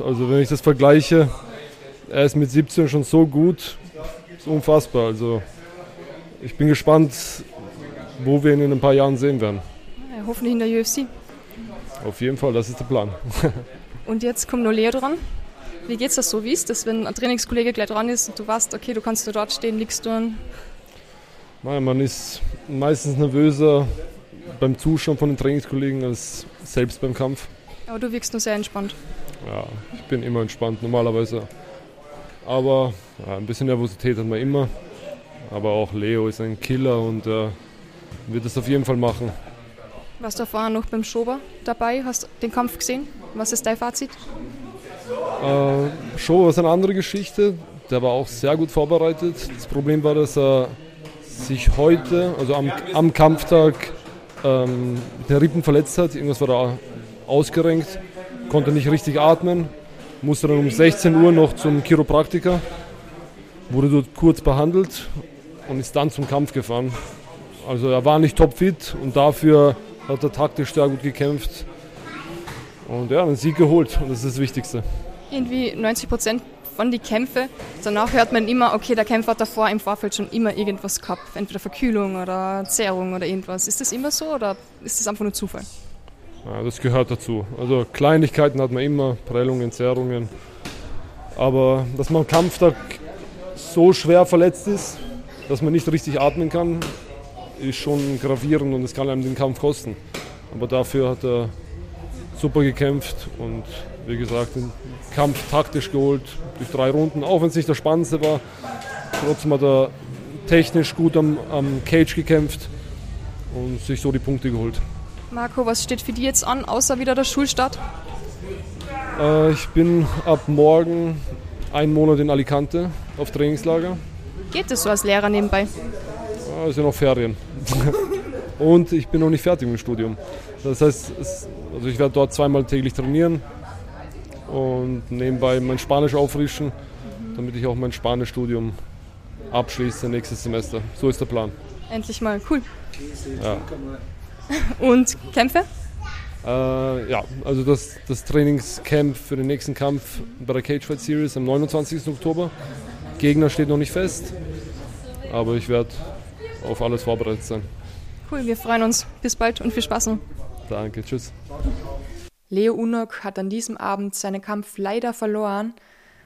also 0.04 0.30
wenn 0.30 0.40
ich 0.40 0.48
das 0.48 0.60
vergleiche, 0.60 1.28
er 2.08 2.24
ist 2.24 2.36
mit 2.36 2.50
17 2.50 2.88
schon 2.88 3.04
so 3.04 3.26
gut, 3.26 3.76
ist 4.36 4.46
unfassbar. 4.46 5.06
Also 5.06 5.42
ich 6.40 6.56
bin 6.56 6.68
gespannt, 6.68 7.12
wo 8.24 8.42
wir 8.42 8.52
ihn 8.52 8.62
in 8.62 8.72
ein 8.72 8.80
paar 8.80 8.92
Jahren 8.92 9.16
sehen 9.16 9.40
werden. 9.40 9.60
Ja, 10.16 10.22
hoffentlich 10.26 10.52
in 10.52 10.58
der 10.58 10.68
UFC. 10.68 11.06
Auf 12.06 12.20
jeden 12.20 12.36
Fall, 12.36 12.52
das 12.52 12.68
ist 12.68 12.78
der 12.78 12.84
Plan. 12.84 13.08
Und 14.06 14.22
jetzt 14.22 14.48
kommt 14.48 14.64
noch 14.64 14.72
Leo 14.72 14.90
dran. 14.90 15.14
Wie 15.86 15.96
geht's 15.96 16.14
das 16.14 16.30
so? 16.30 16.44
Wie 16.44 16.52
ist 16.52 16.70
das, 16.70 16.86
wenn 16.86 17.06
ein 17.06 17.14
Trainingskollege 17.14 17.72
gleich 17.72 17.88
dran 17.88 18.08
ist 18.08 18.28
und 18.28 18.38
du 18.38 18.46
weißt, 18.46 18.74
okay, 18.74 18.94
du 18.94 19.00
kannst 19.00 19.26
nur 19.26 19.32
dort 19.32 19.52
stehen, 19.52 19.76
nichts 19.76 20.00
tun? 20.00 20.36
Man 21.62 22.00
ist 22.00 22.40
meistens 22.68 23.16
nervöser 23.16 23.86
beim 24.60 24.78
Zuschauen 24.78 25.18
von 25.18 25.30
den 25.30 25.36
Trainingskollegen 25.36 26.04
als 26.04 26.46
selbst 26.64 27.00
beim 27.00 27.14
Kampf. 27.14 27.46
Aber 27.86 27.98
du 27.98 28.10
wirkst 28.12 28.32
nur 28.32 28.40
sehr 28.40 28.54
entspannt. 28.54 28.94
Ja, 29.46 29.66
ich 29.94 30.02
bin 30.02 30.22
immer 30.22 30.40
entspannt, 30.40 30.82
normalerweise. 30.82 31.46
Aber 32.46 32.94
ja, 33.26 33.36
ein 33.36 33.46
bisschen 33.46 33.66
Nervosität 33.66 34.16
hat 34.18 34.26
man 34.26 34.40
immer. 34.40 34.68
Aber 35.50 35.70
auch 35.70 35.92
Leo 35.92 36.28
ist 36.28 36.40
ein 36.40 36.58
Killer 36.58 37.00
und 37.00 37.26
äh, 37.26 37.48
wird 38.28 38.44
das 38.44 38.56
auf 38.56 38.68
jeden 38.68 38.84
Fall 38.84 38.96
machen. 38.96 39.30
Warst 40.20 40.38
du 40.38 40.46
vorher 40.46 40.70
noch 40.70 40.86
beim 40.86 41.04
Schober 41.04 41.40
dabei? 41.64 42.02
Hast 42.04 42.22
du 42.22 42.26
den 42.40 42.52
Kampf 42.52 42.78
gesehen? 42.78 43.08
Was 43.34 43.52
ist 43.52 43.66
dein 43.66 43.76
Fazit? 43.76 44.10
Äh, 45.42 46.18
Schober 46.18 46.50
ist 46.50 46.58
eine 46.58 46.68
andere 46.68 46.94
Geschichte. 46.94 47.54
Der 47.90 48.02
war 48.02 48.10
auch 48.10 48.26
sehr 48.26 48.56
gut 48.56 48.70
vorbereitet. 48.70 49.36
Das 49.54 49.66
Problem 49.66 50.02
war, 50.04 50.14
dass 50.14 50.36
er 50.36 50.68
sich 51.26 51.76
heute, 51.76 52.34
also 52.38 52.54
am, 52.54 52.70
am 52.92 53.12
Kampftag, 53.12 53.74
ähm, 54.44 54.98
der 55.28 55.40
Rippen 55.40 55.62
verletzt 55.62 55.98
hat. 55.98 56.14
Irgendwas 56.14 56.40
war 56.40 56.48
da 56.48 56.78
ausgerenkt, 57.26 57.98
konnte 58.48 58.72
nicht 58.72 58.90
richtig 58.90 59.20
atmen, 59.20 59.68
musste 60.20 60.48
dann 60.48 60.58
um 60.58 60.70
16 60.70 61.14
Uhr 61.14 61.32
noch 61.32 61.54
zum 61.54 61.82
Chiropraktiker, 61.82 62.60
wurde 63.70 63.88
dort 63.88 64.14
kurz 64.14 64.40
behandelt 64.40 65.08
und 65.68 65.80
ist 65.80 65.94
dann 65.96 66.10
zum 66.10 66.28
Kampf 66.28 66.52
gefahren. 66.52 66.92
Also 67.68 67.88
er 67.90 68.04
war 68.04 68.18
nicht 68.18 68.36
topfit 68.36 68.94
und 69.00 69.16
dafür 69.16 69.76
hat 70.08 70.22
er 70.22 70.32
taktisch 70.32 70.72
sehr 70.74 70.88
gut 70.88 71.02
gekämpft 71.02 71.64
und 72.92 73.10
ja, 73.10 73.22
einen 73.22 73.36
Sieg 73.36 73.56
geholt 73.56 73.98
und 74.00 74.10
das 74.10 74.18
ist 74.18 74.34
das 74.34 74.38
Wichtigste. 74.38 74.82
Irgendwie 75.30 75.74
90 75.74 76.08
Prozent 76.08 76.42
von 76.76 76.90
den 76.90 77.02
Kämpfen, 77.02 77.48
danach 77.82 78.12
hört 78.12 78.32
man 78.32 78.48
immer, 78.48 78.74
okay, 78.74 78.94
der 78.94 79.04
Kämpfer 79.04 79.32
hat 79.32 79.40
davor 79.40 79.68
im 79.68 79.80
Vorfeld 79.80 80.14
schon 80.14 80.28
immer 80.30 80.56
irgendwas 80.56 81.00
gehabt, 81.00 81.22
entweder 81.34 81.58
Verkühlung 81.58 82.20
oder 82.20 82.64
Zerrung 82.68 83.14
oder 83.14 83.26
irgendwas. 83.26 83.66
Ist 83.66 83.80
das 83.80 83.92
immer 83.92 84.10
so 84.10 84.34
oder 84.34 84.56
ist 84.84 85.00
das 85.00 85.08
einfach 85.08 85.22
nur 85.22 85.32
Zufall? 85.32 85.62
Ja, 86.44 86.62
das 86.62 86.80
gehört 86.80 87.10
dazu. 87.10 87.46
Also 87.58 87.86
Kleinigkeiten 87.92 88.60
hat 88.60 88.72
man 88.72 88.82
immer, 88.82 89.16
Prellungen, 89.26 89.70
Zerrungen. 89.70 90.28
Aber 91.36 91.86
dass 91.96 92.10
man 92.10 92.22
am 92.22 92.26
Kampftag 92.28 92.74
so 93.54 93.92
schwer 93.92 94.26
verletzt 94.26 94.66
ist, 94.66 94.98
dass 95.48 95.62
man 95.62 95.72
nicht 95.72 95.90
richtig 95.90 96.20
atmen 96.20 96.48
kann, 96.50 96.80
ist 97.58 97.76
schon 97.76 98.18
gravierend 98.20 98.74
und 98.74 98.82
es 98.82 98.92
kann 98.92 99.08
einem 99.08 99.22
den 99.22 99.34
Kampf 99.34 99.60
kosten. 99.60 99.96
Aber 100.54 100.66
dafür 100.66 101.10
hat 101.10 101.24
er 101.24 101.48
super 102.42 102.62
gekämpft 102.62 103.28
und 103.38 103.62
wie 104.06 104.18
gesagt, 104.18 104.56
den 104.56 104.72
Kampf 105.14 105.38
taktisch 105.50 105.92
geholt 105.92 106.22
durch 106.58 106.70
drei 106.70 106.90
Runden, 106.90 107.22
auch 107.22 107.40
wenn 107.40 107.48
es 107.48 107.54
nicht 107.54 107.68
der 107.68 107.74
spannendste 107.74 108.20
war. 108.20 108.40
Trotzdem 109.24 109.52
hat 109.54 109.62
er 109.62 109.90
technisch 110.48 110.94
gut 110.96 111.16
am, 111.16 111.38
am 111.52 111.82
Cage 111.84 112.16
gekämpft 112.16 112.68
und 113.54 113.80
sich 113.80 114.00
so 114.00 114.10
die 114.10 114.18
Punkte 114.18 114.50
geholt. 114.50 114.74
Marco, 115.30 115.64
was 115.64 115.84
steht 115.84 116.02
für 116.02 116.12
dich 116.12 116.24
jetzt 116.24 116.44
an, 116.44 116.64
außer 116.64 116.98
wieder 116.98 117.14
der 117.14 117.24
Schulstart? 117.24 117.78
Äh, 119.20 119.52
ich 119.52 119.68
bin 119.68 120.06
ab 120.26 120.40
morgen 120.48 121.20
einen 121.72 121.94
Monat 121.94 122.18
in 122.18 122.28
Alicante 122.28 122.90
auf 123.18 123.30
Trainingslager. 123.30 123.96
Geht 124.50 124.70
das 124.70 124.82
so 124.82 124.90
als 124.90 125.04
Lehrer 125.04 125.28
nebenbei? 125.28 125.68
Ja, 126.58 126.68
ist 126.68 126.76
ja 126.76 126.82
noch 126.82 126.92
Ferien. 126.92 127.36
und 128.62 128.92
ich 128.92 129.08
bin 129.08 129.20
noch 129.20 129.30
nicht 129.30 129.42
fertig 129.42 129.66
mit 129.66 129.78
dem 129.78 129.80
Studium. 129.80 130.16
Das 130.62 130.80
heißt, 130.80 131.12
es, 131.20 131.48
also 131.74 131.88
ich 131.88 131.98
werde 131.98 132.14
dort 132.14 132.32
zweimal 132.32 132.64
täglich 132.64 132.92
trainieren 132.92 133.42
und 134.48 135.02
nebenbei 135.10 135.58
mein 135.60 135.78
Spanisch 135.78 136.14
auffrischen, 136.14 136.70
damit 137.36 137.56
ich 137.56 137.66
auch 137.66 137.74
mein 137.74 137.92
Spanischstudium 137.92 138.72
abschließe 139.50 140.08
nächstes 140.08 140.42
Semester. 140.42 140.80
So 141.00 141.08
ist 141.08 141.20
der 141.20 141.26
Plan. 141.26 141.50
Endlich 141.90 142.20
mal, 142.20 142.40
cool. 142.48 142.62
Ja. 143.42 143.58
Und 144.86 145.16
Kämpfe? 145.32 145.64
Äh, 146.44 147.10
ja, 147.10 147.22
also 147.44 147.62
das, 147.62 147.96
das 148.08 148.24
Trainingscamp 148.24 149.16
für 149.16 149.36
den 149.36 149.46
nächsten 149.46 149.74
Kampf 149.74 150.20
bei 150.40 150.52
der 150.54 150.62
Cage 150.62 150.84
Fight 150.84 151.00
Series 151.00 151.36
am 151.36 151.44
29. 151.44 152.06
Oktober. 152.08 152.50
Gegner 153.18 153.50
steht 153.50 153.68
noch 153.68 153.76
nicht 153.76 153.92
fest, 153.92 154.32
aber 155.32 155.54
ich 155.54 155.68
werde 155.68 155.90
auf 156.68 156.82
alles 156.82 157.04
vorbereitet 157.04 157.44
sein. 157.44 157.62
Cool, 158.32 158.46
wir 158.46 158.56
freuen 158.56 158.82
uns. 158.82 159.06
Bis 159.20 159.36
bald 159.36 159.60
und 159.60 159.74
viel 159.74 159.82
Spaß 159.82 160.06
noch. 160.06 160.18
Danke, 160.70 161.04
tschüss. 161.04 161.32
Leo 162.48 162.72
Unok 162.72 163.24
hat 163.24 163.38
an 163.38 163.50
diesem 163.50 163.76
Abend 163.76 164.14
seinen 164.14 164.40
Kampf 164.40 164.78
leider 164.78 165.12
verloren, 165.12 165.74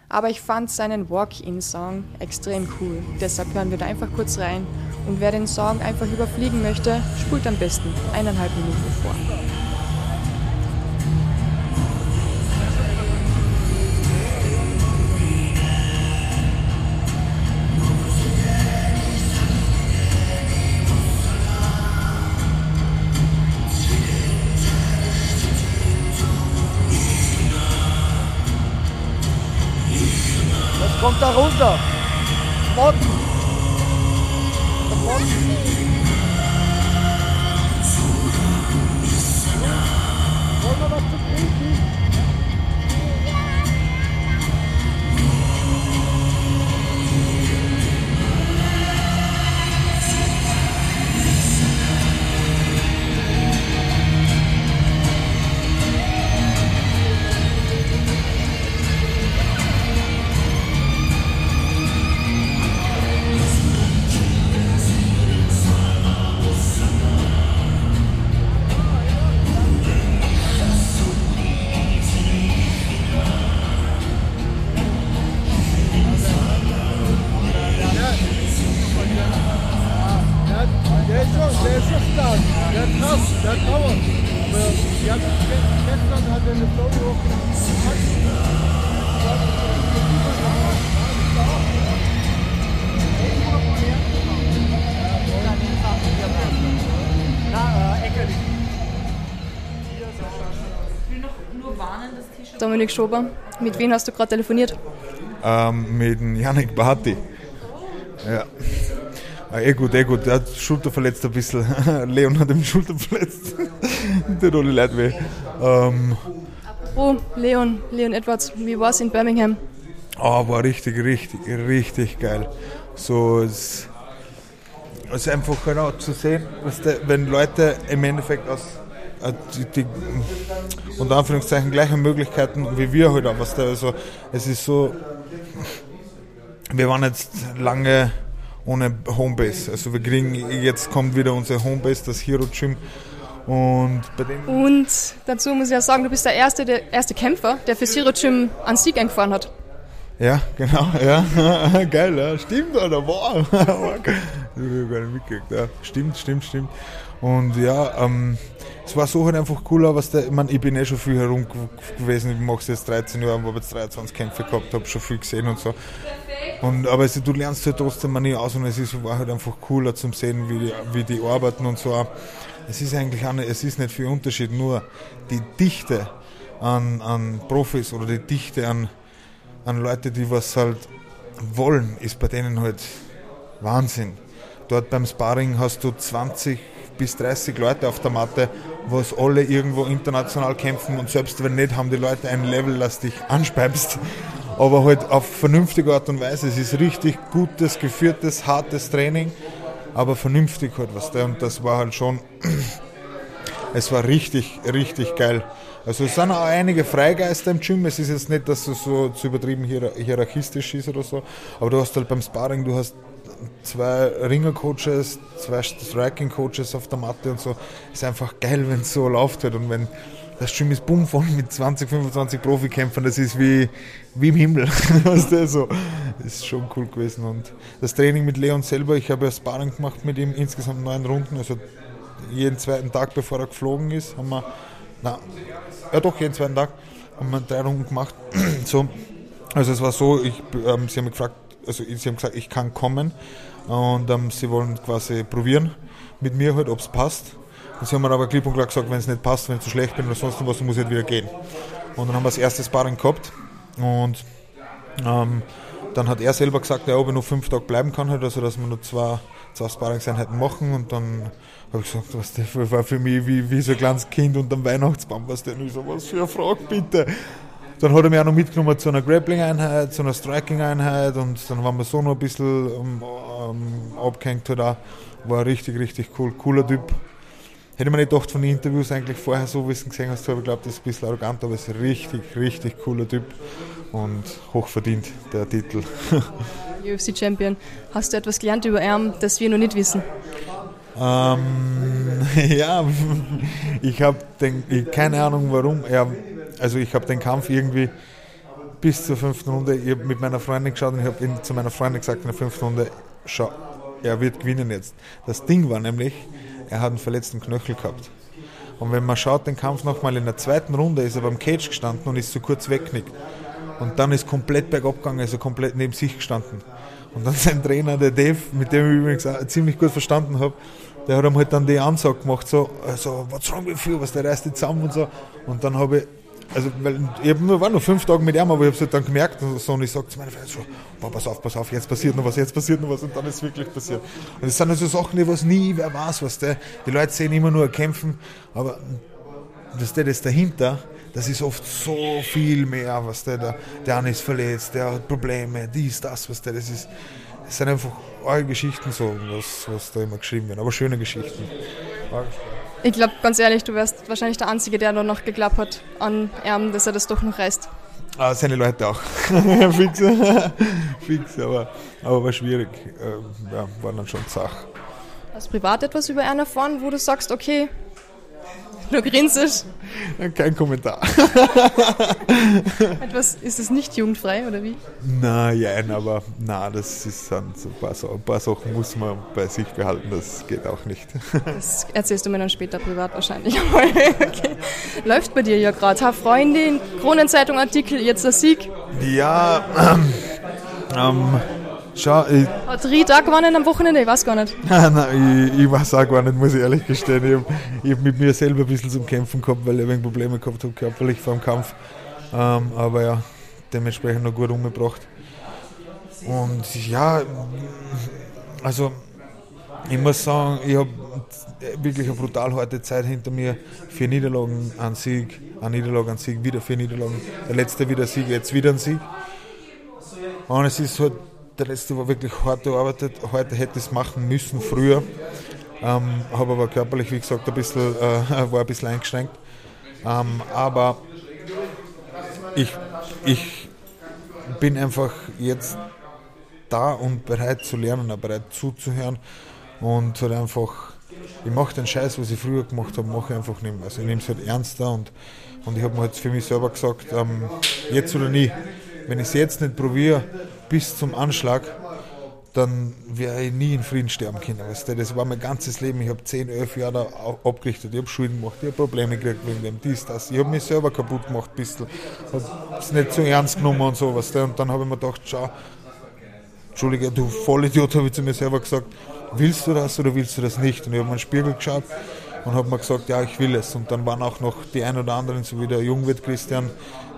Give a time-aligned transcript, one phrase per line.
[0.08, 3.02] aber ich fand seinen Walk-In-Song extrem cool.
[3.20, 4.64] Deshalb hören wir da einfach kurz rein
[5.08, 9.55] und wer den Song einfach überfliegen möchte, spult am besten eineinhalb Minuten vor.
[82.80, 83.92] Hat Kraft, der hat Power.
[84.52, 84.72] Aber
[85.02, 85.20] die hat,
[85.86, 87.16] gestern hat er eine Story
[102.58, 103.24] Dominik Schober,
[103.60, 104.78] mit wem hast du gerade telefoniert?
[105.44, 107.16] Ähm, mit dem Yannick Barty.
[108.26, 108.44] Ja.
[109.56, 110.26] Ah, eh gut, eh gut.
[110.26, 111.64] Der hat Schulter verletzt ein bisschen.
[112.06, 113.54] Leon hat ihm Schulter verletzt.
[114.40, 115.12] Tut alle Leute weh.
[115.62, 116.16] Ähm,
[116.94, 119.56] Oh, Leon, Leon Edwards, wie war es in Birmingham?
[120.18, 122.48] oh, war richtig, richtig, richtig geil.
[122.94, 123.86] So, es,
[125.12, 128.62] ist einfach genau zu sehen, was der, wenn Leute im Endeffekt aus
[129.22, 129.86] äh, die, die
[130.98, 133.38] unter Anführungszeichen gleichen Möglichkeiten wie wir heute haben.
[133.38, 133.94] Was da, also,
[134.32, 134.94] es ist so,
[136.72, 138.10] wir waren jetzt lange
[138.66, 139.70] ohne Homebase.
[139.70, 142.76] Also wir kriegen, jetzt kommt wieder unser Homebase, das Hero Gym.
[143.46, 144.88] Und bei dem Und
[145.24, 148.10] dazu muss ich ja sagen, du bist der erste, der erste Kämpfer, der für Zero
[148.12, 149.52] Gym einen Sieg eingefahren hat.
[150.18, 151.84] Ja, genau, ja.
[151.90, 152.38] Geil, ja.
[152.38, 153.46] Stimmt, Alter, boah.
[153.52, 155.68] das hab ich gar nicht mitgekriegt, ja.
[155.82, 156.70] Stimmt, stimmt, stimmt.
[157.20, 158.36] Und ja, ähm,
[158.84, 161.18] es war so halt einfach cooler, was der, ich meine, ich bin eh schon viel
[161.18, 161.46] herum
[161.98, 165.18] gewesen, ich mache es jetzt 13 Jahre, habe jetzt 23 Kämpfe gehabt, habe schon viel
[165.18, 165.74] gesehen und so.
[166.62, 169.28] Und, aber es, du lernst halt trotzdem mal nie aus und es ist, war halt
[169.28, 172.06] einfach cooler zum sehen, wie die, wie die arbeiten und so.
[172.68, 174.82] Es ist eigentlich auch nicht, es ist nicht viel Unterschied, nur
[175.30, 176.08] die Dichte
[176.60, 178.88] an, an Profis oder die Dichte an,
[179.64, 180.78] an Leute, die was halt
[181.54, 182.80] wollen, ist bei denen halt
[183.60, 184.14] Wahnsinn.
[184.68, 186.58] Dort beim Sparring hast du 20
[186.98, 188.48] bis 30 Leute auf der Matte,
[188.88, 193.00] was alle irgendwo international kämpfen und selbst wenn nicht, haben die Leute ein Level, das
[193.00, 193.98] dich anspeibst.
[194.58, 196.48] Aber halt auf vernünftige Art und Weise.
[196.48, 199.30] Es ist richtig gutes, geführtes, hartes Training,
[199.92, 201.26] aber vernünftig halt was der.
[201.26, 202.20] Und das war halt schon,
[203.74, 205.44] es war richtig, richtig geil.
[205.84, 207.86] Also es sind auch einige Freigeister im Gym.
[207.86, 211.22] Es ist jetzt nicht, dass es so zu übertrieben hier- hierarchistisch ist oder so.
[211.60, 212.94] Aber du hast halt beim Sparring, du hast
[213.62, 217.56] zwei Ringer-Coaches, zwei Striking-Coaches auf der Matte und so.
[217.92, 219.54] Ist einfach geil, wenn es so läuft halt.
[219.54, 219.88] Und wenn
[220.38, 223.68] das Gym ist bumm voll mit 20, 25 Profikämpfern, das ist wie,
[224.14, 224.68] wie im Himmel.
[225.04, 225.68] weißt du, so.
[226.18, 227.24] Das ist schon cool gewesen.
[227.24, 231.04] Und das Training mit Leon selber, ich habe ja Sparring gemacht mit ihm, insgesamt neun
[231.06, 231.36] Runden.
[231.36, 231.58] Also
[232.32, 234.44] jeden zweiten Tag, bevor er geflogen ist, haben wir,
[235.02, 235.18] na,
[235.92, 236.70] ja doch, jeden zweiten Tag
[237.18, 238.14] haben wir drei Runden gemacht.
[238.64, 238.88] so,
[239.54, 241.34] also es war so, ich, ähm, sie haben mich gefragt,
[241.66, 243.12] also sie haben gesagt, ich kann kommen
[243.68, 245.74] und ähm, sie wollen quasi probieren
[246.20, 247.36] mit mir halt, ob es passt.
[247.80, 249.62] Und sie haben mir aber klipp und klar gesagt, wenn es nicht passt, wenn ich
[249.62, 251.28] zu schlecht bin oder sonst was, dann muss ich halt wieder gehen.
[251.96, 253.32] Und dann haben wir das erste Sparring gehabt
[253.78, 254.24] und
[255.04, 255.42] ähm,
[255.94, 258.40] dann hat er selber gesagt, ja, ob er nur fünf Tage bleiben kann, halt, also
[258.40, 259.18] dass wir nur zwei,
[259.54, 261.30] zwei Sparringseinheiten machen und dann
[261.72, 264.56] habe ich gesagt, was das war für mich wie, wie so ein kleines Kind unter
[264.56, 267.06] dem Weihnachtsbaum, was denn ich so, was für eine Frage bitte.
[267.80, 271.62] Dann hat er mich auch noch mitgenommen zu einer Grappling-Einheit, zu einer Striking-Einheit und dann
[271.62, 274.48] waren wir so noch ein bisschen ähm, ähm, abgehängt.
[274.48, 274.76] Halt auch.
[275.24, 276.32] War richtig, richtig cool.
[276.32, 276.92] Cooler Typ.
[277.76, 280.38] Hätte man nicht gedacht von den Interviews eigentlich vorher so, wie du gesehen hast, habe
[280.38, 283.24] ich glaube, das ist ein bisschen arrogant, aber es ist ein richtig, richtig cooler Typ
[283.92, 284.22] und
[284.54, 285.82] hochverdient, der Titel.
[286.84, 287.56] UFC Champion.
[287.92, 290.02] Hast du etwas gelernt über ihn, das wir noch nicht wissen?
[290.98, 291.38] Ähm,
[292.48, 292.84] ja,
[293.82, 294.18] ich habe
[294.92, 295.84] keine Ahnung warum.
[295.90, 296.06] Ja,
[296.60, 297.88] also ich habe den Kampf irgendwie
[298.80, 302.00] bis zur fünften Runde, ich mit meiner Freundin geschaut und ich habe zu meiner Freundin
[302.00, 302.90] gesagt in der fünften Runde,
[303.24, 303.50] schau,
[304.02, 304.94] er wird gewinnen jetzt.
[305.26, 306.14] Das Ding war nämlich,
[306.68, 308.10] er hat einen verletzten Knöchel gehabt.
[308.78, 311.68] Und wenn man schaut, den Kampf nochmal in der zweiten Runde, ist er beim Cage
[311.68, 313.10] gestanden und ist so kurz wegknickt.
[313.80, 316.60] Und dann ist komplett bergab gegangen, also komplett neben sich gestanden.
[317.14, 320.54] Und dann sein Trainer, der Dave, mit dem ich übrigens auch ziemlich gut verstanden habe,
[321.08, 324.12] der hat ihm halt dann die Ansage gemacht, so, also, what's wrong with you, was
[324.12, 325.08] der reißt jetzt zusammen und so.
[325.46, 326.06] Und dann habe ich
[326.54, 329.04] also, weil ich war nur fünf Tage mit ihm, aber ich habe es halt dann
[329.04, 330.66] gemerkt und so und ich sage zu meiner Frau so,
[331.00, 333.26] boah, pass auf, pass auf, jetzt passiert noch was, jetzt passiert noch was und dann
[333.26, 334.00] ist wirklich passiert.
[334.40, 337.32] Und das sind also Sachen, die was nie wer weiß, was der, die Leute sehen
[337.32, 338.18] immer nur kämpfen,
[338.54, 338.78] aber
[339.78, 340.78] das, der das dahinter,
[341.12, 345.08] das ist oft so viel mehr, was der da, der eine ist verletzt, der hat
[345.08, 346.88] Probleme, dies, das, was der, das ist,
[347.44, 347.90] das sind einfach
[348.24, 351.44] eure Geschichten so, was, was da immer geschrieben wird, aber schöne Geschichten.
[352.82, 356.30] Ich glaube, ganz ehrlich, du wärst wahrscheinlich der Einzige, der da noch geglaubt hat an
[356.44, 357.68] ihm, dass er das doch noch reißt.
[358.18, 359.00] Ah, seine Leute auch.
[359.72, 360.00] Fix.
[361.06, 361.68] Fix, aber,
[362.02, 362.68] aber war schwierig.
[363.02, 364.66] Ähm, ja, war dann schon Sache.
[365.34, 367.68] Hast du privat etwas über einen erfahren, wo du sagst, okay,
[368.90, 369.66] du grinst?
[370.34, 371.00] Kein Kommentar.
[373.00, 374.76] Etwas, ist es nicht jugendfrei oder wie?
[375.02, 379.18] Nein, aber na, das ist dann so ein paar, so ein paar Sachen muss man
[379.34, 381.06] bei sich behalten, das geht auch nicht.
[381.44, 383.56] Das erzählst du mir dann später privat wahrscheinlich.
[383.72, 384.56] okay.
[385.04, 386.00] Läuft bei dir ja gerade.
[386.04, 388.70] Ha, Freundin, Kronenzeitung Artikel, jetzt der Sieg.
[389.00, 390.12] Ja, ähm,
[390.94, 391.40] ähm,
[391.96, 394.00] schau, ich, Hat Ried auch gewonnen am Wochenende?
[394.00, 394.56] Ich weiß gar nicht.
[394.68, 397.24] Nein, ich, ich weiß auch gar nicht, muss ich ehrlich gestehen.
[397.24, 400.02] Ich habe hab mit mir selber ein bisschen zum Kämpfen gehabt, weil ich ein wenig
[400.02, 401.74] Probleme gehabt habe, körperlich vor dem Kampf.
[402.32, 403.22] Ähm, aber ja,
[403.72, 405.06] dementsprechend noch gut umgebracht.
[406.26, 407.22] Und ja,
[408.62, 408.92] also
[409.88, 410.88] ich muss sagen, ich habe
[411.82, 413.56] wirklich eine brutal harte Zeit hinter mir.
[413.88, 417.20] Vier Niederlagen, ein Sieg, eine Niederlage, ein Sieg, wieder vier Niederlagen.
[417.48, 418.98] Der letzte wieder Sieg, jetzt wieder ein Sieg.
[420.48, 421.12] Und es ist halt,
[421.58, 423.14] der letzte war wirklich hart gearbeitet.
[423.32, 425.02] Heute hätte ich es machen müssen, früher.
[425.82, 429.34] Ähm, habe aber körperlich, wie gesagt, ein bisschen, äh, war ein bisschen eingeschränkt.
[430.04, 430.98] Ähm, aber
[432.54, 432.72] ich,
[433.24, 433.68] ich
[434.60, 435.76] bin einfach jetzt
[436.68, 439.18] da und bereit zu lernen, bereit zuzuhören
[439.80, 440.92] und halt einfach,
[441.44, 443.84] ich mache den Scheiß, was ich früher gemacht habe, mache ich einfach nicht mehr.
[443.84, 445.12] Also ich nehme es halt ernster und,
[445.64, 447.48] und ich habe mir jetzt für mich selber gesagt, ähm,
[447.90, 448.50] jetzt oder nie.
[449.06, 450.24] Wenn ich es jetzt nicht probiere,
[450.68, 451.62] bis zum Anschlag,
[452.56, 454.60] dann werde ich nie in Frieden sterben können.
[454.60, 454.96] Weißt du?
[454.96, 456.00] Das war mein ganzes Leben.
[456.00, 457.92] Ich habe 10, 11 Jahre da abgerichtet.
[457.92, 460.30] Ich habe Schulden gemacht, ich habe Probleme gekriegt wegen dem, dies, das.
[460.30, 461.86] Ich habe mich selber kaputt gemacht, ein bisschen.
[462.32, 464.14] Habe es nicht so ernst genommen und so.
[464.14, 464.44] Weißt du?
[464.44, 465.50] Und dann habe ich mir gedacht, schau,
[466.70, 468.86] Entschuldige, du Vollidiot, habe ich zu mir selber gesagt,
[469.32, 470.86] willst du das oder willst du das nicht?
[470.86, 471.84] Und ich habe mir in den Spiegel geschaut
[472.46, 473.74] und habe mir gesagt, ja, ich will es.
[473.74, 476.70] Und dann waren auch noch die ein oder anderen, so wie der Jungwirt Christian,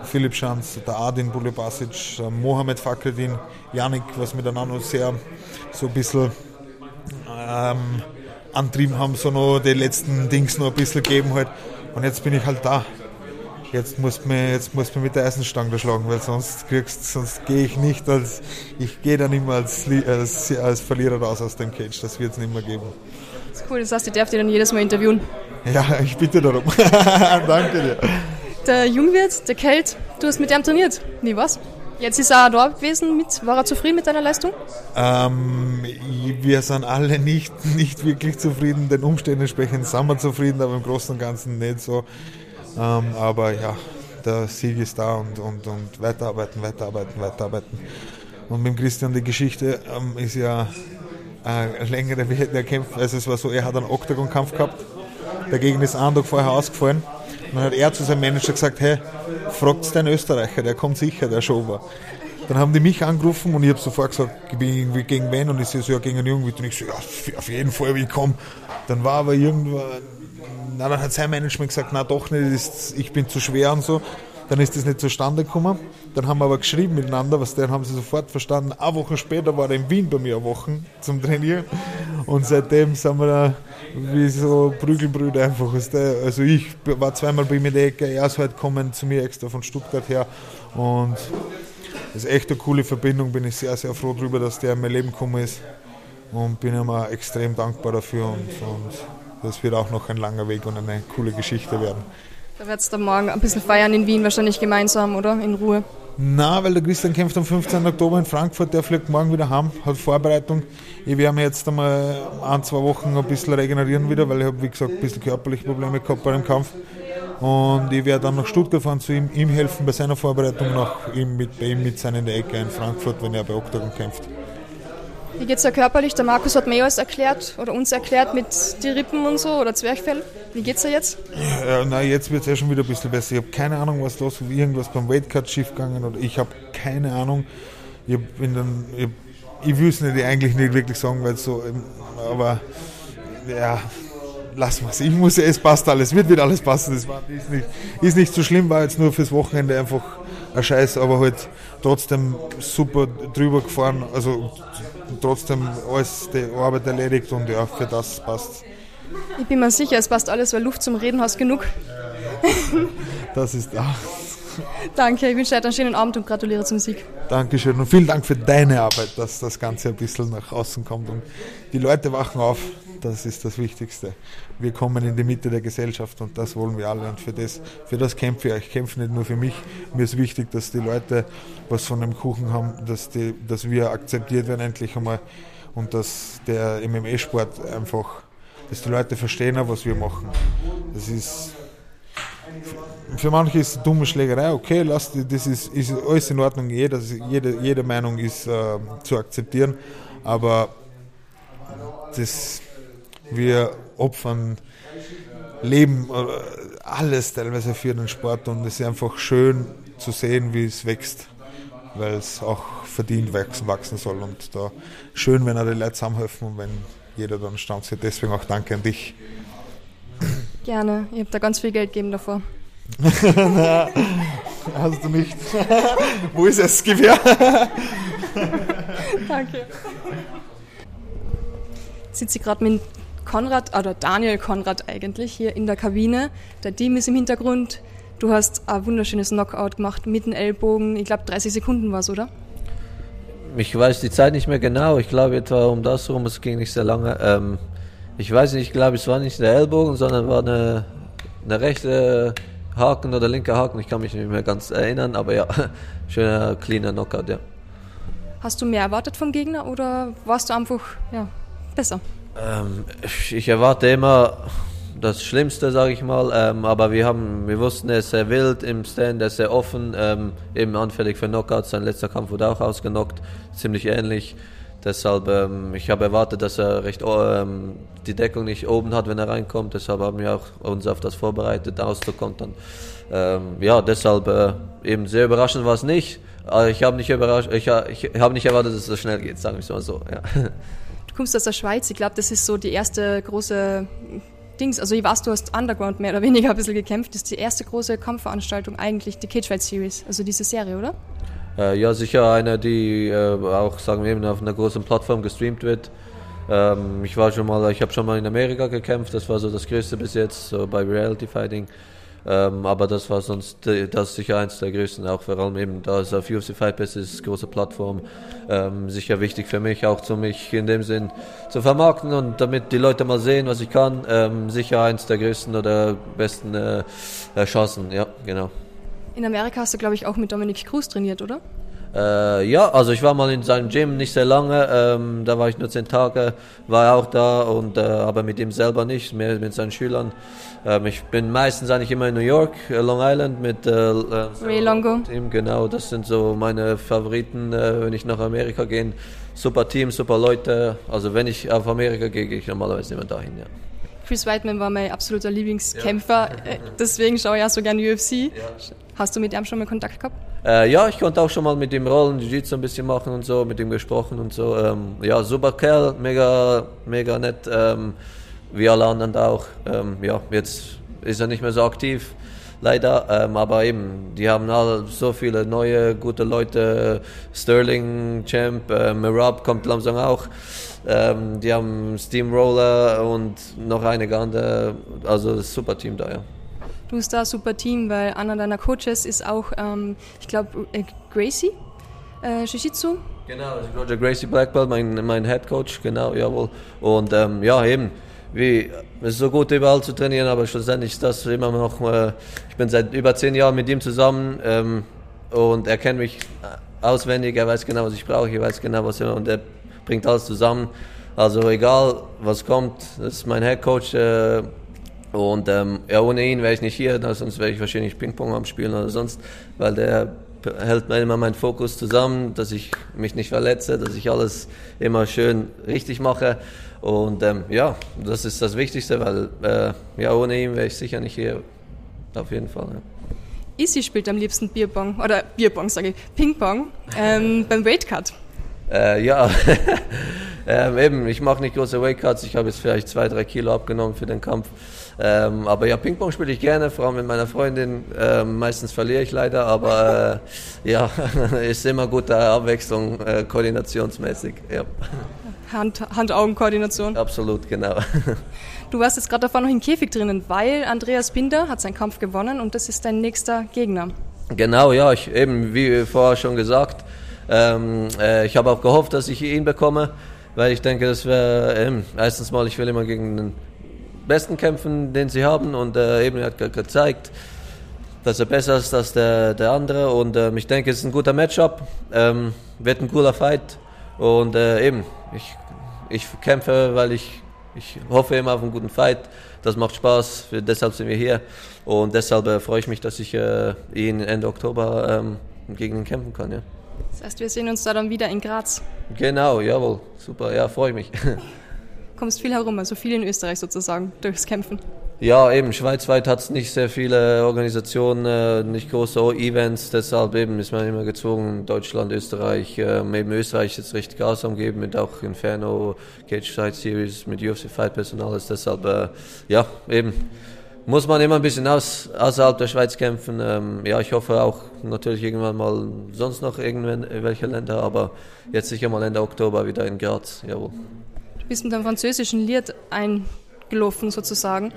[0.05, 3.39] Philipp Schanz, der Adin Bulebasic, äh, Mohamed Fakredin,
[3.73, 5.15] Janik, was miteinander sehr
[5.73, 6.31] so ein bisschen
[7.29, 8.03] ähm,
[8.53, 11.49] antrieben haben, so noch die letzten Dings noch ein bisschen geben halt.
[11.95, 12.85] Und jetzt bin ich halt da.
[13.73, 17.13] Jetzt musst du mir, jetzt musst du mir mit der Eisenstange schlagen, weil sonst kriegst,
[17.13, 18.41] sonst gehe ich nicht als,
[18.79, 22.01] ich gehe dann immer als, als, als Verlierer raus aus dem Cage.
[22.01, 22.85] Das wird es nicht mehr geben.
[23.51, 25.21] Das ist cool, das heißt, ich darf dich dann jedes Mal interviewen.
[25.73, 26.63] Ja, ich bitte darum.
[27.47, 27.99] Danke dir.
[28.69, 31.01] Der Jungwirt, der Kelt, du hast mit dem trainiert.
[31.23, 31.59] Wie war's?
[32.01, 33.17] Jetzt ist er auch da gewesen.
[33.17, 34.51] Mit, war er zufrieden mit deiner Leistung?
[34.95, 35.83] Ähm,
[36.43, 38.91] wir sind alle nicht, nicht wirklich zufrieden.
[38.91, 42.05] Den Umständen entsprechend sind wir zufrieden, aber im Großen und Ganzen nicht so.
[42.77, 43.75] Ähm, aber ja,
[44.27, 47.79] der Sieg ist da und, und, und weiterarbeiten, weiterarbeiten, weiterarbeiten.
[48.51, 50.69] Und mit Christian die Geschichte ähm, ist ja
[51.43, 52.99] eine längere, der Kampf.
[52.99, 54.85] Also es war so, er hat einen Oktagon-Kampf gehabt.
[55.51, 57.03] Dagegen ist Tag vorher ausgefallen.
[57.53, 58.99] Dann hat er zu seinem Manager gesagt, hey,
[59.51, 61.81] fragt den Österreicher, der kommt sicher, der schon war.
[62.49, 65.51] Dann haben die mich angerufen und ich habe sofort gesagt, ich bin irgendwie gegen wen
[65.51, 66.59] und ich so, ja, gegen einen Jungwirt.
[66.59, 66.95] Und ich so, ja,
[67.37, 68.35] auf jeden Fall, wie ich komme.
[68.87, 69.83] Dann war aber irgendwo,
[70.77, 74.01] na, dann hat sein Management gesagt, na doch nicht, ich bin zu schwer und so.
[74.49, 75.79] Dann ist das nicht zustande gekommen.
[76.15, 78.73] Dann haben wir aber geschrieben miteinander, was dann haben sie sofort verstanden.
[78.73, 81.65] Eine Woche später war er in Wien bei mir eine Woche zum Trainieren.
[82.25, 83.55] Und seitdem sind wir da
[83.95, 85.73] wie so Prügelbrüder einfach.
[85.73, 89.23] Also ich war zweimal bei ihm in der Ecke, er ist halt gekommen zu mir
[89.23, 90.27] extra von Stuttgart her.
[90.75, 91.17] Und
[92.15, 94.81] das ist echt eine coole Verbindung, bin ich sehr, sehr froh darüber, dass der in
[94.81, 95.61] mein Leben gekommen ist.
[96.33, 98.27] Und bin ihm auch extrem dankbar dafür.
[98.27, 98.93] Und, und
[99.43, 102.03] das wird auch noch ein langer Weg und eine coole Geschichte werden.
[102.59, 105.41] Da wird's dann morgen ein bisschen feiern in Wien, wahrscheinlich gemeinsam, oder?
[105.41, 105.85] In Ruhe.
[106.17, 107.87] Na, weil der Christian kämpft am 15.
[107.87, 110.65] Oktober in Frankfurt, der fliegt morgen wieder heim, hat Vorbereitung.
[111.07, 114.61] Ich werde mir jetzt einmal ein, zwei Wochen ein bisschen regenerieren wieder, weil ich habe,
[114.61, 116.71] wie gesagt, ein bisschen körperliche Probleme gehabt bei dem Kampf.
[117.39, 121.15] Und ich werde dann nach Stuttgart fahren, zu ihm, ihm helfen bei seiner Vorbereitung, nach
[121.15, 123.93] ihm mit, bei ihm mit seinen in der Ecke in Frankfurt, wenn er bei Octagon
[123.97, 124.25] kämpft.
[125.39, 126.15] Wie geht's da körperlich?
[126.15, 128.47] Der Markus hat mir alles erklärt oder uns erklärt mit
[128.83, 130.23] die Rippen und so oder Zwerchfell.
[130.53, 131.19] Wie geht's da jetzt?
[131.67, 133.33] Ja, na, jetzt wird es ja schon wieder ein bisschen besser.
[133.33, 134.51] Ich habe keine Ahnung, was los ist.
[134.51, 137.47] Irgendwas beim Weightcut schief gegangen oder ich habe keine Ahnung.
[138.07, 139.09] Ich, bin dann, ich,
[139.65, 141.85] ich will es eigentlich nicht wirklich sagen, weil so, ähm,
[142.31, 142.61] aber
[143.49, 143.81] ja,
[144.57, 145.01] lassen wir es.
[145.01, 146.95] Ich muss, es passt alles, wird wieder alles passen.
[146.95, 147.67] Das ist, nicht,
[148.03, 150.03] ist nicht so schlimm, war jetzt nur fürs Wochenende einfach
[150.55, 151.49] ein Scheiß, aber halt
[151.83, 154.05] trotzdem super drüber gefahren.
[154.15, 154.53] Also
[155.21, 158.65] trotzdem alles die Arbeit erledigt und ja, für das passt.
[159.39, 161.67] Ich bin mir sicher, es passt alles, weil Luft zum Reden hast genug.
[163.35, 163.95] Das ist da.
[164.97, 167.05] Danke, ich wünsche dir einen schönen Abend und gratuliere zum Sieg.
[167.29, 171.09] Dankeschön und vielen Dank für deine Arbeit, dass das Ganze ein bisschen nach außen kommt
[171.09, 171.23] und
[171.73, 172.59] die Leute wachen auf.
[173.01, 174.15] Das ist das Wichtigste.
[174.59, 177.61] Wir kommen in die Mitte der Gesellschaft und das wollen wir alle und für das,
[177.87, 178.67] für das kämpfe ich.
[178.67, 179.55] Ich kämpfe nicht nur für mich.
[179.95, 181.25] Mir ist wichtig, dass die Leute
[181.69, 185.21] was von dem Kuchen haben, dass, die, dass wir akzeptiert werden endlich einmal
[185.75, 188.23] und dass der MMA-Sport einfach,
[188.71, 190.29] dass die Leute verstehen, was wir machen.
[190.95, 191.53] Das ist
[193.17, 197.59] für manche ist dumme Schlägerei, okay, lass, das ist, ist alles in Ordnung, jeder, jede,
[197.61, 199.77] jede Meinung ist äh, zu akzeptieren,
[200.25, 200.69] aber
[202.17, 202.61] das,
[203.31, 204.57] wir opfern
[205.63, 209.67] Leben, äh, alles teilweise für den Sport und es ist einfach schön
[209.99, 211.27] zu sehen, wie es wächst,
[211.95, 214.71] weil es auch verdient wachsen soll und da
[215.15, 216.71] schön, wenn die Leute zusammenhelfen und wenn
[217.17, 217.85] jeder dann stand.
[218.03, 219.15] Deswegen auch danke an dich.
[220.65, 222.43] Gerne, ich habe da ganz viel Geld gegeben davor.
[222.99, 223.89] Na,
[224.75, 225.37] hast du nicht.
[226.35, 227.19] Wo ist das Gewehr?
[229.29, 229.67] Danke.
[232.13, 232.81] Sitze gerade mit
[233.29, 236.31] Konrad, oder Daniel Konrad eigentlich, hier in der Kabine.
[236.65, 237.81] Der Team ist im Hintergrund.
[238.19, 240.97] Du hast ein wunderschönes Knockout gemacht mit dem Ellbogen.
[240.97, 242.29] Ich glaube, 30 Sekunden war es, oder?
[243.57, 244.99] Ich weiß die Zeit nicht mehr genau.
[244.99, 247.19] Ich glaube etwa um das rum, es ging nicht sehr lange.
[247.21, 247.59] Ähm,
[248.17, 250.85] ich weiß nicht, ich glaube, es war nicht der Ellbogen, sondern war eine,
[251.45, 252.35] eine rechte
[252.77, 253.79] Haken oder linker Haken.
[253.79, 255.47] Ich kann mich nicht mehr ganz erinnern, aber ja,
[256.09, 257.39] schöner, cleaner Knockout, ja.
[258.41, 260.81] Hast du mehr erwartet vom Gegner oder warst du einfach
[261.13, 261.29] ja,
[261.75, 262.01] besser?
[262.41, 262.85] Ähm,
[263.31, 264.49] ich erwarte immer
[265.01, 268.63] das Schlimmste, sage ich mal, ähm, aber wir, haben, wir wussten, er ist sehr wild
[268.63, 271.71] im Stand, er ist sehr offen, ähm, eben anfällig für Knockouts.
[271.71, 273.21] Sein letzter Kampf wurde auch ausgenockt,
[273.55, 274.37] ziemlich ähnlich.
[274.85, 277.77] Deshalb, ähm, ich habe erwartet, dass er recht ähm,
[278.07, 279.75] die Deckung nicht oben hat, wenn er reinkommt.
[279.75, 282.55] Deshalb haben wir auch uns auf das vorbereitet, auszukontern.
[283.11, 284.53] Ähm, ja, deshalb äh,
[284.85, 286.21] eben sehr überraschend war es nicht.
[286.47, 289.57] Aber ich habe nicht ich, ich habe nicht erwartet, dass es so schnell geht, sagen
[289.57, 290.01] wir es mal so.
[290.11, 290.23] Ja.
[291.19, 291.91] Kommst aus der Schweiz.
[291.91, 293.89] Ich glaube, das ist so die erste große
[294.61, 294.79] Dings.
[294.79, 297.13] Also ich weiß, du hast Underground mehr oder weniger ein bisschen gekämpft.
[297.13, 300.95] Das ist die erste große Kampfveranstaltung eigentlich, die Cage Series, also diese Serie, oder?
[301.59, 305.65] Äh, ja, sicher eine, die äh, auch, sagen wir eben, auf einer großen Plattform gestreamt
[305.65, 305.91] wird.
[306.49, 309.51] Ähm, ich war schon mal, ich habe schon mal in Amerika gekämpft, das war so
[309.51, 311.67] das Größte bis jetzt, so bei Reality Fighting.
[312.27, 315.83] Ähm, aber das war sonst, das ist sicher eins der größten, auch vor allem eben,
[315.83, 318.03] da es auf UFC Fight Pass ist, große Plattform,
[318.49, 321.11] ähm, sicher wichtig für mich, auch zu mich in dem Sinn
[321.49, 325.19] zu vermarkten und damit die Leute mal sehen, was ich kann, ähm, sicher eins der
[325.19, 326.85] größten oder besten äh,
[327.45, 328.51] Chancen, ja, genau.
[329.15, 331.41] In Amerika hast du, glaube ich, auch mit Dominik Cruz trainiert, oder?
[331.99, 335.49] Äh, ja, also ich war mal in seinem Gym, nicht sehr lange, ähm, da war
[335.49, 336.35] ich nur zehn Tage,
[336.69, 340.13] war er auch da, und, äh, aber mit ihm selber nicht, mehr mit seinen Schülern.
[340.65, 344.61] Ähm, ich bin meistens eigentlich immer in New York, äh, Long Island mit äh, Ray
[344.61, 344.99] Longo.
[344.99, 348.93] Team, genau, das sind so meine Favoriten, äh, wenn ich nach Amerika gehe.
[349.35, 353.39] Super Team, super Leute, also wenn ich auf Amerika gehe, gehe ich normalerweise immer dahin,
[353.39, 353.47] ja.
[354.07, 356.57] Chris Whiteman war mein absoluter Lieblingskämpfer, ja.
[356.79, 358.13] deswegen schaue ich auch so gerne UFC.
[358.13, 358.31] Ja.
[358.95, 360.28] Hast du mit ihm schon mal Kontakt gehabt?
[360.45, 363.25] Äh, ja, ich konnte auch schon mal mit ihm rollen, Jiu-Jitsu ein bisschen machen und
[363.25, 364.57] so, mit ihm gesprochen und so.
[364.57, 367.95] Ähm, ja, super Kerl, mega, mega nett, ähm,
[368.53, 369.47] wie alle anderen auch.
[369.67, 372.15] Ähm, ja, jetzt ist er nicht mehr so aktiv,
[372.61, 377.01] leider, ähm, aber eben, die haben alle so viele neue, gute Leute.
[377.33, 380.27] Sterling, Champ, äh, Mirab kommt langsam auch.
[380.87, 386.38] Ähm, die haben Steamroller und noch einige andere, also super Team da, ja.
[386.89, 390.85] Du bist da super Team, weil einer deiner Coaches ist auch, ähm, ich glaube, äh,
[391.13, 391.53] Gracie
[392.23, 392.97] äh, Jiu-Jitsu.
[393.27, 396.49] Genau, also Roger Gracie Blackbelt, mein, mein Head Coach, genau, jawohl.
[396.81, 397.91] Und ähm, ja, eben,
[398.33, 398.71] wie,
[399.03, 402.13] es ist so gut überall zu trainieren, aber schlussendlich ist das immer noch, äh,
[402.49, 404.85] ich bin seit über zehn Jahren mit ihm zusammen ähm,
[405.31, 406.19] und er kennt mich
[406.81, 409.41] auswendig, er weiß genau, was ich brauche, ich weiß genau, was er, und er
[409.85, 410.69] bringt alles zusammen.
[411.17, 414.43] Also egal, was kommt, das ist mein Head Coach, äh,
[415.19, 418.45] und ähm, ja, ohne ihn wäre ich nicht hier, sonst wäre ich wahrscheinlich Ping-Pong am
[418.45, 419.21] Spielen oder sonst,
[419.57, 420.13] weil der
[420.61, 424.49] hält mir immer meinen Fokus zusammen, dass ich mich nicht verletze, dass ich alles
[424.79, 426.39] immer schön richtig mache.
[426.81, 431.01] Und ähm, ja, das ist das Wichtigste, weil äh, ja, ohne ihn wäre ich sicher
[431.01, 431.43] nicht hier.
[432.15, 432.69] Auf jeden Fall.
[432.75, 433.65] Ja.
[433.65, 438.13] Isi spielt am liebsten Bierbong, oder Bierbong sage ich, Ping-Pong ähm, beim Weightcut.
[438.71, 439.29] Äh, ja,
[440.51, 443.95] Ähm, eben, ich mache nicht große Weightcuts, ich habe jetzt vielleicht zwei, drei Kilo abgenommen
[443.95, 444.49] für den Kampf.
[445.01, 447.85] Ähm, aber ja, Ping-Pong spiele ich gerne, vor allem mit meiner Freundin.
[447.99, 450.21] Ähm, meistens verliere ich leider, aber
[450.65, 450.91] äh, ja,
[451.49, 454.35] ist immer gute Abwechslung, äh, koordinationsmäßig.
[454.51, 454.65] Ja.
[455.53, 456.97] Hand- Hand-Augen-Koordination.
[456.97, 457.77] Absolut, genau.
[458.71, 461.99] Du warst jetzt gerade davor noch im Käfig drinnen, weil Andreas Binder hat seinen Kampf
[462.01, 463.89] gewonnen und das ist dein nächster Gegner.
[464.37, 466.85] Genau, ja, ich, eben wie vorher schon gesagt,
[467.31, 469.91] ähm, äh, ich habe auch gehofft, dass ich ihn bekomme,
[470.35, 473.33] weil ich denke, das wäre ähm, erstens mal, ich will immer gegen den
[474.09, 477.13] Besten kämpfen, den sie haben und äh, eben er hat ge gezeigt,
[478.05, 480.93] dass er besser ist als der, der andere und ähm, ich denke, es ist ein
[480.93, 481.61] guter Matchup,
[481.93, 483.59] ähm, wird ein cooler Fight
[483.99, 484.85] und äh, eben,
[485.15, 485.37] ich,
[485.91, 487.23] ich kämpfe, weil ich,
[487.55, 488.99] ich hoffe immer auf einen guten Fight,
[489.43, 491.21] das macht Spaß, für, deshalb sind wir hier
[491.67, 495.17] und deshalb äh, freue ich mich, dass ich äh, ihn Ende Oktober ähm,
[495.55, 496.33] gegen ihn kämpfen kann.
[496.33, 496.43] Ja.
[496.93, 498.63] Das heißt, wir sehen uns da dann wieder in Graz.
[498.97, 500.91] Genau, jawohl, super, ja, freue mich.
[501.99, 504.59] Kommst viel herum, also viel in Österreich sozusagen, durchs Kämpfen.
[505.01, 510.41] Ja, eben, schweizweit hat es nicht sehr viele Organisationen, äh, nicht große Events, deshalb eben
[510.41, 514.77] ist man immer gezwungen, Deutschland, Österreich, ähm, eben Österreich jetzt richtig Gas am geben, mit
[514.77, 515.77] auch Inferno,
[516.09, 518.89] Cage Fight Series, mit UFC Fight Personal ist deshalb, äh,
[519.29, 519.93] ja, eben,
[520.67, 523.21] muss man immer ein bisschen aus, außerhalb der Schweiz kämpfen.
[523.23, 527.93] Ähm, ja, ich hoffe auch natürlich irgendwann mal sonst noch irgendwelche Länder, aber
[528.33, 530.51] jetzt sicher mal Ende Oktober wieder in Graz, jawohl.
[531.29, 534.53] Bist mit einem französischen Lied eingelaufen sozusagen.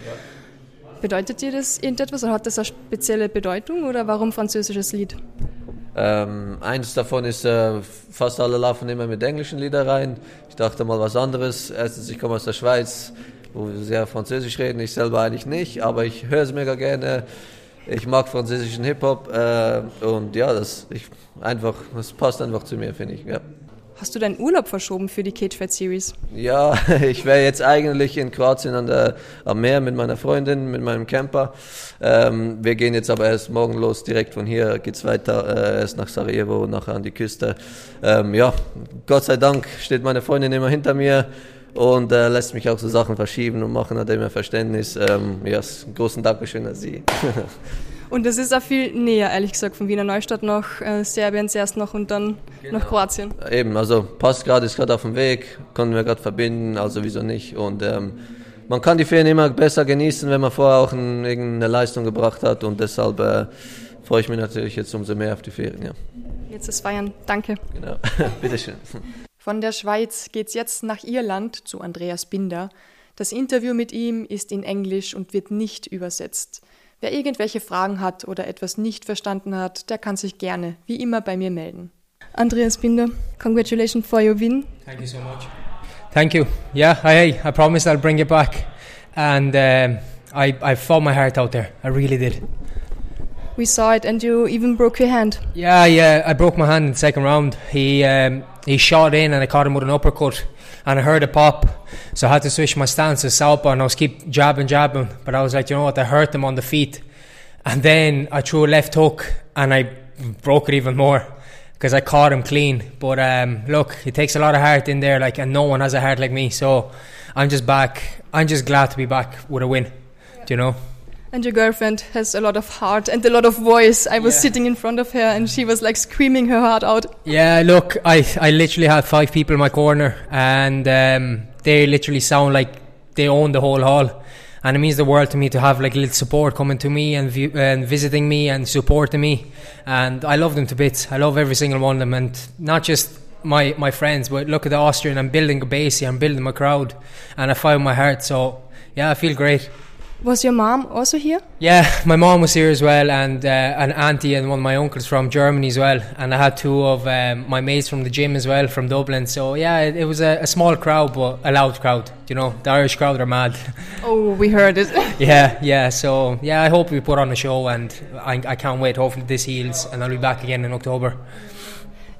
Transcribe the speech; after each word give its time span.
Bedeutet 1.01 1.41
dir 1.41 1.51
das 1.51 1.79
irgendetwas 1.79 2.23
oder 2.23 2.33
hat 2.33 2.45
das 2.45 2.57
eine 2.59 2.65
spezielle 2.65 3.27
Bedeutung 3.27 3.83
oder 3.83 4.07
warum 4.07 4.31
französisches 4.31 4.93
Lied? 4.93 5.17
Ähm, 5.95 6.57
eins 6.61 6.93
davon 6.93 7.25
ist, 7.25 7.43
äh, 7.43 7.81
fast 7.81 8.39
alle 8.39 8.57
laufen 8.57 8.87
immer 8.87 9.07
mit 9.07 9.21
englischen 9.23 9.59
Liedern 9.59 9.89
rein. 9.89 10.17
Ich 10.47 10.55
dachte 10.55 10.85
mal 10.85 10.99
was 10.99 11.15
anderes. 11.15 11.69
Erstens, 11.69 12.09
ich 12.09 12.17
komme 12.17 12.35
aus 12.35 12.45
der 12.45 12.53
Schweiz, 12.53 13.11
wo 13.53 13.67
wir 13.67 13.77
sehr 13.83 14.07
Französisch 14.07 14.57
reden. 14.59 14.79
Ich 14.79 14.93
selber 14.93 15.21
eigentlich 15.21 15.45
nicht, 15.45 15.83
aber 15.83 16.05
ich 16.05 16.27
höre 16.27 16.43
es 16.43 16.53
mega 16.53 16.75
gerne. 16.75 17.23
Ich 17.87 18.07
mag 18.07 18.29
französischen 18.29 18.83
Hip-Hop 18.85 19.33
äh, 19.33 19.81
und 20.05 20.35
ja, 20.35 20.53
das, 20.53 20.87
ich, 20.91 21.07
einfach, 21.41 21.73
das 21.95 22.13
passt 22.13 22.41
einfach 22.41 22.63
zu 22.63 22.77
mir, 22.77 22.93
finde 22.93 23.15
ich. 23.15 23.25
Ja. 23.25 23.41
Hast 24.01 24.15
du 24.15 24.19
deinen 24.19 24.39
Urlaub 24.39 24.67
verschoben 24.67 25.09
für 25.09 25.21
die 25.21 25.31
Cage 25.31 25.55
Fight 25.55 25.71
Series? 25.71 26.15
Ja, 26.33 26.73
ich 27.03 27.23
wäre 27.23 27.43
jetzt 27.43 27.61
eigentlich 27.61 28.17
in 28.17 28.31
Kroatien 28.31 28.73
an 28.73 28.87
der, 28.87 29.15
am 29.45 29.61
Meer 29.61 29.79
mit 29.79 29.95
meiner 29.95 30.17
Freundin, 30.17 30.71
mit 30.71 30.81
meinem 30.81 31.05
Camper. 31.05 31.53
Ähm, 32.01 32.57
wir 32.63 32.73
gehen 32.73 32.95
jetzt 32.95 33.11
aber 33.11 33.27
erst 33.27 33.51
morgen 33.51 33.75
los, 33.77 34.03
direkt 34.03 34.33
von 34.33 34.47
hier 34.47 34.79
geht's 34.79 35.05
weiter, 35.05 35.75
äh, 35.75 35.81
erst 35.81 35.97
nach 35.97 36.07
Sarajevo, 36.07 36.65
nachher 36.65 36.95
an 36.95 37.03
die 37.03 37.11
Küste. 37.11 37.53
Ähm, 38.01 38.33
ja, 38.33 38.55
Gott 39.05 39.25
sei 39.25 39.37
Dank 39.37 39.67
steht 39.79 40.01
meine 40.01 40.23
Freundin 40.23 40.51
immer 40.51 40.69
hinter 40.69 40.95
mir 40.95 41.27
und 41.75 42.11
äh, 42.11 42.27
lässt 42.27 42.55
mich 42.55 42.67
auch 42.71 42.79
so 42.79 42.89
Sachen 42.89 43.15
verschieben 43.15 43.61
und 43.61 43.71
machen, 43.71 43.99
hat 43.99 44.09
immer 44.09 44.31
Verständnis. 44.31 44.95
Ähm, 44.95 45.41
ja, 45.45 45.61
großen 45.93 46.23
Dankeschön 46.23 46.65
an 46.65 46.73
sie. 46.73 47.03
Und 48.11 48.25
das 48.25 48.37
ist 48.37 48.53
auch 48.53 48.61
viel 48.61 48.91
näher, 48.93 49.31
ehrlich 49.31 49.53
gesagt, 49.53 49.75
von 49.77 49.87
Wiener 49.87 50.03
Neustadt 50.03 50.43
nach 50.43 50.81
äh, 50.81 51.03
Serbien 51.03 51.47
zuerst 51.49 51.77
noch 51.77 51.93
und 51.93 52.11
dann 52.11 52.37
Genau. 52.61 52.77
nach 52.77 52.87
Kroatien. 52.87 53.33
Eben, 53.49 53.75
also 53.77 54.03
passt 54.03 54.43
gerade, 54.45 54.65
ist 54.65 54.75
gerade 54.75 54.93
auf 54.93 55.01
dem 55.01 55.15
Weg, 55.15 55.57
konnten 55.73 55.95
wir 55.95 56.03
gerade 56.03 56.21
verbinden, 56.21 56.77
also 56.77 57.03
wieso 57.03 57.23
nicht. 57.23 57.55
Und 57.55 57.81
ähm, 57.81 58.19
man 58.67 58.81
kann 58.81 58.97
die 58.97 59.05
Ferien 59.05 59.27
immer 59.27 59.49
besser 59.49 59.85
genießen, 59.85 60.29
wenn 60.29 60.41
man 60.41 60.51
vorher 60.51 60.79
auch 60.79 60.91
ein, 60.91 61.25
irgendeine 61.25 61.67
Leistung 61.67 62.03
gebracht 62.03 62.43
hat 62.43 62.63
und 62.63 62.79
deshalb 62.79 63.19
äh, 63.19 63.45
freue 64.03 64.21
ich 64.21 64.29
mich 64.29 64.37
natürlich 64.39 64.75
jetzt 64.75 64.93
umso 64.93 65.15
mehr 65.15 65.33
auf 65.33 65.41
die 65.41 65.51
Ferien. 65.51 65.81
Ja. 65.83 65.91
Jetzt 66.49 66.67
ist 66.67 66.81
Feiern. 66.81 67.13
Danke. 67.25 67.55
Genau, 67.73 67.95
bitteschön. 68.41 68.75
Von 69.37 69.61
der 69.61 69.71
Schweiz 69.71 70.27
geht's 70.31 70.53
jetzt 70.53 70.83
nach 70.83 71.03
Irland 71.03 71.67
zu 71.67 71.79
Andreas 71.81 72.25
Binder. 72.25 72.69
Das 73.15 73.31
Interview 73.31 73.73
mit 73.73 73.91
ihm 73.91 74.25
ist 74.25 74.51
in 74.51 74.63
Englisch 74.63 75.15
und 75.15 75.33
wird 75.33 75.49
nicht 75.49 75.87
übersetzt. 75.87 76.61
Wer 77.01 77.13
irgendwelche 77.13 77.59
Fragen 77.59 77.99
hat 77.99 78.27
oder 78.27 78.47
etwas 78.47 78.77
nicht 78.77 79.05
verstanden 79.05 79.55
hat, 79.55 79.89
der 79.89 79.97
kann 79.97 80.17
sich 80.17 80.37
gerne, 80.37 80.75
wie 80.85 80.97
immer, 80.97 81.19
bei 81.19 81.35
mir 81.35 81.49
melden. 81.49 81.89
Andreas 82.33 82.77
Binder, 82.77 83.07
congratulations 83.41 84.05
for 84.05 84.21
your 84.21 84.39
win. 84.39 84.65
Thank 84.85 85.01
you 85.01 85.07
so 85.07 85.17
much. 85.17 85.47
Thank 86.13 86.35
you. 86.35 86.45
Yeah, 86.75 86.99
I, 87.03 87.39
I 87.43 87.51
promise 87.51 87.89
I'll 87.89 87.97
bring 87.97 88.19
it 88.19 88.27
back. 88.27 88.67
And 89.15 89.55
um, 89.55 89.97
I, 90.31 90.55
I 90.61 90.75
fought 90.75 91.01
my 91.01 91.11
heart 91.11 91.39
out 91.39 91.53
there. 91.53 91.71
I 91.83 91.87
really 91.87 92.17
did. 92.17 92.47
We 93.57 93.65
saw 93.65 93.93
it 93.93 94.05
and 94.05 94.21
you 94.21 94.47
even 94.47 94.75
broke 94.75 94.99
your 94.99 95.09
hand. 95.09 95.39
Yeah, 95.55 95.85
yeah, 95.85 96.23
I 96.25 96.33
broke 96.33 96.55
my 96.55 96.67
hand 96.67 96.85
in 96.85 96.91
the 96.91 96.97
second 96.97 97.23
round. 97.23 97.57
He 97.71 98.03
um, 98.03 98.43
he 98.65 98.77
shot 98.77 99.15
in 99.15 99.33
and 99.33 99.41
I 99.41 99.47
caught 99.47 99.65
him 99.65 99.73
with 99.73 99.83
an 99.83 99.89
uppercut, 99.89 100.45
and 100.85 100.99
I 100.99 101.01
heard 101.01 101.23
a 101.23 101.27
pop, 101.27 101.87
so 102.13 102.27
I 102.27 102.31
had 102.33 102.41
to 102.43 102.49
switch 102.49 102.75
my 102.77 102.85
stance 102.85 103.21
to 103.21 103.29
southpaw, 103.29 103.71
and 103.71 103.81
I 103.81 103.83
was 103.83 103.95
keep 103.95 104.29
jabbing, 104.29 104.67
jabbing. 104.67 105.09
But 105.25 105.35
I 105.35 105.41
was 105.41 105.53
like, 105.53 105.69
you 105.69 105.75
know 105.75 105.83
what? 105.83 105.97
I 105.97 106.03
hurt 106.03 106.33
him 106.33 106.45
on 106.45 106.55
the 106.55 106.61
feet, 106.61 107.01
and 107.65 107.83
then 107.83 108.27
I 108.31 108.41
threw 108.41 108.65
a 108.65 108.67
left 108.67 108.95
hook, 108.95 109.33
and 109.55 109.73
I 109.73 109.83
broke 110.41 110.69
it 110.69 110.75
even 110.75 110.95
more 110.95 111.25
because 111.73 111.93
I 111.93 112.01
caught 112.01 112.31
him 112.31 112.43
clean. 112.43 112.83
But 112.99 113.19
um, 113.19 113.65
look, 113.67 113.97
it 114.05 114.13
takes 114.13 114.35
a 114.35 114.39
lot 114.39 114.55
of 114.55 114.61
heart 114.61 114.87
in 114.87 114.99
there, 114.99 115.19
like, 115.19 115.39
and 115.39 115.51
no 115.51 115.63
one 115.63 115.81
has 115.81 115.93
a 115.93 116.01
heart 116.01 116.19
like 116.19 116.31
me. 116.31 116.49
So 116.49 116.91
I'm 117.35 117.49
just 117.49 117.65
back. 117.65 118.23
I'm 118.33 118.47
just 118.47 118.65
glad 118.65 118.91
to 118.91 118.97
be 118.97 119.05
back 119.05 119.35
with 119.49 119.63
a 119.63 119.67
win. 119.67 119.85
Do 120.45 120.53
you 120.53 120.57
know? 120.57 120.75
And 121.33 121.45
your 121.45 121.53
girlfriend 121.53 122.01
has 122.13 122.35
a 122.35 122.41
lot 122.41 122.57
of 122.57 122.67
heart 122.67 123.07
and 123.07 123.25
a 123.25 123.29
lot 123.29 123.45
of 123.45 123.57
voice. 123.57 124.05
I 124.05 124.19
was 124.19 124.37
sitting 124.37 124.65
in 124.65 124.75
front 124.75 124.99
of 124.99 125.11
her 125.11 125.21
and 125.21 125.49
she 125.49 125.63
was 125.63 125.81
like 125.81 125.95
screaming 125.95 126.47
her 126.47 126.59
heart 126.59 126.83
out. 126.83 127.05
Yeah, 127.23 127.63
look, 127.65 127.95
I, 128.03 128.27
I 128.39 128.51
literally 128.51 128.87
have 128.87 129.05
five 129.05 129.31
people 129.31 129.53
in 129.53 129.59
my 129.59 129.69
corner, 129.69 130.17
and 130.29 130.85
um, 130.89 131.47
they 131.63 131.87
literally 131.87 132.19
sound 132.19 132.53
like 132.53 133.13
they 133.15 133.29
own 133.29 133.53
the 133.53 133.61
whole 133.61 133.81
hall. 133.81 134.23
And 134.63 134.75
it 134.75 134.79
means 134.79 134.97
the 134.97 135.05
world 135.05 135.31
to 135.31 135.37
me 135.37 135.47
to 135.49 135.59
have 135.61 135.79
like 135.79 135.95
little 135.95 136.13
support 136.13 136.53
coming 136.53 136.77
to 136.79 136.89
me 136.89 137.15
and, 137.15 137.31
view, 137.31 137.51
and 137.55 137.87
visiting 137.87 138.27
me 138.27 138.49
and 138.49 138.67
supporting 138.67 139.21
me. 139.21 139.51
And 139.85 140.25
I 140.25 140.35
love 140.35 140.55
them 140.55 140.67
to 140.67 140.75
bits. 140.75 141.11
I 141.11 141.17
love 141.17 141.37
every 141.37 141.55
single 141.55 141.79
one 141.79 141.95
of 141.95 141.99
them, 142.01 142.13
and 142.13 142.39
not 142.59 142.83
just 142.83 143.19
my 143.43 143.73
my 143.77 143.89
friends, 143.89 144.27
but 144.27 144.47
look 144.47 144.65
at 144.65 144.69
the 144.69 144.75
Austrian. 144.75 145.17
I'm 145.17 145.29
building 145.29 145.61
a 145.61 145.65
base 145.65 145.99
here. 145.99 146.09
I'm 146.09 146.19
building 146.19 146.43
my 146.43 146.51
crowd, 146.51 146.93
and 147.37 147.49
I 147.49 147.53
found 147.53 147.85
my 147.85 147.93
heart. 147.93 148.21
So 148.21 148.61
yeah, 148.97 149.09
I 149.09 149.13
feel 149.13 149.33
great. 149.33 149.69
Was 150.23 150.43
your 150.43 150.53
mom 150.53 150.85
also 150.85 151.17
here? 151.17 151.39
Yeah, 151.57 151.89
my 152.05 152.15
mom 152.15 152.41
was 152.41 152.53
here 152.53 152.69
as 152.69 152.79
well, 152.79 153.09
and 153.09 153.43
uh, 153.43 153.49
an 153.49 153.91
auntie 153.93 154.35
and 154.35 154.49
one 154.49 154.59
of 154.59 154.63
my 154.63 154.75
uncles 154.75 155.07
from 155.07 155.31
Germany 155.31 155.65
as 155.65 155.79
well, 155.79 155.99
and 156.15 156.31
I 156.31 156.37
had 156.37 156.57
two 156.57 156.85
of 156.85 157.07
um, 157.07 157.49
my 157.49 157.59
mates 157.59 157.89
from 157.89 158.03
the 158.03 158.09
gym 158.11 158.35
as 158.35 158.45
well 158.45 158.67
from 158.67 158.87
Dublin. 158.87 159.25
So 159.25 159.55
yeah, 159.55 159.79
it, 159.79 159.97
it 159.97 160.05
was 160.05 160.21
a, 160.21 160.37
a 160.39 160.45
small 160.45 160.75
crowd, 160.75 161.15
but 161.15 161.39
a 161.43 161.51
loud 161.51 161.81
crowd. 161.81 162.11
You 162.27 162.35
know, 162.35 162.53
the 162.61 162.69
Irish 162.69 162.97
crowd 162.97 163.19
are 163.19 163.25
mad. 163.25 163.57
Oh, 164.03 164.31
we 164.31 164.49
heard 164.49 164.79
it. 164.79 164.89
yeah, 165.19 165.59
yeah. 165.61 165.89
So 165.89 166.39
yeah, 166.41 166.63
I 166.63 166.69
hope 166.69 166.89
we 166.91 166.99
put 167.01 167.17
on 167.19 167.31
a 167.31 167.35
show, 167.35 167.67
and 167.67 167.91
I, 168.19 168.41
I 168.45 168.55
can't 168.55 168.79
wait. 168.79 168.97
Hopefully 168.97 169.25
this 169.25 169.43
heals, 169.43 169.85
and 169.85 170.03
I'll 170.03 170.09
be 170.09 170.17
back 170.17 170.43
again 170.43 170.65
in 170.65 170.73
October. 170.73 171.17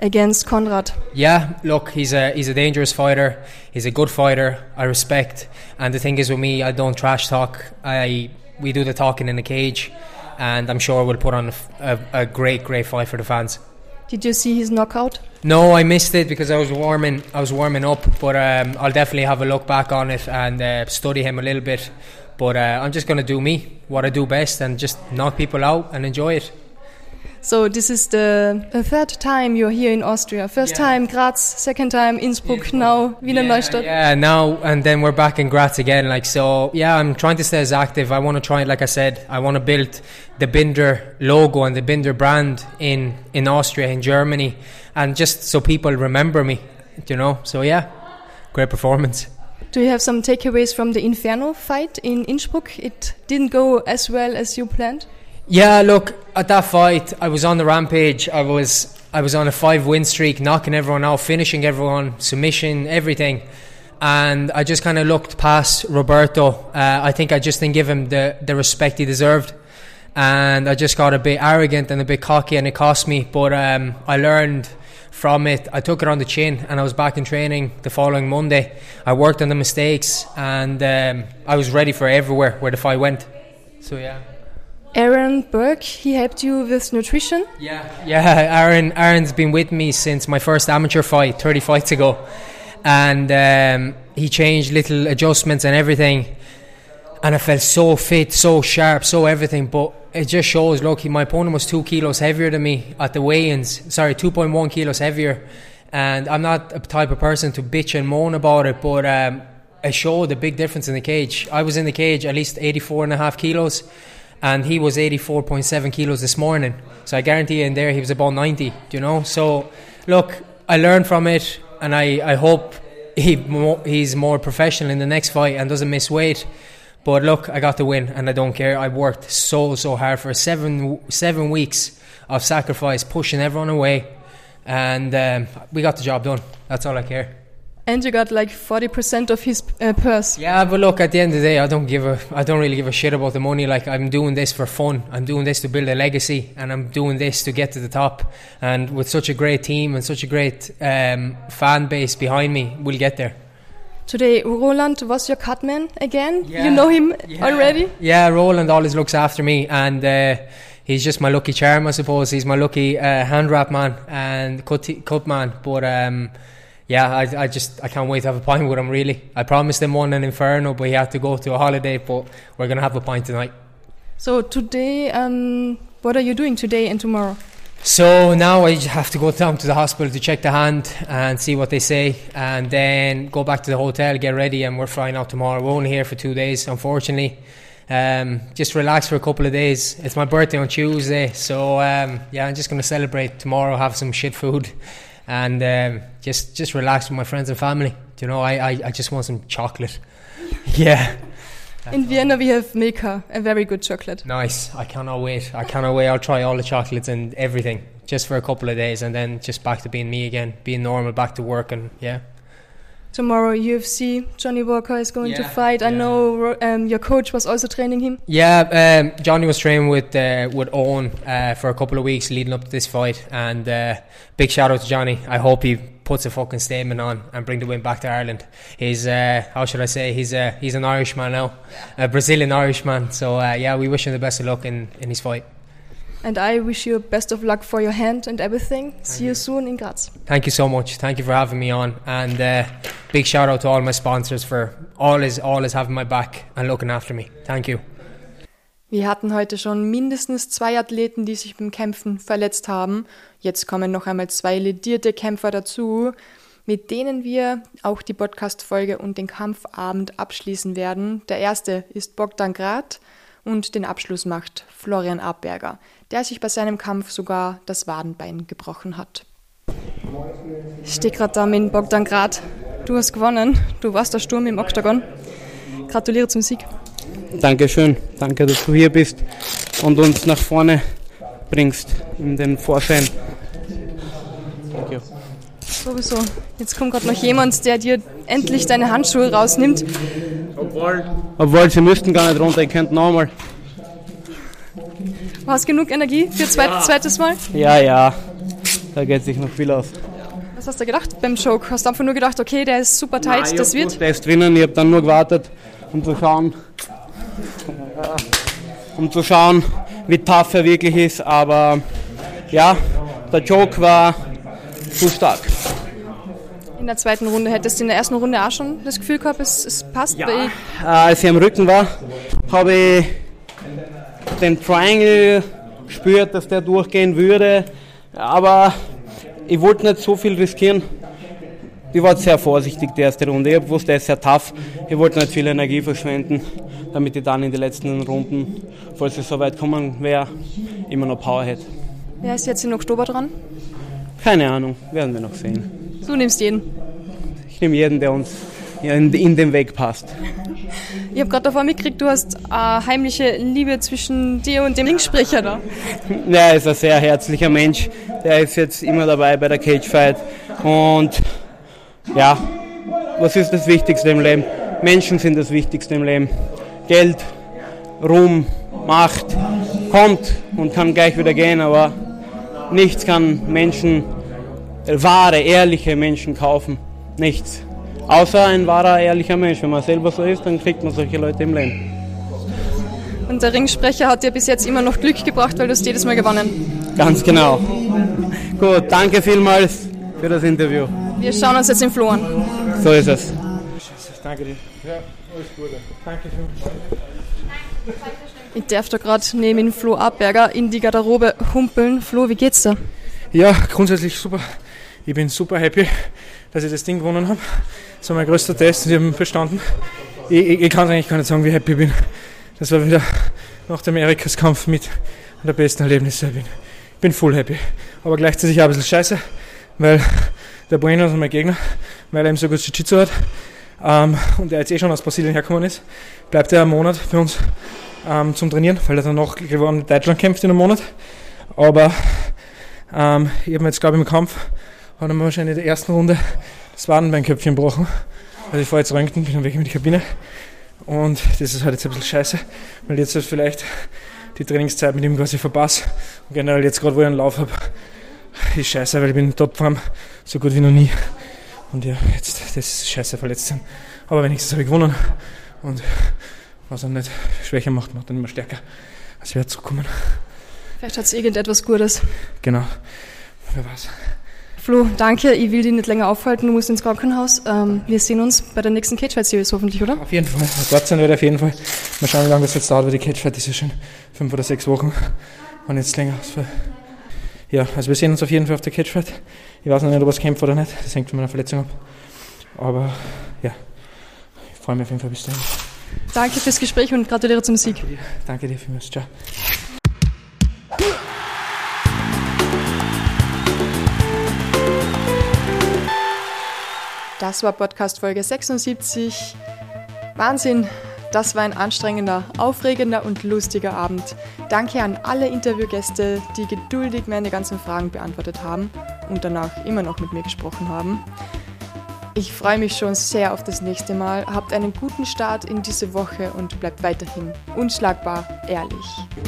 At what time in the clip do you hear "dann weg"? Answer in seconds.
439.36-439.54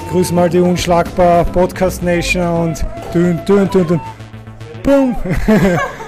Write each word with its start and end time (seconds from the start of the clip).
Grüß 0.10 0.32
mal 0.32 0.49
die 0.49 0.61
unschlagbar 0.61 1.45
Podcast 1.45 2.02
Nation 2.02 2.70
und 2.70 2.86
dün, 3.14 3.40
dün, 3.45 3.70
dün, 3.70 3.88
dün. 3.88 4.02
Boom! 4.82 5.15